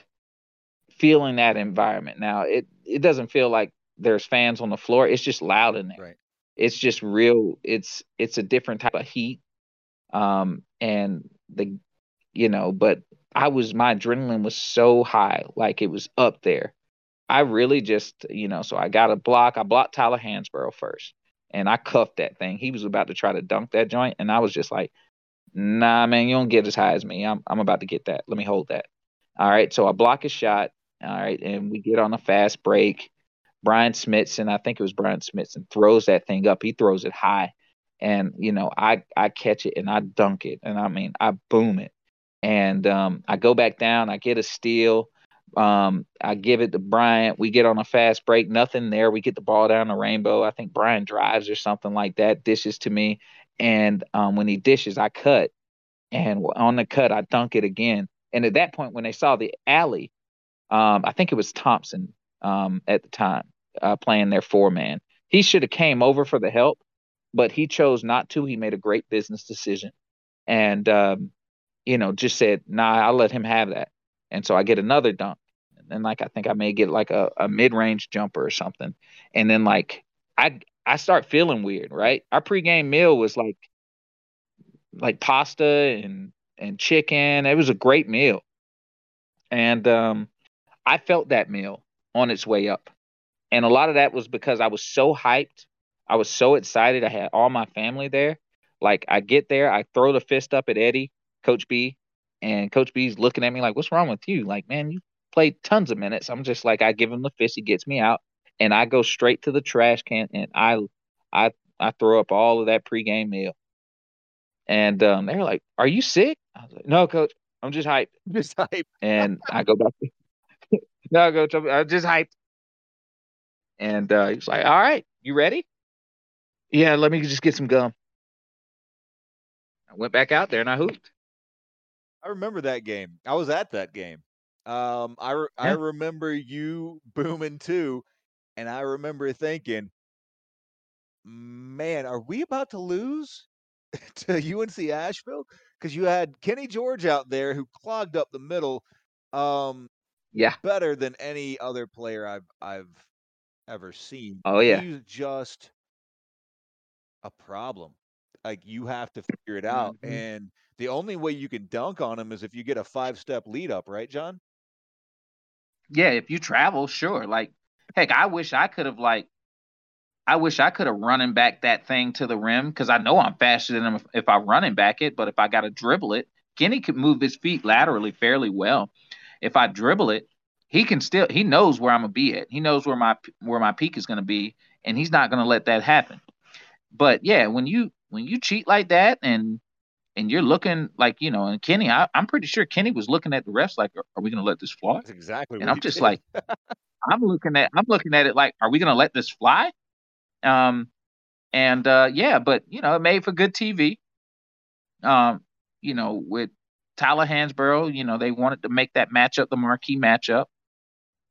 feeling 0.91 1.37
that 1.37 1.57
environment. 1.57 2.19
Now 2.19 2.43
it 2.43 2.67
it 2.85 3.03
doesn't 3.03 3.31
feel 3.31 3.51
like 3.51 3.73
there's 3.99 4.25
fans 4.25 4.61
on 4.61 4.71
the 4.71 4.77
floor. 4.77 5.07
It's 5.09 5.23
just 5.23 5.43
loud 5.43 5.77
in 5.77 5.89
there. 5.89 5.99
Right. 5.99 6.17
It's 6.57 6.77
just 6.77 7.03
real. 7.03 7.59
It's 7.63 8.03
it's 8.19 8.39
a 8.39 8.43
different 8.43 8.81
type 8.81 8.95
of 8.95 9.07
heat. 9.07 9.41
Um, 10.13 10.63
and 10.81 11.29
the 11.55 11.79
you 12.33 12.49
know, 12.49 12.73
but 12.73 13.01
I 13.35 13.49
was 13.49 13.75
my 13.75 13.95
adrenaline 13.95 14.43
was 14.43 14.57
so 14.57 15.05
high, 15.05 15.45
like 15.57 15.83
it 15.83 15.89
was 15.89 16.09
up 16.17 16.43
there. 16.43 16.75
I 17.29 17.41
really 17.41 17.81
just, 17.81 18.27
you 18.29 18.49
know, 18.49 18.63
so 18.63 18.77
I 18.77 18.89
got 18.89 19.11
a 19.11 19.17
block. 19.17 19.57
I 19.57 19.63
blocked 19.63 19.95
Tyler 19.95 20.19
Hansbrough 20.19 20.75
first 20.75 21.15
and 21.55 21.69
I 21.69 21.77
cuffed 21.77 22.17
that 22.17 22.37
thing. 22.37 22.59
He 22.59 22.73
was 22.73 22.85
about 22.85 23.07
to 23.07 23.15
try 23.15 23.33
to 23.33 23.41
dunk 23.41 23.71
that 23.71 23.89
joint, 23.89 24.17
and 24.19 24.31
I 24.31 24.41
was 24.41 24.53
just 24.53 24.73
like, 24.73 24.93
"Nah, 25.55 26.07
man, 26.07 26.29
you 26.29 26.35
don't 26.35 26.49
get 26.49 26.67
as 26.67 26.75
high 26.75 26.95
as 26.95 27.05
me. 27.05 27.25
I'm 27.25 27.43
I'm 27.47 27.61
about 27.61 27.81
to 27.81 27.87
get 27.87 28.07
that. 28.07 28.25
Let 28.27 28.37
me 28.37 28.45
hold 28.45 28.69
that." 28.69 28.87
All 29.39 29.49
right, 29.49 29.73
so 29.73 29.89
I 29.89 29.93
block 29.93 30.25
a 30.25 30.29
shot. 30.29 30.71
All 31.03 31.17
right, 31.17 31.41
and 31.41 31.71
we 31.71 31.79
get 31.79 31.99
on 32.01 32.13
a 32.13 32.19
fast 32.19 32.63
break. 32.63 33.11
Brian 33.65 33.95
Smithson, 33.95 34.49
I 34.49 34.59
think 34.59 34.79
it 34.79 34.83
was 34.83 34.93
Brian 34.93 35.23
Smithson, 35.23 35.67
throws 35.71 36.07
that 36.07 36.27
thing 36.27 36.47
up. 36.47 36.63
He 36.63 36.73
throws 36.73 37.05
it 37.05 37.13
high, 37.13 37.53
and 38.01 38.35
you 38.39 38.53
know, 38.53 38.71
I 38.77 39.03
I 39.17 39.31
catch 39.31 39.67
it 39.67 39.75
and 39.77 39.89
I 39.91 40.01
dunk 40.01 40.45
it, 40.45 40.61
and 40.63 40.79
I 40.79 40.89
mean, 40.89 41.15
I 41.19 41.33
boom 41.51 41.79
it, 41.79 41.93
and 42.43 42.87
um, 42.87 43.25
I 43.27 43.37
go 43.37 43.55
back 43.55 43.79
down. 43.79 44.11
I 44.11 44.19
get 44.19 44.39
a 44.39 44.43
steal. 44.43 45.09
Um, 45.57 46.05
I 46.21 46.35
give 46.35 46.61
it 46.61 46.73
to 46.73 46.79
Bryant. 46.79 47.39
We 47.39 47.51
get 47.51 47.65
on 47.65 47.79
a 47.79 47.85
fast 47.85 48.27
break, 48.27 48.51
nothing 48.51 48.91
there. 48.91 49.11
We 49.11 49.21
get 49.21 49.35
the 49.35 49.41
ball 49.41 49.69
down 49.69 49.89
the 49.89 49.95
rainbow. 49.95 50.43
I 50.43 50.51
think 50.51 50.73
Brian 50.73 51.05
drives 51.05 51.49
or 51.49 51.55
something 51.55 51.95
like 51.95 52.17
that, 52.17 52.45
dishes 52.45 52.79
to 52.81 52.91
me. 52.91 53.21
And 53.61 54.03
um, 54.13 54.35
when 54.37 54.49
he 54.49 54.57
dishes, 54.57 54.99
I 54.99 55.11
cut. 55.11 55.53
And 56.11 56.45
on 56.57 56.75
the 56.77 56.85
cut, 56.85 57.13
I 57.13 57.21
dunk 57.23 57.55
it 57.55 57.63
again. 57.63 58.09
And 58.33 58.45
at 58.45 58.55
that 58.55 58.75
point, 58.75 58.95
when 58.95 59.05
they 59.05 59.13
saw 59.13 59.37
the 59.37 59.55
alley, 59.65 60.11
um, 60.71 61.05
I 61.05 61.13
think 61.13 61.31
it 61.31 61.37
was 61.37 61.53
Thompson 61.53 62.13
um, 62.43 62.83
at 62.89 63.05
the 63.05 63.09
time 63.09 63.45
uh, 63.83 63.97
playing 63.97 64.31
their 64.31 64.43
four 64.43 64.71
man. 64.71 65.01
He 65.29 65.43
should 65.43 65.63
have 65.63 65.71
came 65.71 66.03
over 66.03 66.25
for 66.25 66.39
the 66.39 66.51
help, 66.51 66.79
but 67.33 67.53
he 67.53 67.67
chose 67.67 68.05
not 68.05 68.29
to. 68.31 68.45
He 68.45 68.57
made 68.57 68.75
a 68.75 68.79
great 68.79 69.09
business 69.09 69.45
decision, 69.45 69.93
and 70.47 70.89
um, 70.89 71.31
you 71.85 71.99
know, 71.99 72.13
just 72.13 72.37
said, 72.39 72.63
"Nah, 72.69 73.07
I'll 73.07 73.15
let 73.15 73.33
him 73.33 73.45
have 73.45 73.71
that." 73.71 73.89
And 74.31 74.45
so 74.47 74.57
I 74.57 74.63
get 74.65 74.79
another 74.79 75.13
dunk 75.13 75.39
and 75.85 75.89
then 75.89 76.03
like 76.03 76.23
I 76.23 76.27
think 76.27 76.47
I 76.49 76.55
may 76.55 76.73
get 76.73 76.89
like 76.89 77.11
a, 77.11 77.31
a 77.37 77.49
mid 77.49 77.75
range 77.75 78.11
jumper 78.11 78.45
or 78.45 78.51
something. 78.51 78.95
And 79.35 79.49
then 79.51 79.65
like 79.65 80.05
I 80.39 80.61
I 80.87 80.97
start 80.97 81.27
feeling 81.27 81.63
weird, 81.63 81.93
right? 81.93 82.25
Our 82.33 82.41
pregame 82.41 82.87
meal 82.87 83.17
was 83.17 83.37
like 83.37 83.59
like 84.93 85.21
pasta 85.21 86.01
and 86.03 86.33
and 86.59 86.79
chicken. 86.79 87.47
It 87.47 87.57
was 87.57 87.69
a 87.69 87.75
great 87.75 88.09
meal. 88.09 88.41
And 89.51 89.87
um 89.89 90.29
I 90.87 90.99
felt 90.99 91.31
that 91.31 91.51
meal 91.51 91.85
on 92.15 92.31
its 92.31 92.47
way 92.47 92.69
up. 92.69 92.91
And 93.55 93.65
a 93.65 93.69
lot 93.69 93.89
of 93.89 93.95
that 93.95 94.13
was 94.13 94.27
because 94.27 94.61
I 94.61 94.67
was 94.67 94.83
so 94.83 95.15
hyped. 95.15 95.67
I 96.09 96.17
was 96.17 96.29
so 96.29 96.57
excited. 96.57 97.05
I 97.05 97.09
had 97.09 97.31
all 97.33 97.49
my 97.51 97.67
family 97.67 98.09
there. 98.09 98.41
Like 98.81 99.05
I 99.07 99.21
get 99.21 99.49
there, 99.49 99.73
I 99.73 99.85
throw 99.95 100.13
the 100.13 100.21
fist 100.21 100.53
up 100.53 100.69
at 100.69 100.77
Eddie, 100.77 101.13
Coach 101.45 101.69
B, 101.69 101.97
and 102.43 102.73
Coach 102.73 102.93
B's 102.93 103.17
looking 103.17 103.45
at 103.45 103.53
me 103.53 103.61
like, 103.61 103.77
"What's 103.77 103.93
wrong 103.93 104.09
with 104.09 104.27
you?" 104.27 104.45
Like, 104.45 104.69
man, 104.69 104.91
you 104.91 104.99
played 105.33 105.63
tons 105.63 105.93
of 105.93 105.99
minutes. 105.99 106.29
I'm 106.29 106.43
just 106.43 106.65
like 106.65 106.83
I 106.83 106.91
give 106.91 107.13
him 107.13 107.23
the 107.23 107.31
fist, 107.39 107.55
he 107.55 107.63
gets 107.63 107.87
me 107.87 108.01
out, 108.01 108.21
and 108.59 108.75
I 108.75 108.87
go 108.87 109.03
straight 109.03 109.43
to 109.43 109.53
the 109.53 109.61
trash 109.61 110.03
can 110.03 110.27
and 110.35 110.49
I 110.53 110.81
I 111.33 111.53
I 111.79 111.93
throw 111.93 112.19
up 112.19 112.33
all 112.33 112.59
of 112.59 112.67
that 112.67 112.85
pregame 112.85 113.29
meal. 113.29 113.53
And 114.67 115.01
um, 115.05 115.27
they're 115.27 115.45
like, 115.45 115.63
"Are 115.79 115.87
you 115.87 116.03
sick?" 116.03 116.39
I 116.57 116.65
was 116.65 116.73
like, 116.73 116.87
"No, 116.87 117.07
coach, 117.07 117.33
I'm 117.63 117.71
just 117.71 117.87
hyped." 117.87 118.09
Just 118.33 118.57
hyped. 118.57 118.83
and 119.01 119.39
I 119.49 119.63
go 119.63 119.77
back. 119.77 119.93
no, 121.13 121.31
coach, 121.31 121.55
I'm, 121.55 121.71
I'm 121.71 121.89
just 121.89 122.05
hyped. 122.05 122.33
And 123.79 124.11
uh, 124.13 124.29
he's 124.29 124.49
like, 124.49 124.65
"All 124.65 124.81
right, 124.81 125.05
you 125.23 125.35
ready?" 125.35 125.67
Yeah, 126.71 126.95
let 126.97 127.11
me 127.13 127.21
just 127.21 127.43
get 127.43 127.55
some 127.55 127.67
gum. 127.67 127.95
I 129.91 129.95
went 129.95 130.13
back 130.13 130.31
out 130.33 130.51
there 130.51 130.61
and 130.61 130.69
I 130.71 130.77
hooped. 130.77 131.13
I 132.23 132.29
remember 132.29 132.61
that 132.63 132.85
game. 132.85 133.19
I 133.27 133.35
was 133.35 133.49
at 133.49 133.71
that 133.73 133.93
game. 133.93 134.23
Um, 134.67 135.17
I 135.19 135.33
re- 135.33 135.49
I 135.59 135.71
remember 135.73 136.33
you 136.33 137.01
booming 137.15 137.59
too, 137.59 138.05
and 138.57 138.69
I 138.69 138.81
remember 138.81 139.33
thinking, 139.33 139.91
man, 141.25 142.07
are 142.07 142.21
we 142.21 142.43
about 142.43 142.71
to 142.71 142.79
lose 142.79 143.49
to 144.17 144.41
UNC 144.41 144.91
Asheville? 144.91 145.47
Because 145.79 145.95
you 145.95 146.05
had 146.05 146.41
Kenny 146.41 146.67
George 146.67 147.07
out 147.07 147.31
there 147.31 147.55
who 147.55 147.67
clogged 147.75 148.17
up 148.17 148.31
the 148.33 148.39
middle, 148.39 148.83
um, 149.33 149.89
Yeah. 150.33 150.57
better 150.63 150.97
than 150.97 151.15
any 151.19 151.59
other 151.61 151.87
player 151.87 152.27
I've 152.27 152.47
I've 152.61 152.89
ever 153.69 153.93
seen. 153.93 154.43
Oh 154.45 154.61
yeah. 154.61 154.81
He's 154.81 155.01
just 155.03 155.71
a 157.23 157.31
problem. 157.31 157.93
Like 158.45 158.61
you 158.65 158.87
have 158.87 159.13
to 159.15 159.23
figure 159.23 159.57
it 159.57 159.65
out, 159.65 159.97
Mhm. 160.03 160.11
and 160.11 160.51
the 160.77 160.89
only 160.89 161.17
way 161.17 161.33
you 161.33 161.49
can 161.49 161.67
dunk 161.69 162.01
on 162.01 162.19
him 162.19 162.33
is 162.33 162.43
if 162.43 162.55
you 162.55 162.63
get 162.63 162.77
a 162.77 162.85
five 162.85 163.19
step 163.19 163.45
lead 163.47 163.71
up, 163.71 163.89
right, 163.89 164.09
John? 164.11 164.41
Yeah, 165.91 166.11
if 166.11 166.31
you 166.31 166.39
travel, 166.39 166.87
sure. 166.87 167.27
Like, 167.27 167.53
heck, 167.95 168.11
I 168.11 168.27
wish 168.27 168.53
I 168.53 168.67
could 168.69 168.87
have 168.87 168.99
like 168.99 169.29
I 170.27 170.37
wish 170.37 170.59
I 170.61 170.71
could 170.71 170.87
have 170.87 170.97
running 170.97 171.35
back 171.35 171.63
that 171.63 171.87
thing 171.87 172.13
to 172.15 172.27
the 172.27 172.37
rim 172.37 172.71
because 172.71 172.89
I 172.89 172.99
know 172.99 173.19
I'm 173.19 173.35
faster 173.35 173.75
than 173.75 173.85
him 173.85 173.95
if, 173.97 174.07
if 174.15 174.29
I 174.29 174.39
running 174.39 174.75
back 174.75 175.03
it. 175.03 175.17
But 175.17 175.29
if 175.29 175.39
I 175.39 175.49
got 175.49 175.63
to 175.63 175.71
dribble 175.71 176.15
it, 176.15 176.29
Kenny 176.57 176.81
could 176.81 176.97
move 176.97 177.21
his 177.21 177.37
feet 177.37 177.65
laterally 177.65 178.13
fairly 178.13 178.49
well. 178.51 178.91
If 179.43 179.57
I 179.57 179.67
dribble 179.67 180.11
it, 180.11 180.29
he 180.75 180.83
can 180.83 181.01
still 181.01 181.29
he 181.31 181.45
knows 181.45 181.79
where 181.79 181.93
I'm 181.93 182.01
gonna 182.01 182.13
be 182.13 182.37
at. 182.37 182.49
He 182.51 182.59
knows 182.59 182.85
where 182.85 182.97
my 182.97 183.17
where 183.41 183.61
my 183.61 183.71
peak 183.71 183.97
is 183.97 184.07
gonna 184.07 184.23
be, 184.23 184.57
and 184.85 184.99
he's 184.99 185.13
not 185.13 185.31
gonna 185.31 185.45
let 185.45 185.67
that 185.67 185.85
happen. 185.85 186.21
But 186.93 187.25
yeah, 187.25 187.47
when 187.47 187.69
you 187.69 187.93
when 188.09 188.27
you 188.27 188.41
cheat 188.41 188.67
like 188.67 188.89
that 188.89 189.21
and 189.23 189.61
and 190.17 190.33
you're 190.33 190.43
looking 190.43 190.89
like 190.99 191.19
you 191.21 191.31
know, 191.31 191.47
and 191.47 191.63
Kenny, 191.63 191.89
I, 191.89 192.09
I'm 192.13 192.27
pretty 192.27 192.49
sure 192.49 192.67
Kenny 192.67 192.91
was 192.91 193.09
looking 193.09 193.33
at 193.33 193.45
the 193.45 193.53
refs 193.53 193.79
like, 193.79 193.93
are, 193.97 194.03
are 194.17 194.23
we 194.23 194.31
gonna 194.31 194.43
let 194.43 194.59
this 194.59 194.73
fly? 194.73 194.95
That's 194.95 195.11
exactly. 195.11 195.61
And 195.61 195.71
I'm 195.71 195.79
just 195.79 195.99
did. 195.99 196.03
like, 196.03 196.21
I'm 197.09 197.21
looking 197.21 197.57
at 197.57 197.71
I'm 197.73 197.85
looking 197.87 198.13
at 198.13 198.27
it 198.27 198.35
like, 198.35 198.57
are 198.61 198.69
we 198.69 198.81
gonna 198.81 198.97
let 198.97 199.15
this 199.15 199.31
fly? 199.31 199.71
Um, 200.43 200.89
and 201.53 201.87
uh, 201.87 202.11
yeah, 202.13 202.41
but 202.41 202.65
you 202.67 202.81
know, 202.81 202.97
it 202.97 203.01
made 203.01 203.23
for 203.23 203.31
good 203.31 203.55
TV. 203.55 203.99
Um, 205.05 205.45
you 205.81 205.95
know, 205.95 206.21
with 206.27 206.51
Tyler 206.97 207.27
Hansbrough, 207.27 207.95
you 207.95 208.03
know, 208.03 208.19
they 208.19 208.33
wanted 208.33 208.63
to 208.63 208.69
make 208.69 208.93
that 208.95 209.13
matchup 209.13 209.51
the 209.51 209.57
marquee 209.57 209.97
matchup. 209.97 210.47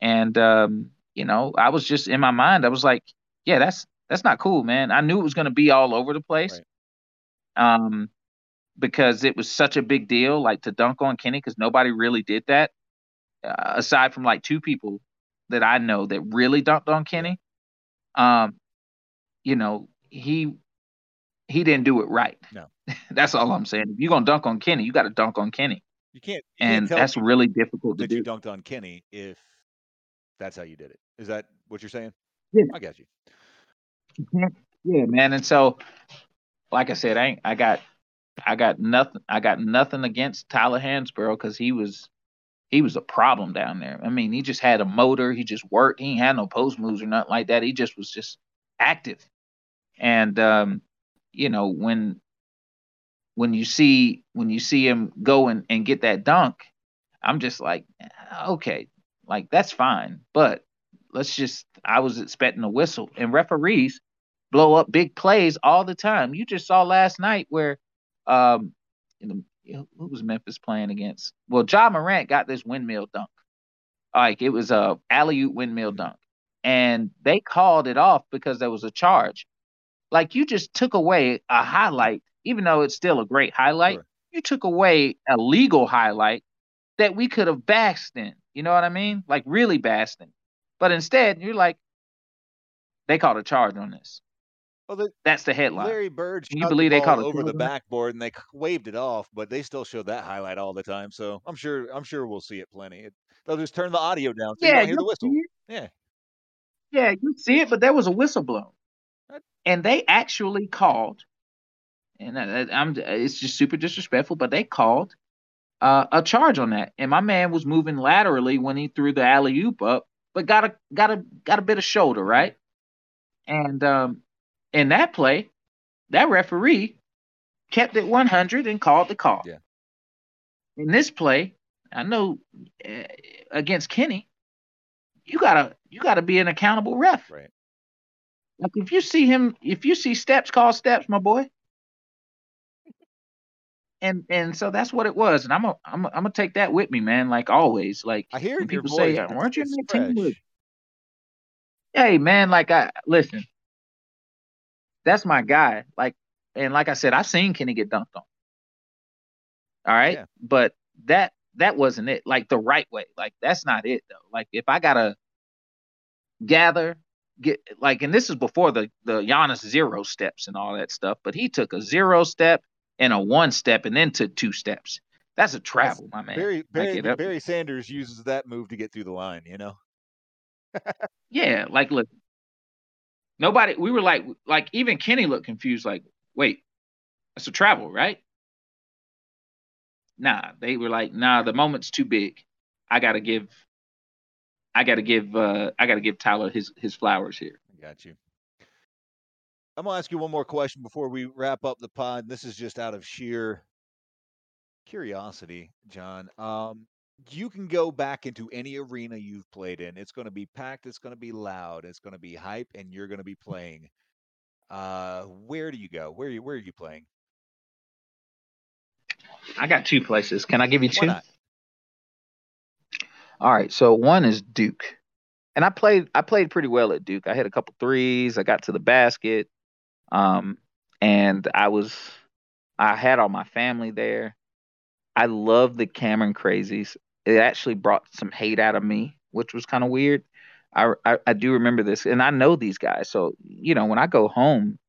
And 0.03 0.37
um, 0.37 0.89
you 1.15 1.23
know, 1.23 1.53
I 1.57 1.69
was 1.69 1.85
just 1.85 2.09
in 2.09 2.19
my 2.19 2.31
mind, 2.31 2.65
I 2.65 2.69
was 2.69 2.83
like, 2.83 3.03
yeah, 3.45 3.57
that's 3.57 3.87
that's 4.09 4.25
not 4.25 4.37
cool, 4.37 4.65
man. 4.65 4.91
I 4.91 4.99
knew 4.99 5.17
it 5.17 5.23
was 5.23 5.33
gonna 5.33 5.49
be 5.49 5.71
all 5.71 5.95
over 5.95 6.11
the 6.11 6.19
place. 6.19 6.59
Right. 7.57 7.85
Um, 7.85 8.09
because 8.77 9.23
it 9.23 9.37
was 9.37 9.49
such 9.49 9.77
a 9.77 9.81
big 9.81 10.09
deal, 10.09 10.41
like 10.43 10.63
to 10.63 10.73
dunk 10.73 11.01
on 11.01 11.15
Kenny, 11.15 11.37
because 11.37 11.57
nobody 11.57 11.91
really 11.91 12.21
did 12.21 12.43
that, 12.47 12.71
uh, 13.45 13.75
aside 13.75 14.13
from 14.13 14.23
like 14.23 14.43
two 14.43 14.59
people 14.59 14.99
that 15.47 15.63
I 15.63 15.77
know 15.77 16.05
that 16.05 16.19
really 16.19 16.61
dunked 16.61 16.89
on 16.89 17.05
Kenny. 17.05 17.39
Um, 18.15 18.55
you 19.45 19.55
know, 19.55 19.87
he 20.09 20.53
he 21.47 21.63
didn't 21.63 21.85
do 21.85 22.01
it 22.01 22.09
right. 22.09 22.37
No, 22.51 22.65
that's 23.11 23.35
all 23.35 23.53
I'm 23.53 23.65
saying. 23.65 23.85
If 23.87 23.99
you're 23.99 24.09
gonna 24.09 24.25
dunk 24.25 24.45
on 24.47 24.59
Kenny, 24.59 24.83
you 24.83 24.91
got 24.91 25.03
to 25.03 25.11
dunk 25.11 25.37
on 25.37 25.49
Kenny. 25.49 25.81
You 26.11 26.19
can't, 26.19 26.43
you 26.59 26.67
and 26.67 26.89
can't 26.89 26.99
that's 26.99 27.15
really 27.15 27.47
difficult 27.47 27.99
to 27.99 28.03
that 28.03 28.09
do. 28.09 28.17
You 28.17 28.23
dunked 28.23 28.51
on 28.51 28.63
Kenny 28.63 29.05
if 29.13 29.37
that's 30.39 30.55
how 30.55 30.63
you 30.63 30.75
did 30.75 30.91
it. 30.91 30.99
Is 31.17 31.27
that 31.27 31.45
what 31.67 31.81
you're 31.81 31.89
saying? 31.89 32.13
Yeah, 32.53 32.65
I 32.73 32.79
got 32.79 32.99
you. 32.99 33.05
Yeah, 34.83 35.05
man. 35.05 35.33
And 35.33 35.45
so, 35.45 35.77
like 36.71 36.89
I 36.89 36.93
said, 36.93 37.17
I 37.17 37.25
ain't, 37.25 37.39
I 37.43 37.55
got 37.55 37.79
I 38.45 38.55
got 38.55 38.79
nothing. 38.79 39.21
I 39.29 39.39
got 39.39 39.59
nothing 39.59 40.03
against 40.03 40.49
Tyler 40.49 40.79
Hansbrough 40.79 41.37
because 41.37 41.57
he 41.57 41.71
was 41.71 42.09
he 42.69 42.81
was 42.81 42.95
a 42.95 43.01
problem 43.01 43.53
down 43.53 43.79
there. 43.79 43.99
I 44.03 44.09
mean, 44.09 44.33
he 44.33 44.41
just 44.41 44.59
had 44.59 44.81
a 44.81 44.85
motor. 44.85 45.31
He 45.31 45.43
just 45.43 45.63
worked. 45.71 45.99
He 45.99 46.17
had 46.17 46.35
no 46.35 46.47
post 46.47 46.79
moves 46.79 47.01
or 47.01 47.05
nothing 47.05 47.29
like 47.29 47.47
that. 47.47 47.63
He 47.63 47.73
just 47.73 47.97
was 47.97 48.09
just 48.09 48.37
active. 48.79 49.19
And 49.99 50.37
um, 50.39 50.81
you 51.31 51.49
know, 51.49 51.67
when 51.67 52.19
when 53.35 53.53
you 53.53 53.65
see 53.65 54.23
when 54.33 54.49
you 54.49 54.59
see 54.59 54.87
him 54.87 55.11
go 55.21 55.47
and, 55.47 55.65
and 55.69 55.85
get 55.85 56.01
that 56.01 56.23
dunk, 56.23 56.55
I'm 57.21 57.39
just 57.39 57.59
like, 57.59 57.85
okay, 58.47 58.87
like 59.27 59.49
that's 59.49 59.71
fine. 59.71 60.21
But 60.33 60.63
let's 61.11 61.35
just 61.35 61.65
I 61.83 61.99
was 61.99 62.19
expecting 62.19 62.63
a 62.63 62.69
whistle. 62.69 63.09
And 63.17 63.33
referees 63.33 63.99
blow 64.51 64.75
up 64.75 64.91
big 64.91 65.15
plays 65.15 65.57
all 65.63 65.83
the 65.83 65.95
time. 65.95 66.33
You 66.33 66.45
just 66.45 66.67
saw 66.67 66.83
last 66.83 67.19
night 67.19 67.47
where 67.49 67.79
um, 68.27 68.73
the, 69.19 69.43
who 69.65 70.07
was 70.07 70.23
Memphis 70.23 70.57
playing 70.57 70.91
against? 70.91 71.33
Well, 71.49 71.65
Ja 71.69 71.89
Morant 71.89 72.29
got 72.29 72.47
this 72.47 72.63
windmill 72.63 73.07
dunk. 73.13 73.29
Like 74.13 74.41
it 74.41 74.49
was 74.49 74.69
a 74.71 74.99
alley 75.09 75.41
oop 75.41 75.53
windmill 75.53 75.91
dunk, 75.91 76.17
and 76.63 77.09
they 77.23 77.39
called 77.39 77.87
it 77.87 77.97
off 77.97 78.23
because 78.31 78.59
there 78.59 78.69
was 78.69 78.83
a 78.83 78.91
charge. 78.91 79.47
Like 80.11 80.35
you 80.35 80.45
just 80.45 80.73
took 80.75 80.93
away 80.93 81.41
a 81.49 81.63
highlight, 81.63 82.21
even 82.45 82.63
though 82.63 82.81
it's 82.81 82.95
still 82.95 83.19
a 83.19 83.25
great 83.25 83.53
highlight. 83.53 83.95
Sure. 83.95 84.05
You 84.31 84.41
took 84.41 84.63
away 84.63 85.17
a 85.27 85.37
legal 85.37 85.87
highlight 85.87 86.43
that 86.97 87.15
we 87.15 87.27
could 87.27 87.47
have 87.47 87.65
basked 87.65 88.17
in. 88.17 88.33
You 88.53 88.63
know 88.63 88.73
what 88.73 88.83
I 88.83 88.89
mean? 88.89 89.23
Like 89.27 89.43
really 89.45 89.77
basked 89.77 90.21
in. 90.21 90.31
But 90.79 90.91
instead, 90.91 91.41
you're 91.41 91.53
like, 91.53 91.77
they 93.07 93.17
called 93.17 93.37
a 93.37 93.43
charge 93.43 93.77
on 93.77 93.91
this. 93.91 94.21
Well, 94.87 94.97
the, 94.97 95.11
that's 95.23 95.43
the 95.43 95.53
headline. 95.53 95.87
Larry 95.87 96.09
Bird 96.09 96.47
Can 96.49 96.57
you 96.57 96.67
believe 96.67 96.91
the 96.91 96.99
they 96.99 97.05
called 97.05 97.23
over 97.23 97.41
the 97.43 97.53
backboard 97.53 98.13
and 98.13 98.21
they 98.21 98.31
waved 98.53 98.87
it 98.87 98.95
off, 98.95 99.29
but 99.33 99.49
they 99.49 99.63
still 99.63 99.85
show 99.85 100.03
that 100.03 100.25
highlight 100.25 100.57
all 100.57 100.73
the 100.73 100.83
time. 100.83 101.11
So 101.11 101.41
I'm 101.45 101.55
sure 101.55 101.87
I'm 101.93 102.03
sure 102.03 102.27
we'll 102.27 102.41
see 102.41 102.59
it 102.59 102.69
plenty. 102.71 102.99
It, 102.99 103.13
they'll 103.45 103.57
just 103.57 103.75
turn 103.75 103.91
the 103.91 103.97
audio 103.97 104.33
down 104.33 104.55
so 104.57 104.67
yeah, 104.67 104.81
you 104.81 104.87
hear 104.87 104.95
the 104.97 105.05
whistle. 105.05 105.31
Yeah. 105.69 105.87
Yeah, 106.91 107.15
you 107.19 107.33
see 107.37 107.61
it, 107.61 107.69
but 107.69 107.79
there 107.79 107.93
was 107.93 108.05
a 108.05 108.11
whistle 108.11 108.43
blown, 108.43 108.69
and 109.65 109.83
they 109.83 110.03
actually 110.07 110.67
called, 110.67 111.23
and 112.19 112.37
I, 112.37 112.67
I'm 112.71 112.95
it's 112.95 113.39
just 113.39 113.57
super 113.57 113.77
disrespectful, 113.77 114.35
but 114.35 114.51
they 114.51 114.63
called 114.63 115.15
uh, 115.83 116.07
a 116.13 116.23
charge 116.23 116.59
on 116.59 116.69
that, 116.71 116.93
and 116.97 117.11
my 117.11 117.21
man 117.21 117.51
was 117.51 117.65
moving 117.65 117.97
laterally 117.97 118.57
when 118.57 118.77
he 118.77 118.87
threw 118.87 119.13
the 119.13 119.23
alley 119.23 119.59
oop 119.59 119.81
up, 119.81 120.07
but 120.33 120.45
got 120.45 120.63
a 120.63 120.75
got 120.93 121.11
a 121.11 121.23
got 121.43 121.59
a 121.59 121.63
bit 121.63 121.77
of 121.77 121.83
shoulder 121.83 122.23
right, 122.23 122.55
and 123.47 123.83
um, 123.83 124.21
in 124.71 124.89
that 124.89 125.13
play, 125.13 125.49
that 126.11 126.29
referee 126.29 126.95
kept 127.71 127.97
it 127.97 128.07
100 128.07 128.67
and 128.67 128.79
called 128.79 129.09
the 129.09 129.15
call. 129.15 129.41
Yeah. 129.45 129.57
In 130.77 130.87
this 130.87 131.11
play, 131.11 131.55
I 131.91 132.03
know 132.03 132.39
uh, 132.87 133.03
against 133.51 133.89
Kenny, 133.89 134.29
you 135.25 135.37
gotta 135.37 135.75
you 135.89 135.99
gotta 135.99 136.21
be 136.21 136.39
an 136.39 136.47
accountable 136.47 136.97
ref. 136.97 137.29
Right. 137.29 137.49
Like 138.59 138.71
if 138.75 138.91
you 138.93 139.01
see 139.01 139.25
him, 139.25 139.57
if 139.61 139.85
you 139.85 139.95
see 139.95 140.15
steps, 140.15 140.49
call 140.49 140.71
steps, 140.71 141.09
my 141.09 141.19
boy. 141.19 141.49
And 144.03 144.25
and 144.29 144.55
so 144.55 144.69
that's 144.69 144.93
what 144.93 145.07
it 145.07 145.15
was, 145.15 145.45
and 145.45 145.53
I'm 145.53 145.63
a, 145.65 145.75
I'm 145.85 146.05
a, 146.05 146.09
I'm 146.09 146.23
gonna 146.23 146.31
take 146.31 146.55
that 146.55 146.71
with 146.71 146.91
me, 146.91 146.99
man. 146.99 147.29
Like 147.29 147.49
always, 147.49 148.03
like 148.03 148.27
I 148.31 148.39
hear 148.39 148.59
people 148.65 148.89
voice, 148.89 149.15
say, 149.15 149.25
"Weren't 149.33 149.55
you 149.57 149.63
in 149.63 149.85
team?" 149.87 150.35
Hey, 151.93 152.17
man, 152.17 152.49
like 152.49 152.69
I 152.69 152.91
listen 153.07 153.45
that's 155.05 155.25
my 155.25 155.41
guy. 155.41 155.83
Like, 155.97 156.15
and 156.55 156.73
like 156.73 156.89
I 156.89 156.93
said, 156.93 157.13
I've 157.13 157.27
seen 157.27 157.53
Kenny 157.53 157.73
get 157.73 157.89
dunked 157.89 158.15
on. 158.15 158.23
All 159.85 159.93
right, 159.93 160.13
yeah. 160.13 160.25
but 160.41 160.73
that 161.05 161.33
that 161.55 161.75
wasn't 161.75 162.09
it. 162.09 162.23
Like 162.25 162.47
the 162.47 162.57
right 162.57 162.87
way. 162.91 163.05
Like 163.17 163.33
that's 163.41 163.65
not 163.65 163.85
it 163.85 164.03
though. 164.09 164.15
Like 164.31 164.47
if 164.53 164.63
I 164.67 164.79
gotta 164.79 165.15
gather, 166.45 166.95
get 167.41 167.59
like, 167.79 168.01
and 168.01 168.13
this 168.13 168.29
is 168.29 168.37
before 168.37 168.71
the 168.71 168.89
the 169.03 169.21
Giannis 169.21 169.65
zero 169.65 170.03
steps 170.03 170.47
and 170.47 170.55
all 170.55 170.75
that 170.75 170.91
stuff. 170.91 171.17
But 171.23 171.35
he 171.35 171.49
took 171.49 171.73
a 171.73 171.81
zero 171.81 172.23
step 172.23 172.63
and 172.99 173.13
a 173.13 173.19
one 173.19 173.51
step 173.51 173.85
and 173.85 173.95
then 173.95 174.11
took 174.11 174.35
two 174.35 174.51
steps. 174.51 174.99
That's 175.35 175.55
a 175.55 175.59
travel, 175.59 176.09
that's 176.11 176.13
my 176.13 176.21
man. 176.21 176.35
Barry 176.35 176.63
Barry, 176.71 177.01
Barry 177.01 177.39
Sanders 177.39 177.89
uses 177.89 178.23
that 178.25 178.47
move 178.47 178.69
to 178.69 178.75
get 178.75 178.91
through 178.91 179.05
the 179.05 179.11
line. 179.11 179.43
You 179.45 179.57
know. 179.57 179.77
yeah, 181.29 181.65
like 181.69 181.91
look, 181.91 182.07
Nobody, 183.39 183.75
we 183.77 183.91
were 183.91 184.01
like, 184.01 184.25
like 184.45 184.69
even 184.73 184.97
Kenny 184.97 185.25
looked 185.25 185.45
confused, 185.45 185.85
like, 185.85 186.03
wait, 186.35 186.63
that's 187.35 187.47
a 187.47 187.51
travel, 187.51 187.91
right? 187.91 188.19
Nah, 190.17 190.51
they 190.59 190.77
were 190.77 190.89
like, 190.89 191.13
nah, 191.13 191.43
the 191.43 191.53
moment's 191.53 191.89
too 191.91 192.05
big. 192.05 192.37
I 192.89 192.99
gotta 192.99 193.19
give, 193.19 193.47
I 194.75 194.83
gotta 194.83 195.01
give, 195.01 195.35
uh, 195.35 195.71
I 195.79 195.87
gotta 195.87 196.01
give 196.01 196.19
Tyler 196.19 196.49
his 196.51 196.71
his 196.77 196.93
flowers 196.93 197.37
here. 197.37 197.59
I 197.77 197.81
Got 197.81 198.05
you. 198.05 198.15
I'm 199.75 199.85
gonna 199.85 199.97
ask 199.97 200.11
you 200.11 200.17
one 200.17 200.31
more 200.31 200.45
question 200.45 200.81
before 200.83 201.09
we 201.09 201.25
wrap 201.25 201.65
up 201.65 201.79
the 201.79 201.89
pod. 201.89 202.27
This 202.27 202.43
is 202.43 202.55
just 202.55 202.77
out 202.77 202.93
of 202.93 203.05
sheer 203.05 203.63
curiosity, 204.85 205.71
John. 205.87 206.29
Um, 206.37 206.85
you 207.29 207.49
can 207.49 207.67
go 207.67 207.91
back 207.91 208.25
into 208.25 208.49
any 208.51 208.77
arena 208.77 209.15
you've 209.17 209.49
played 209.51 209.81
in. 209.81 209.97
It's 209.97 210.11
going 210.11 210.25
to 210.25 210.31
be 210.31 210.45
packed. 210.45 210.85
It's 210.85 210.99
going 210.99 211.13
to 211.13 211.19
be 211.19 211.31
loud. 211.31 211.85
It's 211.85 211.99
going 211.99 212.13
to 212.13 212.19
be 212.19 212.35
hype, 212.35 212.67
and 212.75 212.91
you're 212.91 213.07
going 213.07 213.19
to 213.19 213.23
be 213.23 213.35
playing. 213.35 213.89
Uh, 214.69 215.23
where 215.23 215.71
do 215.71 215.77
you 215.77 215.89
go? 215.89 216.11
Where 216.11 216.27
are 216.27 216.31
you? 216.31 216.43
Where 216.43 216.55
are 216.55 216.59
you 216.59 216.73
playing? 216.73 217.05
I 219.57 219.67
got 219.67 219.85
two 219.85 220.01
places. 220.01 220.45
Can 220.45 220.61
I 220.61 220.67
give 220.67 220.83
you 220.83 220.89
two? 220.89 221.15
All 223.39 223.53
right. 223.53 223.71
So 223.71 223.93
one 223.93 224.25
is 224.25 224.41
Duke, 224.41 224.83
and 225.55 225.65
I 225.65 225.69
played. 225.69 226.09
I 226.13 226.21
played 226.21 226.51
pretty 226.51 226.67
well 226.67 226.93
at 226.93 227.05
Duke. 227.05 227.27
I 227.27 227.35
hit 227.35 227.45
a 227.45 227.51
couple 227.51 227.75
threes. 227.79 228.37
I 228.37 228.43
got 228.43 228.63
to 228.63 228.71
the 228.71 228.79
basket, 228.79 229.47
um, 230.13 230.57
and 231.01 231.45
I 231.53 231.67
was. 231.67 231.93
I 232.79 232.95
had 232.95 233.19
all 233.19 233.29
my 233.29 233.43
family 233.43 233.91
there. 233.91 234.35
I 235.15 235.27
love 235.27 235.77
the 235.77 235.85
Cameron 235.85 236.33
Crazies 236.33 236.95
it 237.25 237.37
actually 237.37 237.75
brought 237.75 238.03
some 238.11 238.31
hate 238.31 238.59
out 238.59 238.75
of 238.75 238.83
me, 238.83 239.17
which 239.31 239.53
was 239.53 239.65
kind 239.65 239.83
of 239.83 239.89
weird. 239.89 240.23
I, 240.75 240.93
I, 241.05 241.17
I 241.27 241.33
do 241.33 241.53
remember 241.53 241.83
this, 241.83 242.05
and 242.05 242.21
I 242.21 242.31
know 242.31 242.55
these 242.55 242.77
guys. 242.77 243.09
So 243.09 243.35
you 243.43 243.75
know, 243.75 243.85
when 243.85 243.99
I 243.99 244.07
go 244.07 244.27
home 244.27 244.79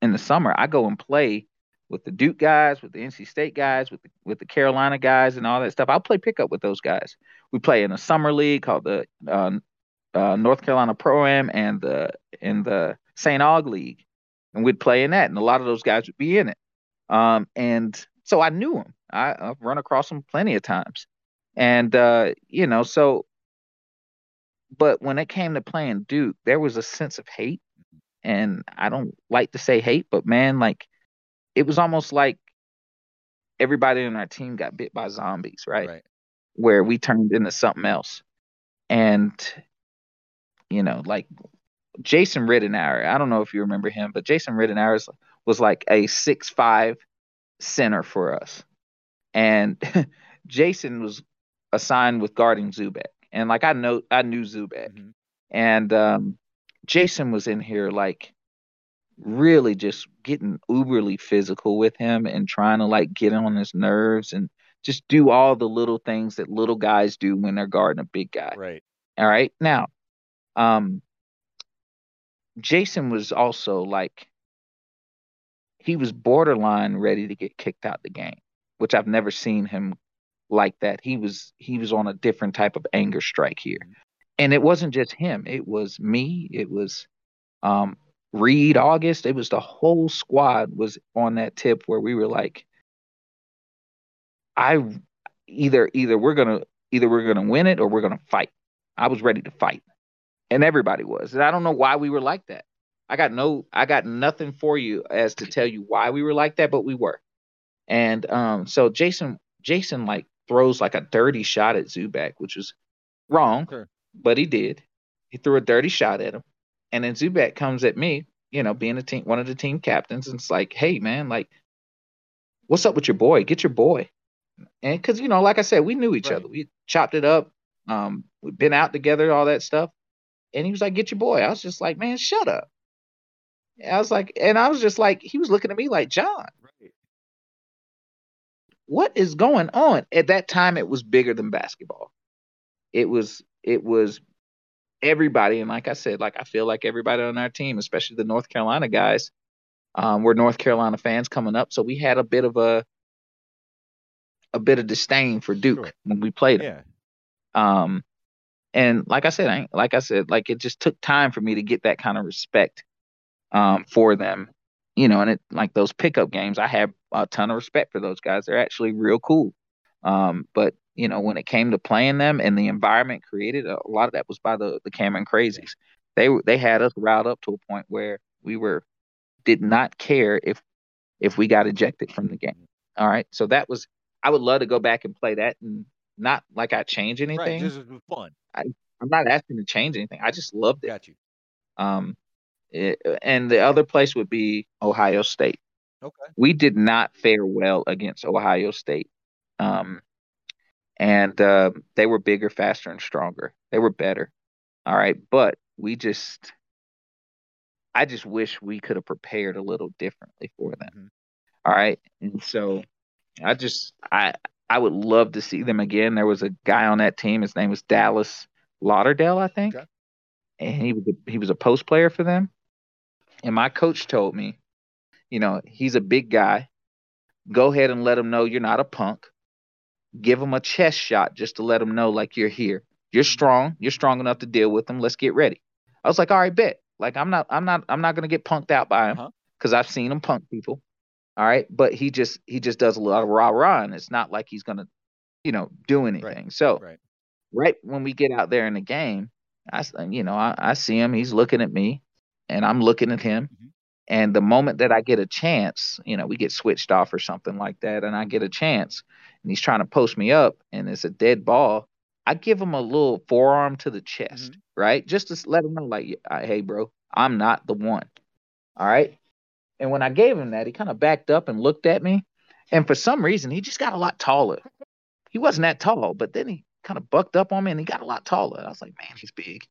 in 0.00 0.12
the 0.12 0.18
summer, 0.18 0.54
I 0.56 0.66
go 0.66 0.86
and 0.86 0.98
play 0.98 1.46
with 1.88 2.04
the 2.04 2.10
Duke 2.10 2.38
guys, 2.38 2.80
with 2.80 2.92
the 2.92 3.00
NC 3.00 3.28
State 3.28 3.54
guys, 3.54 3.90
with 3.90 4.02
the, 4.02 4.10
with 4.24 4.38
the 4.38 4.46
Carolina 4.46 4.98
guys, 4.98 5.36
and 5.36 5.46
all 5.46 5.60
that 5.60 5.72
stuff. 5.72 5.88
I'll 5.88 6.00
play 6.00 6.18
pickup 6.18 6.50
with 6.50 6.62
those 6.62 6.80
guys. 6.80 7.16
We 7.52 7.58
play 7.58 7.82
in 7.82 7.92
a 7.92 7.98
summer 7.98 8.32
league 8.32 8.62
called 8.62 8.84
the 8.84 9.06
uh, 9.26 9.50
uh, 10.14 10.36
North 10.36 10.62
Carolina 10.62 10.94
Pro 10.94 11.26
Am 11.26 11.50
and 11.52 11.80
the 11.80 12.10
in 12.40 12.62
the 12.62 12.96
St. 13.16 13.42
Aug 13.42 13.66
League, 13.66 14.04
and 14.54 14.64
we'd 14.64 14.80
play 14.80 15.04
in 15.04 15.10
that, 15.10 15.28
and 15.28 15.38
a 15.38 15.42
lot 15.42 15.60
of 15.60 15.66
those 15.66 15.82
guys 15.82 16.06
would 16.06 16.16
be 16.16 16.38
in 16.38 16.48
it. 16.48 16.58
Um, 17.08 17.46
and 17.54 18.06
so 18.22 18.40
I 18.40 18.50
knew 18.50 18.76
him. 18.76 18.94
I, 19.10 19.34
have 19.38 19.56
run 19.60 19.78
across 19.78 20.10
him 20.10 20.24
plenty 20.30 20.54
of 20.54 20.62
times, 20.62 21.06
and 21.56 21.94
uh, 21.94 22.34
you 22.48 22.66
know, 22.66 22.82
so. 22.82 23.26
But 24.76 25.00
when 25.00 25.18
it 25.18 25.28
came 25.28 25.54
to 25.54 25.60
playing 25.60 26.04
Duke, 26.08 26.36
there 26.44 26.58
was 26.58 26.76
a 26.76 26.82
sense 26.82 27.18
of 27.18 27.28
hate, 27.28 27.60
and 28.24 28.64
I 28.76 28.88
don't 28.88 29.14
like 29.30 29.52
to 29.52 29.58
say 29.58 29.80
hate, 29.80 30.06
but 30.10 30.26
man, 30.26 30.58
like 30.58 30.86
it 31.54 31.66
was 31.66 31.78
almost 31.78 32.12
like 32.12 32.38
everybody 33.60 34.02
in 34.02 34.16
our 34.16 34.26
team 34.26 34.56
got 34.56 34.76
bit 34.76 34.92
by 34.92 35.08
zombies, 35.08 35.64
right? 35.66 35.88
Right. 35.88 36.02
Where 36.54 36.82
we 36.82 36.98
turned 36.98 37.32
into 37.32 37.50
something 37.50 37.84
else. 37.84 38.22
And 38.88 39.32
you 40.70 40.82
know, 40.82 41.02
like 41.04 41.26
Jason 42.02 42.46
Ridenour, 42.46 43.06
I 43.06 43.18
don't 43.18 43.30
know 43.30 43.42
if 43.42 43.54
you 43.54 43.60
remember 43.60 43.90
him, 43.90 44.10
but 44.12 44.24
Jason 44.24 44.54
Ridenour 44.54 44.94
was, 44.94 45.08
was 45.46 45.60
like 45.60 45.84
a 45.88 46.06
six 46.06 46.48
five 46.50 46.96
center 47.60 48.02
for 48.02 48.40
us. 48.40 48.64
And 49.32 49.82
Jason 50.46 51.02
was 51.02 51.22
assigned 51.72 52.22
with 52.22 52.34
guarding 52.34 52.70
Zoubek, 52.70 53.12
And 53.32 53.48
like 53.48 53.64
I 53.64 53.72
know 53.72 54.02
I 54.10 54.22
knew 54.22 54.42
Zoubek, 54.42 54.92
Mm-hmm. 54.92 55.10
And 55.50 55.92
um, 55.92 56.38
Jason 56.84 57.30
was 57.30 57.46
in 57.46 57.60
here 57.60 57.90
like 57.90 58.32
really 59.18 59.76
just 59.76 60.08
getting 60.24 60.58
uberly 60.68 61.20
physical 61.20 61.78
with 61.78 61.96
him 61.96 62.26
and 62.26 62.48
trying 62.48 62.80
to 62.80 62.86
like 62.86 63.14
get 63.14 63.32
on 63.32 63.54
his 63.54 63.72
nerves 63.72 64.32
and 64.32 64.50
just 64.82 65.06
do 65.08 65.30
all 65.30 65.54
the 65.54 65.68
little 65.68 65.98
things 65.98 66.36
that 66.36 66.48
little 66.48 66.74
guys 66.76 67.16
do 67.16 67.36
when 67.36 67.54
they're 67.54 67.68
guarding 67.68 68.00
a 68.00 68.04
big 68.04 68.32
guy. 68.32 68.52
Right. 68.56 68.82
All 69.16 69.26
right. 69.26 69.52
Now, 69.60 69.86
um, 70.56 71.00
Jason 72.60 73.10
was 73.10 73.32
also 73.32 73.82
like 73.82 74.28
he 75.78 75.96
was 75.96 76.12
borderline 76.12 76.96
ready 76.96 77.28
to 77.28 77.34
get 77.34 77.58
kicked 77.58 77.84
out 77.84 78.02
the 78.02 78.10
game, 78.10 78.38
which 78.78 78.94
I've 78.94 79.06
never 79.06 79.30
seen 79.30 79.66
him 79.66 79.96
like 80.50 80.74
that. 80.80 81.00
He 81.02 81.16
was 81.16 81.52
he 81.58 81.78
was 81.78 81.92
on 81.92 82.06
a 82.06 82.14
different 82.14 82.54
type 82.54 82.76
of 82.76 82.86
anger 82.92 83.20
strike 83.20 83.58
here. 83.60 83.78
Mm-hmm. 83.82 83.92
And 84.38 84.52
it 84.52 84.62
wasn't 84.62 84.94
just 84.94 85.12
him, 85.12 85.44
it 85.46 85.66
was 85.66 86.00
me, 86.00 86.48
it 86.52 86.70
was 86.70 87.06
um 87.62 87.96
Reed, 88.32 88.76
August, 88.76 89.26
it 89.26 89.34
was 89.34 89.48
the 89.48 89.60
whole 89.60 90.08
squad 90.08 90.70
was 90.74 90.98
on 91.14 91.36
that 91.36 91.54
tip 91.54 91.84
where 91.86 92.00
we 92.00 92.16
were 92.16 92.26
like, 92.26 92.66
I 94.56 94.82
either 95.46 95.88
either 95.92 96.18
we're 96.18 96.34
gonna 96.34 96.62
either 96.90 97.08
we're 97.08 97.32
gonna 97.32 97.48
win 97.48 97.66
it 97.66 97.78
or 97.78 97.88
we're 97.88 98.00
gonna 98.00 98.20
fight. 98.28 98.50
I 98.96 99.08
was 99.08 99.22
ready 99.22 99.42
to 99.42 99.50
fight, 99.52 99.82
and 100.50 100.64
everybody 100.64 101.04
was, 101.04 101.34
and 101.34 101.42
I 101.42 101.50
don't 101.50 101.64
know 101.64 101.72
why 101.72 101.96
we 101.96 102.10
were 102.10 102.20
like 102.20 102.46
that. 102.46 102.64
I 103.08 103.16
got 103.16 103.32
no, 103.32 103.66
I 103.72 103.86
got 103.86 104.06
nothing 104.06 104.52
for 104.52 104.78
you 104.78 105.04
as 105.10 105.34
to 105.36 105.46
tell 105.46 105.66
you 105.66 105.84
why 105.86 106.10
we 106.10 106.22
were 106.22 106.34
like 106.34 106.56
that, 106.56 106.70
but 106.70 106.84
we 106.84 106.94
were. 106.94 107.20
And 107.86 108.28
um, 108.30 108.66
so 108.66 108.88
Jason, 108.88 109.38
Jason 109.62 110.06
like 110.06 110.26
throws 110.48 110.80
like 110.80 110.94
a 110.94 111.02
dirty 111.02 111.42
shot 111.42 111.76
at 111.76 111.86
Zoubek, 111.86 112.34
which 112.38 112.56
was 112.56 112.74
wrong, 113.28 113.66
sure. 113.68 113.88
but 114.14 114.38
he 114.38 114.46
did. 114.46 114.82
He 115.28 115.38
threw 115.38 115.56
a 115.56 115.60
dirty 115.60 115.88
shot 115.88 116.20
at 116.20 116.34
him, 116.34 116.42
and 116.92 117.04
then 117.04 117.14
Zoubek 117.14 117.54
comes 117.54 117.84
at 117.84 117.96
me, 117.96 118.26
you 118.50 118.62
know, 118.62 118.72
being 118.72 118.96
a 118.98 119.02
team, 119.02 119.24
one 119.24 119.38
of 119.38 119.46
the 119.46 119.54
team 119.54 119.80
captains, 119.80 120.28
and 120.28 120.36
it's 120.36 120.50
like, 120.50 120.72
hey, 120.72 120.98
man, 120.98 121.28
like, 121.28 121.48
what's 122.68 122.86
up 122.86 122.94
with 122.94 123.08
your 123.08 123.16
boy? 123.16 123.44
Get 123.44 123.62
your 123.62 123.72
boy. 123.72 124.08
And 124.82 125.00
because, 125.00 125.20
you 125.20 125.28
know, 125.28 125.42
like 125.42 125.58
I 125.58 125.62
said, 125.62 125.80
we 125.80 125.94
knew 125.94 126.14
each 126.14 126.30
right. 126.30 126.36
other. 126.36 126.48
We 126.48 126.68
chopped 126.86 127.14
it 127.14 127.24
up. 127.24 127.50
Um, 127.88 128.24
we've 128.40 128.56
been 128.56 128.72
out 128.72 128.92
together, 128.92 129.32
all 129.32 129.46
that 129.46 129.62
stuff. 129.62 129.90
And 130.54 130.64
he 130.64 130.72
was 130.72 130.80
like, 130.80 130.94
get 130.94 131.10
your 131.10 131.18
boy. 131.18 131.40
I 131.40 131.48
was 131.48 131.62
just 131.62 131.80
like, 131.80 131.98
man, 131.98 132.16
shut 132.16 132.48
up. 132.48 132.68
I 133.84 133.98
was 133.98 134.10
like, 134.10 134.32
and 134.40 134.58
I 134.58 134.68
was 134.68 134.80
just 134.80 134.98
like, 134.98 135.20
he 135.22 135.38
was 135.38 135.50
looking 135.50 135.70
at 135.70 135.76
me 135.76 135.88
like, 135.88 136.08
John, 136.08 136.46
right. 136.80 136.92
what 138.86 139.12
is 139.16 139.34
going 139.34 139.70
on? 139.70 140.06
At 140.12 140.28
that 140.28 140.46
time, 140.46 140.76
it 140.76 140.88
was 140.88 141.02
bigger 141.02 141.34
than 141.34 141.50
basketball. 141.50 142.12
It 142.92 143.08
was, 143.08 143.42
it 143.64 143.82
was 143.82 144.20
everybody, 145.02 145.60
and 145.60 145.68
like 145.68 145.88
I 145.88 145.92
said, 145.92 146.20
like 146.20 146.36
I 146.38 146.44
feel 146.44 146.66
like 146.66 146.84
everybody 146.84 147.22
on 147.22 147.38
our 147.38 147.50
team, 147.50 147.78
especially 147.78 148.16
the 148.16 148.24
North 148.24 148.48
Carolina 148.48 148.88
guys, 148.88 149.30
um, 149.94 150.22
we're 150.22 150.34
North 150.34 150.58
Carolina 150.58 150.96
fans 150.96 151.28
coming 151.28 151.54
up, 151.56 151.72
so 151.72 151.82
we 151.82 151.98
had 151.98 152.18
a 152.18 152.24
bit 152.24 152.44
of 152.44 152.56
a 152.56 152.84
a 154.52 154.58
bit 154.58 154.78
of 154.78 154.86
disdain 154.86 155.40
for 155.40 155.54
Duke 155.54 155.86
sure. 155.86 155.92
when 156.04 156.20
we 156.20 156.30
played 156.30 156.60
them. 156.60 156.84
Yeah. 157.54 157.82
Um, 157.82 158.04
and 158.74 159.04
like 159.06 159.24
I 159.24 159.30
said, 159.30 159.48
I, 159.48 159.68
like 159.72 159.94
I 159.94 160.00
said, 160.00 160.30
like 160.30 160.50
it 160.50 160.58
just 160.58 160.80
took 160.80 161.00
time 161.00 161.30
for 161.30 161.40
me 161.40 161.54
to 161.54 161.62
get 161.62 161.84
that 161.84 161.98
kind 161.98 162.18
of 162.18 162.24
respect 162.24 162.84
um, 163.52 163.84
for 163.88 164.16
them, 164.16 164.50
you 164.96 165.08
know. 165.08 165.20
And 165.20 165.30
it 165.30 165.40
like 165.52 165.72
those 165.74 165.92
pickup 165.92 166.30
games, 166.32 166.58
I 166.58 166.66
have 166.66 166.90
a 167.12 167.26
ton 167.26 167.50
of 167.50 167.54
respect 167.54 167.92
for 167.92 168.00
those 168.00 168.20
guys. 168.20 168.46
They're 168.46 168.58
actually 168.58 168.92
real 168.92 169.20
cool. 169.20 169.54
Um, 170.02 170.48
but 170.54 170.74
you 170.96 171.08
know, 171.08 171.20
when 171.20 171.36
it 171.36 171.46
came 171.46 171.70
to 171.70 171.78
playing 171.78 172.18
them 172.18 172.40
and 172.40 172.58
the 172.58 172.66
environment 172.66 173.22
created, 173.22 173.64
a 173.66 173.78
lot 173.86 174.06
of 174.06 174.12
that 174.12 174.28
was 174.28 174.40
by 174.40 174.56
the 174.56 174.80
the 174.84 174.90
Cameron 174.90 175.24
Crazies. 175.24 175.70
They 176.16 176.28
they 176.44 176.58
had 176.58 176.82
us 176.82 176.92
riled 176.96 177.28
up 177.28 177.40
to 177.42 177.54
a 177.54 177.72
point 177.72 177.86
where 177.88 178.18
we 178.42 178.56
were 178.56 178.82
did 179.44 179.62
not 179.62 179.96
care 179.98 180.40
if 180.42 180.60
if 181.20 181.38
we 181.38 181.46
got 181.46 181.68
ejected 181.68 182.12
from 182.12 182.26
the 182.28 182.36
game. 182.36 182.66
All 182.96 183.08
right, 183.08 183.26
so 183.30 183.46
that 183.46 183.68
was 183.68 183.86
I 184.24 184.30
would 184.30 184.42
love 184.42 184.60
to 184.60 184.66
go 184.66 184.80
back 184.80 185.04
and 185.04 185.14
play 185.14 185.36
that 185.36 185.56
and 185.62 185.86
not 186.16 186.44
like 186.54 186.72
I 186.72 186.82
change 186.82 187.20
anything. 187.20 187.60
Right, 187.62 187.72
just 187.72 187.80
fun. 188.08 188.30
I, 188.54 188.62
I'm 189.00 189.08
not 189.08 189.26
asking 189.26 189.58
to 189.58 189.64
change 189.64 189.96
anything. 189.96 190.20
I 190.22 190.30
just 190.30 190.54
loved 190.54 190.84
it. 190.84 190.88
Got 190.88 191.08
you. 191.08 191.14
Um, 191.76 192.16
it, 192.70 193.00
and 193.22 193.50
the 193.50 193.60
other 193.60 193.84
place 193.84 194.14
would 194.14 194.30
be 194.30 194.66
Ohio 194.80 195.22
State. 195.22 195.60
Okay. 196.02 196.32
We 196.36 196.52
did 196.52 196.76
not 196.76 197.16
fare 197.16 197.44
well 197.44 197.84
against 197.86 198.24
Ohio 198.24 198.70
State. 198.70 199.10
Um, 199.58 200.00
and 200.96 201.40
uh, 201.40 201.72
they 201.96 202.06
were 202.06 202.18
bigger, 202.18 202.50
faster, 202.50 202.90
and 202.90 203.00
stronger. 203.00 203.52
They 203.72 203.78
were 203.78 203.90
better. 203.90 204.30
All 204.86 204.96
right, 204.96 205.16
but 205.30 205.56
we 205.76 205.96
just, 205.96 206.52
I 207.94 208.04
just 208.04 208.26
wish 208.26 208.60
we 208.60 208.80
could 208.80 208.96
have 208.96 209.06
prepared 209.06 209.56
a 209.56 209.62
little 209.62 209.90
differently 209.98 210.52
for 210.58 210.72
them. 210.72 210.90
Mm-hmm. 210.90 211.06
All 211.64 211.74
right, 211.74 211.98
and 212.20 212.42
so 212.42 212.82
I 213.42 213.54
just, 213.54 213.94
I, 214.12 214.34
I 214.68 214.78
would 214.78 214.92
love 214.92 215.32
to 215.32 215.42
see 215.42 215.62
them 215.62 215.80
again. 215.80 216.14
There 216.14 216.26
was 216.26 216.42
a 216.42 216.50
guy 216.64 216.86
on 216.86 216.98
that 216.98 217.16
team. 217.16 217.42
His 217.42 217.54
name 217.54 217.70
was 217.70 217.82
Dallas 217.82 218.46
Lauderdale, 218.80 219.38
I 219.38 219.48
think, 219.48 219.74
okay. 219.74 219.86
and 220.58 220.82
he 220.82 220.92
was 220.92 221.04
a, 221.08 221.30
he 221.30 221.38
was 221.38 221.50
a 221.50 221.54
post 221.54 221.86
player 221.86 222.10
for 222.10 222.24
them. 222.24 222.50
And 223.42 223.54
my 223.54 223.68
coach 223.68 224.06
told 224.06 224.34
me, 224.34 224.58
you 225.30 225.38
know, 225.38 225.60
he's 225.64 225.94
a 225.94 226.00
big 226.00 226.30
guy. 226.30 226.68
Go 227.50 227.72
ahead 227.72 227.90
and 227.90 228.04
let 228.04 228.18
him 228.18 228.30
know 228.30 228.44
you're 228.44 228.60
not 228.60 228.80
a 228.80 228.84
punk 228.84 229.26
give 230.20 230.40
him 230.40 230.54
a 230.54 230.60
chest 230.60 230.98
shot 230.98 231.34
just 231.34 231.56
to 231.56 231.62
let 231.62 231.82
him 231.82 231.94
know 231.94 232.10
like 232.10 232.36
you're 232.36 232.48
here. 232.48 232.82
You're 233.12 233.24
strong. 233.24 233.76
You're 233.78 233.90
strong 233.90 234.20
enough 234.20 234.38
to 234.38 234.46
deal 234.46 234.70
with 234.70 234.86
them. 234.86 235.00
Let's 235.00 235.16
get 235.16 235.34
ready. 235.34 235.60
I 236.02 236.08
was 236.08 236.18
like, 236.18 236.30
all 236.30 236.38
right, 236.38 236.54
bet. 236.54 236.80
Like 236.98 237.16
I'm 237.16 237.30
not, 237.30 237.46
I'm 237.50 237.64
not, 237.64 237.84
I'm 237.88 238.00
not 238.00 238.14
gonna 238.14 238.28
get 238.28 238.44
punked 238.44 238.70
out 238.70 238.88
by 238.88 239.10
him 239.10 239.16
because 239.58 239.72
uh-huh. 239.72 239.80
I've 239.80 239.88
seen 239.88 240.12
him 240.12 240.20
punk 240.20 240.48
people. 240.50 240.80
All 241.36 241.44
right, 241.44 241.66
but 241.68 241.94
he 241.94 242.10
just 242.10 242.38
he 242.46 242.60
just 242.60 242.78
does 242.78 242.96
a 242.96 243.00
lot 243.00 243.22
of 243.22 243.28
rah 243.28 243.48
rah, 243.48 243.82
and 243.82 243.94
it's 243.94 244.10
not 244.10 244.30
like 244.30 244.46
he's 244.48 244.62
gonna, 244.62 244.86
you 245.42 245.52
know, 245.52 245.70
do 245.86 246.06
anything. 246.06 246.44
Right. 246.44 246.52
So 246.52 246.78
right. 246.78 246.98
right 247.52 247.74
when 247.82 248.04
we 248.04 248.12
get 248.12 248.30
out 248.30 248.50
there 248.50 248.66
in 248.66 248.74
the 248.74 248.80
game, 248.80 249.30
I 249.72 249.84
you 250.10 250.22
know 250.22 250.34
I, 250.34 250.54
I 250.56 250.74
see 250.74 250.98
him. 250.98 251.12
He's 251.12 251.32
looking 251.32 251.60
at 251.60 251.72
me, 251.72 252.02
and 252.48 252.64
I'm 252.64 252.80
looking 252.80 253.10
at 253.10 253.20
him. 253.20 253.48
Mm-hmm. 253.52 253.66
And 254.06 254.36
the 254.36 254.42
moment 254.42 254.78
that 254.78 254.92
I 254.92 255.00
get 255.00 255.18
a 255.18 255.26
chance, 255.26 255.98
you 256.04 256.18
know, 256.18 256.26
we 256.26 256.36
get 256.36 256.52
switched 256.52 256.92
off 256.92 257.14
or 257.14 257.18
something 257.18 257.56
like 257.56 257.80
that, 257.80 258.04
and 258.04 258.14
I 258.14 258.26
get 258.26 258.42
a 258.42 258.48
chance, 258.50 259.02
and 259.44 259.50
he's 259.50 259.60
trying 259.60 259.80
to 259.80 259.86
post 259.86 260.16
me 260.18 260.32
up 260.32 260.56
and 260.72 260.88
it's 260.88 261.04
a 261.04 261.10
dead 261.10 261.44
ball, 261.44 261.88
I 262.26 262.34
give 262.34 262.60
him 262.60 262.74
a 262.74 262.80
little 262.80 263.22
forearm 263.28 263.76
to 263.78 263.90
the 263.90 264.00
chest, 264.00 264.52
mm-hmm. 264.52 264.80
right? 264.80 265.06
Just 265.06 265.28
to 265.28 265.48
let 265.48 265.64
him 265.64 265.74
know, 265.74 265.84
like, 265.84 266.18
hey, 266.30 266.62
bro, 266.62 266.90
I'm 267.14 267.36
not 267.38 267.66
the 267.66 267.74
one. 267.74 268.08
All 268.76 268.86
right. 268.86 269.18
And 269.80 269.90
when 269.90 270.02
I 270.02 270.08
gave 270.10 270.38
him 270.38 270.52
that, 270.52 270.66
he 270.66 270.72
kind 270.72 270.90
of 270.90 271.00
backed 271.00 271.30
up 271.30 271.48
and 271.48 271.60
looked 271.60 271.86
at 271.86 272.02
me. 272.02 272.24
And 272.70 272.86
for 272.86 272.94
some 272.94 273.24
reason, 273.24 273.50
he 273.50 273.60
just 273.60 273.78
got 273.78 273.92
a 273.92 273.98
lot 273.98 274.18
taller. 274.18 274.60
He 275.30 275.38
wasn't 275.38 275.62
that 275.62 275.80
tall, 275.80 276.14
but 276.14 276.32
then 276.32 276.48
he 276.48 276.64
kind 276.84 276.96
of 276.96 277.10
bucked 277.10 277.36
up 277.36 277.52
on 277.52 277.64
me 277.64 277.72
and 277.72 277.80
he 277.80 277.86
got 277.86 278.02
a 278.02 278.06
lot 278.06 278.24
taller. 278.24 278.62
I 278.64 278.68
was 278.68 278.80
like, 278.80 278.94
man, 279.00 279.16
he's 279.18 279.32
big. 279.32 279.64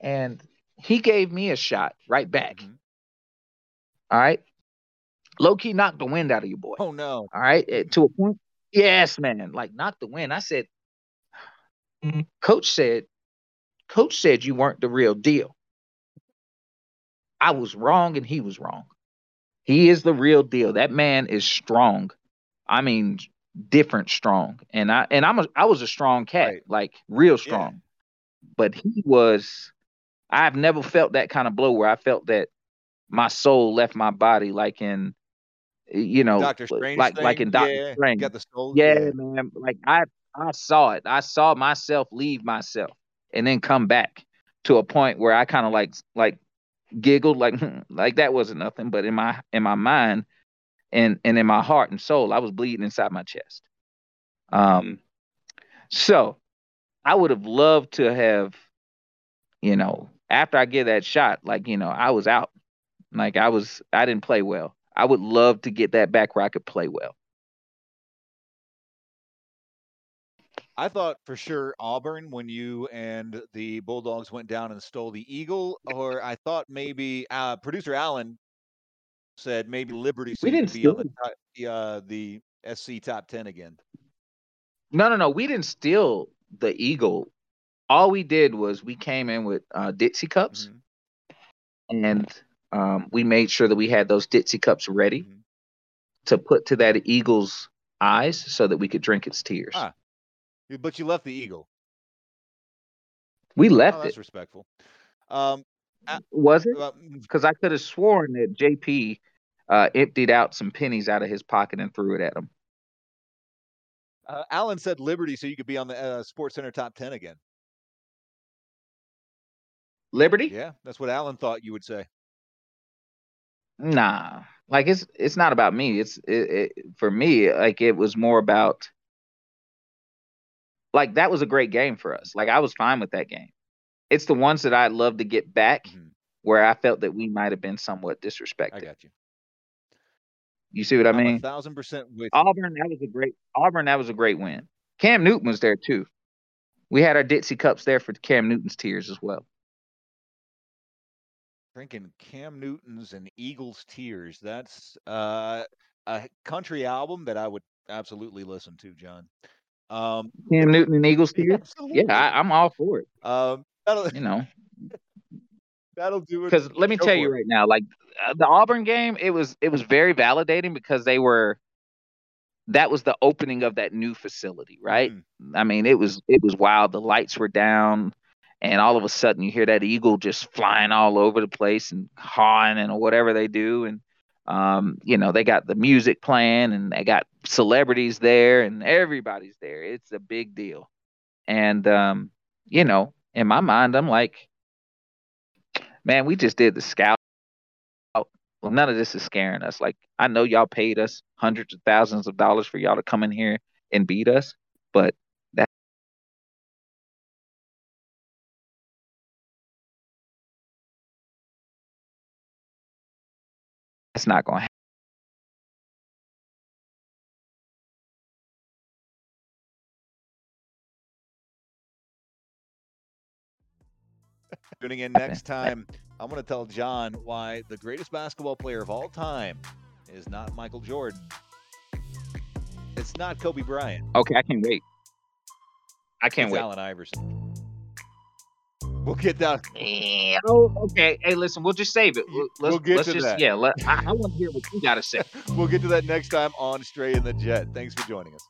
And 0.00 0.42
he 0.76 0.98
gave 0.98 1.32
me 1.32 1.50
a 1.50 1.56
shot 1.56 1.94
right 2.08 2.30
back. 2.30 2.56
Mm-hmm. 2.56 2.72
All 4.10 4.18
right. 4.18 4.40
Low 5.40 5.56
key 5.56 5.72
knocked 5.72 5.98
the 5.98 6.04
wind 6.04 6.30
out 6.30 6.42
of 6.42 6.50
you, 6.50 6.58
boy. 6.58 6.74
Oh, 6.78 6.92
no. 6.92 7.26
All 7.32 7.40
right. 7.40 7.90
To 7.92 8.04
a 8.04 8.08
point 8.08 8.38
Yes, 8.72 9.18
man. 9.18 9.52
Like 9.52 9.74
knocked 9.74 10.00
the 10.00 10.06
wind. 10.06 10.32
I 10.32 10.38
said, 10.38 10.66
Coach 12.40 12.70
said, 12.70 13.04
Coach 13.88 14.18
said 14.18 14.44
you 14.44 14.54
weren't 14.54 14.80
the 14.80 14.88
real 14.88 15.14
deal. 15.14 15.54
I 17.40 17.50
was 17.52 17.74
wrong 17.74 18.16
and 18.16 18.24
he 18.24 18.40
was 18.40 18.58
wrong. 18.58 18.84
He 19.64 19.88
is 19.88 20.02
the 20.02 20.14
real 20.14 20.42
deal. 20.42 20.72
That 20.74 20.90
man 20.90 21.26
is 21.26 21.44
strong. 21.44 22.10
I 22.66 22.80
mean, 22.80 23.18
different 23.68 24.10
strong. 24.10 24.60
And 24.70 24.90
I 24.90 25.06
and 25.10 25.24
I'm 25.24 25.38
a 25.38 25.46
I 25.54 25.66
was 25.66 25.82
a 25.82 25.86
strong 25.86 26.24
cat, 26.24 26.48
right. 26.48 26.62
like 26.68 26.94
real 27.08 27.38
strong. 27.38 27.74
Yeah. 27.74 28.48
But 28.56 28.74
he 28.74 29.02
was 29.04 29.72
I've 30.30 30.56
never 30.56 30.82
felt 30.82 31.12
that 31.12 31.30
kind 31.30 31.46
of 31.46 31.54
blow 31.54 31.72
where 31.72 31.88
I 31.88 31.96
felt 31.96 32.26
that 32.26 32.48
my 33.08 33.28
soul 33.28 33.74
left 33.74 33.94
my 33.94 34.10
body, 34.10 34.50
like 34.52 34.80
in 34.80 35.14
you 35.92 36.24
know, 36.24 36.40
Doctor 36.40 36.66
Strange, 36.66 36.98
like 36.98 37.16
thing? 37.16 37.24
like 37.24 37.40
in 37.40 37.50
Doctor 37.50 37.72
yeah, 37.72 37.92
Strange. 37.92 38.20
Got 38.20 38.32
the 38.32 38.44
soul. 38.52 38.72
Yeah, 38.76 39.10
man. 39.14 39.52
Like 39.54 39.78
I 39.86 40.04
I 40.34 40.52
saw 40.52 40.92
it. 40.92 41.02
I 41.04 41.20
saw 41.20 41.54
myself 41.54 42.08
leave 42.10 42.44
myself 42.44 42.90
and 43.32 43.46
then 43.46 43.60
come 43.60 43.86
back 43.86 44.24
to 44.64 44.78
a 44.78 44.82
point 44.82 45.18
where 45.18 45.34
I 45.34 45.44
kind 45.44 45.66
of 45.66 45.72
like 45.72 45.94
like 46.14 46.38
giggled 47.00 47.36
like 47.36 47.54
like 47.90 48.16
that 48.16 48.32
wasn't 48.34 48.60
nothing, 48.60 48.90
but 48.90 49.04
in 49.04 49.14
my 49.14 49.40
in 49.52 49.62
my 49.62 49.74
mind 49.74 50.24
and 50.92 51.20
and 51.24 51.38
in 51.38 51.46
my 51.46 51.62
heart 51.62 51.90
and 51.90 52.00
soul, 52.00 52.32
I 52.32 52.38
was 52.40 52.52
bleeding 52.52 52.84
inside 52.84 53.12
my 53.12 53.22
chest. 53.24 53.62
Um 54.52 55.00
so 55.90 56.38
I 57.04 57.14
would 57.16 57.30
have 57.30 57.46
loved 57.46 57.94
to 57.94 58.14
have, 58.14 58.54
you 59.60 59.76
know, 59.76 60.10
after 60.30 60.56
I 60.58 60.64
get 60.64 60.84
that 60.84 61.04
shot, 61.04 61.40
like, 61.44 61.68
you 61.68 61.76
know, 61.76 61.88
I 61.88 62.10
was 62.10 62.26
out. 62.26 62.50
Like 63.12 63.36
I 63.36 63.50
was 63.50 63.82
I 63.92 64.06
didn't 64.06 64.24
play 64.24 64.42
well. 64.42 64.76
I 64.96 65.04
would 65.04 65.20
love 65.20 65.62
to 65.62 65.70
get 65.70 65.92
that 65.92 66.12
back 66.12 66.36
where 66.36 66.44
I 66.44 66.48
could 66.48 66.66
play 66.66 66.88
well. 66.88 67.14
I 70.82 70.88
thought 70.88 71.18
for 71.24 71.36
sure 71.36 71.76
Auburn 71.78 72.28
when 72.28 72.48
you 72.48 72.88
and 72.88 73.40
the 73.52 73.78
Bulldogs 73.78 74.32
went 74.32 74.48
down 74.48 74.72
and 74.72 74.82
stole 74.82 75.12
the 75.12 75.24
Eagle, 75.32 75.80
or 75.84 76.20
I 76.20 76.34
thought 76.34 76.66
maybe 76.68 77.24
uh, 77.30 77.56
producer 77.58 77.94
Allen 77.94 78.36
said 79.36 79.68
maybe 79.68 79.92
Liberty 79.92 80.34
We 80.42 80.50
didn't 80.50 80.72
could 80.72 80.82
be 80.82 80.86
on 80.88 80.94
steal 80.94 81.04
the, 81.04 81.10
top- 81.22 81.34
the, 81.54 81.66
uh, 81.68 82.00
the 82.08 82.40
SC 82.74 83.00
top 83.00 83.28
ten 83.28 83.46
again. 83.46 83.78
No, 84.90 85.08
no, 85.08 85.14
no. 85.14 85.30
We 85.30 85.46
didn't 85.46 85.66
steal 85.66 86.30
the 86.58 86.74
eagle. 86.74 87.30
All 87.88 88.10
we 88.10 88.24
did 88.24 88.52
was 88.52 88.82
we 88.82 88.96
came 88.96 89.30
in 89.30 89.44
with 89.44 89.62
uh, 89.72 89.92
Dixie 89.92 90.26
cups, 90.26 90.68
Mhm, 91.92 92.04
and 92.04 92.42
um, 92.72 93.06
we 93.12 93.22
made 93.22 93.52
sure 93.52 93.68
that 93.68 93.76
we 93.76 93.88
had 93.88 94.08
those 94.08 94.26
Dixie 94.26 94.58
cups 94.58 94.88
ready 94.88 95.22
mhm. 95.22 95.42
to 96.26 96.38
put 96.38 96.66
to 96.66 96.76
that 96.76 97.06
eagle's 97.06 97.68
eyes 98.00 98.36
so 98.36 98.66
that 98.66 98.78
we 98.78 98.88
could 98.88 99.02
drink 99.02 99.28
its 99.28 99.44
tears. 99.44 99.74
Ah. 99.76 99.92
But 100.68 100.98
you 100.98 101.04
left 101.06 101.24
the 101.24 101.32
Eagle. 101.32 101.68
we 103.56 103.68
Oh, 103.68 103.68
left 103.68 103.98
that's 103.98 104.16
it. 104.16 104.18
respectful. 104.18 104.66
Um, 105.28 105.64
Was 106.32 106.66
it? 106.66 106.78
uh, 106.78 106.92
mm, 106.92 107.22
Because 107.22 107.44
I 107.44 107.52
could 107.52 107.72
have 107.72 107.80
sworn 107.80 108.32
that 108.34 108.52
JP 108.54 109.20
uh, 109.68 109.88
emptied 109.94 110.30
out 110.30 110.54
some 110.54 110.70
pennies 110.70 111.08
out 111.08 111.22
of 111.22 111.28
his 111.30 111.42
pocket 111.42 111.80
and 111.80 111.94
threw 111.94 112.14
it 112.14 112.20
at 112.20 112.36
him. 112.36 112.50
uh, 114.28 114.44
Allen 114.50 114.78
said 114.78 115.00
Liberty 115.00 115.36
so 115.36 115.46
you 115.46 115.56
could 115.56 115.66
be 115.66 115.76
on 115.78 115.88
the 115.88 115.96
uh, 115.98 116.22
SportsCenter 116.22 116.72
top 116.72 116.94
ten 116.94 117.12
again. 117.12 117.36
Liberty? 120.12 120.54
Yeah, 120.54 120.72
that's 120.84 121.00
what 121.00 121.08
Alan 121.08 121.36
thought 121.36 121.64
you 121.64 121.72
would 121.72 121.84
say. 121.84 122.06
Nah. 123.78 124.42
Like 124.68 124.86
it's 124.86 125.06
it's 125.18 125.36
not 125.36 125.52
about 125.52 125.74
me. 125.74 126.00
It's 126.00 126.18
it, 126.26 126.72
it, 126.76 126.84
for 126.96 127.10
me. 127.10 127.52
Like 127.52 127.80
it 127.80 127.96
was 127.96 128.16
more 128.16 128.38
about 128.38 128.88
like 130.92 131.14
that 131.14 131.30
was 131.30 131.42
a 131.42 131.46
great 131.46 131.70
game 131.70 131.96
for 131.96 132.14
us. 132.14 132.34
Like 132.34 132.48
I 132.48 132.60
was 132.60 132.72
fine 132.74 133.00
with 133.00 133.10
that 133.12 133.28
game. 133.28 133.48
It's 134.10 134.26
the 134.26 134.34
ones 134.34 134.62
that 134.62 134.74
I'd 134.74 134.92
love 134.92 135.18
to 135.18 135.24
get 135.24 135.52
back 135.52 135.86
Mhm, 135.86 136.10
where 136.42 136.64
I 136.64 136.74
felt 136.74 137.00
that 137.00 137.14
we 137.14 137.28
might 137.28 137.52
have 137.52 137.60
been 137.60 137.78
somewhat 137.78 138.20
disrespected. 138.20 138.74
I 138.74 138.80
got 138.80 139.04
you. 139.04 139.10
You 140.72 140.84
see 140.84 140.96
what 140.96 141.06
I 141.06 141.10
I'm 141.10 141.18
a 141.20 141.24
mean? 141.24 141.40
thousand 141.40 141.74
percent 141.74 142.08
with. 142.14 142.30
Auburn, 142.32 142.74
that 142.74 142.88
was 142.88 143.00
a 143.02 143.06
great 143.06 143.34
Auburn, 143.56 143.86
that 143.86 143.98
was 143.98 144.08
a 144.08 144.14
great 144.14 144.38
win. 144.38 144.68
Cam 144.98 145.24
Newton 145.24 145.46
was 145.46 145.60
there 145.60 145.76
too. 145.76 146.06
We 146.90 147.02
had 147.02 147.16
our 147.16 147.22
Dixie 147.22 147.56
cups 147.56 147.84
there 147.84 148.00
for 148.00 148.12
Cam 148.12 148.48
Newton's 148.48 148.76
tears 148.76 149.10
as 149.10 149.20
well. 149.22 149.46
Drinking 151.74 152.12
Cam 152.18 152.60
Newton's 152.60 153.12
and 153.12 153.30
Eagles 153.36 153.84
Tears. 153.88 154.38
That's 154.40 154.96
uh, 155.06 155.64
a 156.06 156.28
country 156.44 156.84
album 156.84 157.24
that 157.24 157.36
I 157.36 157.48
would 157.48 157.62
absolutely 157.88 158.44
listen 158.44 158.76
to, 158.78 158.94
John. 158.94 159.28
Um, 159.90 160.30
Cam 160.50 160.70
Newton 160.70 160.94
and 160.94 161.06
Eagles 161.06 161.32
tears. 161.36 161.60
absolutely. 161.60 162.04
Yeah, 162.08 162.16
I, 162.16 162.38
I'm 162.38 162.50
all 162.52 162.70
for 162.70 163.00
it. 163.00 163.08
um, 163.22 163.64
that'll, 163.86 164.08
You 164.12 164.20
know, 164.20 164.46
that'll 165.96 166.20
do 166.20 166.42
it. 166.46 166.50
because 166.50 166.70
let 166.74 166.88
me 166.90 166.96
tell 166.96 167.14
you 167.14 167.26
it. 167.26 167.30
right 167.30 167.44
now, 167.46 167.66
like 167.66 167.84
uh, 168.26 168.34
the 168.36 168.46
Auburn 168.46 168.84
game, 168.84 169.16
it 169.20 169.30
was 169.30 169.56
it 169.60 169.68
was 169.70 169.82
very 169.82 170.14
validating 170.14 170.74
because 170.74 171.04
they 171.04 171.18
were 171.18 171.58
that 172.68 172.90
was 172.90 173.02
the 173.02 173.16
opening 173.20 173.62
of 173.62 173.74
that 173.76 173.92
new 173.92 174.14
facility, 174.14 174.78
right? 174.82 175.12
Mhm. 175.12 175.22
I 175.54 175.64
mean, 175.64 175.86
it 175.86 175.98
was 175.98 176.20
it 176.28 176.42
was 176.42 176.56
wild. 176.56 176.92
The 176.92 177.00
lights 177.00 177.36
were 177.38 177.48
down, 177.48 178.12
and 178.60 178.80
all 178.80 178.96
of 178.96 179.04
a 179.04 179.08
sudden 179.08 179.42
you 179.42 179.50
hear 179.50 179.66
that 179.66 179.82
eagle 179.82 180.16
just 180.16 180.52
flying 180.52 180.92
all 180.92 181.18
over 181.18 181.40
the 181.40 181.48
place 181.48 181.92
and 181.92 182.08
hawing 182.16 182.78
and 182.78 182.96
whatever 182.98 183.32
they 183.32 183.48
do, 183.48 183.84
and 183.84 184.00
um, 184.46 184.98
you 185.04 185.18
know 185.18 185.32
they 185.32 185.44
got 185.44 185.66
the 185.66 185.74
music 185.74 186.20
playing 186.20 186.72
and 186.72 186.92
they 186.92 187.04
got 187.04 187.26
celebrities 187.44 188.18
there 188.18 188.62
and 188.62 188.82
everybody's 188.82 189.56
there. 189.60 189.82
It's 189.84 190.12
a 190.12 190.18
big 190.18 190.54
deal, 190.54 190.90
and 191.46 191.86
um, 191.86 192.30
you 192.68 192.84
know, 192.84 193.14
in 193.34 193.46
my 193.46 193.60
mind, 193.60 193.94
I'm 193.94 194.08
like, 194.08 194.48
man, 196.04 196.26
we 196.26 196.36
just 196.36 196.56
did 196.56 196.74
the 196.74 196.80
scout. 196.80 197.18
Well, 198.14 198.70
none 198.70 198.88
of 198.88 198.96
this 198.96 199.14
is 199.16 199.22
scaring 199.22 199.62
us. 199.62 199.80
Like, 199.80 199.96
I 200.18 200.28
know 200.28 200.44
y'all 200.44 200.66
paid 200.66 200.98
us 200.98 201.22
hundreds 201.34 201.74
of 201.74 201.80
thousands 201.84 202.28
of 202.28 202.36
dollars 202.36 202.66
for 202.66 202.78
y'all 202.78 202.94
to 202.94 203.02
come 203.02 203.24
in 203.24 203.32
here 203.32 203.58
and 203.90 204.06
beat 204.06 204.28
us, 204.28 204.54
but 204.92 205.14
that's 214.22 214.28
not 214.28 214.44
going 214.44 214.58
to 214.58 214.62
happen. 214.62 214.68
Tuning 224.80 224.98
in 225.00 225.12
next 225.12 225.44
time, 225.44 225.86
I'm 226.20 226.28
going 226.28 226.40
to 226.40 226.46
tell 226.46 226.66
John 226.66 227.14
why 227.24 227.62
the 227.68 227.76
greatest 227.76 228.12
basketball 228.12 228.56
player 228.56 228.80
of 228.80 228.90
all 228.90 229.08
time 229.08 229.58
is 230.12 230.28
not 230.28 230.54
Michael 230.54 230.80
Jordan. 230.80 231.20
It's 232.96 233.16
not 233.16 233.40
Kobe 233.40 233.62
Bryant. 233.62 234.04
Okay, 234.14 234.34
I 234.36 234.42
can't 234.42 234.62
wait. 234.62 234.82
I 236.22 236.28
can't 236.28 236.46
it's 236.46 236.52
wait. 236.52 236.60
Allen 236.60 236.78
Iverson. 236.78 237.41
We'll 239.04 239.16
get 239.16 239.38
that. 239.38 239.64
Oh, 240.46 240.72
okay. 240.84 241.18
Hey, 241.22 241.34
listen, 241.34 241.62
we'll 241.62 241.72
just 241.72 241.92
save 241.92 242.16
it. 242.16 242.24
We'll, 242.28 242.48
We'll 242.60 242.72
let's, 242.72 242.84
get 242.86 242.96
let's 242.98 243.08
to 243.08 243.14
just 243.14 243.26
that. 243.26 243.40
yeah. 243.40 243.54
Let, 243.54 243.74
I, 243.86 244.04
I 244.06 244.12
want 244.12 244.32
to 244.32 244.38
hear 244.38 244.50
what 244.50 244.62
you 244.72 244.80
got 244.80 244.94
to 244.94 245.02
say. 245.02 245.22
We'll 245.50 245.66
get 245.66 245.82
to 245.82 245.88
that 245.88 246.04
next 246.04 246.28
time 246.28 246.52
on 246.58 246.82
Stray 246.84 247.14
in 247.14 247.24
the 247.24 247.32
Jet. 247.32 247.68
Thanks 247.74 247.94
for 247.94 248.06
joining 248.08 248.34
us. 248.34 248.48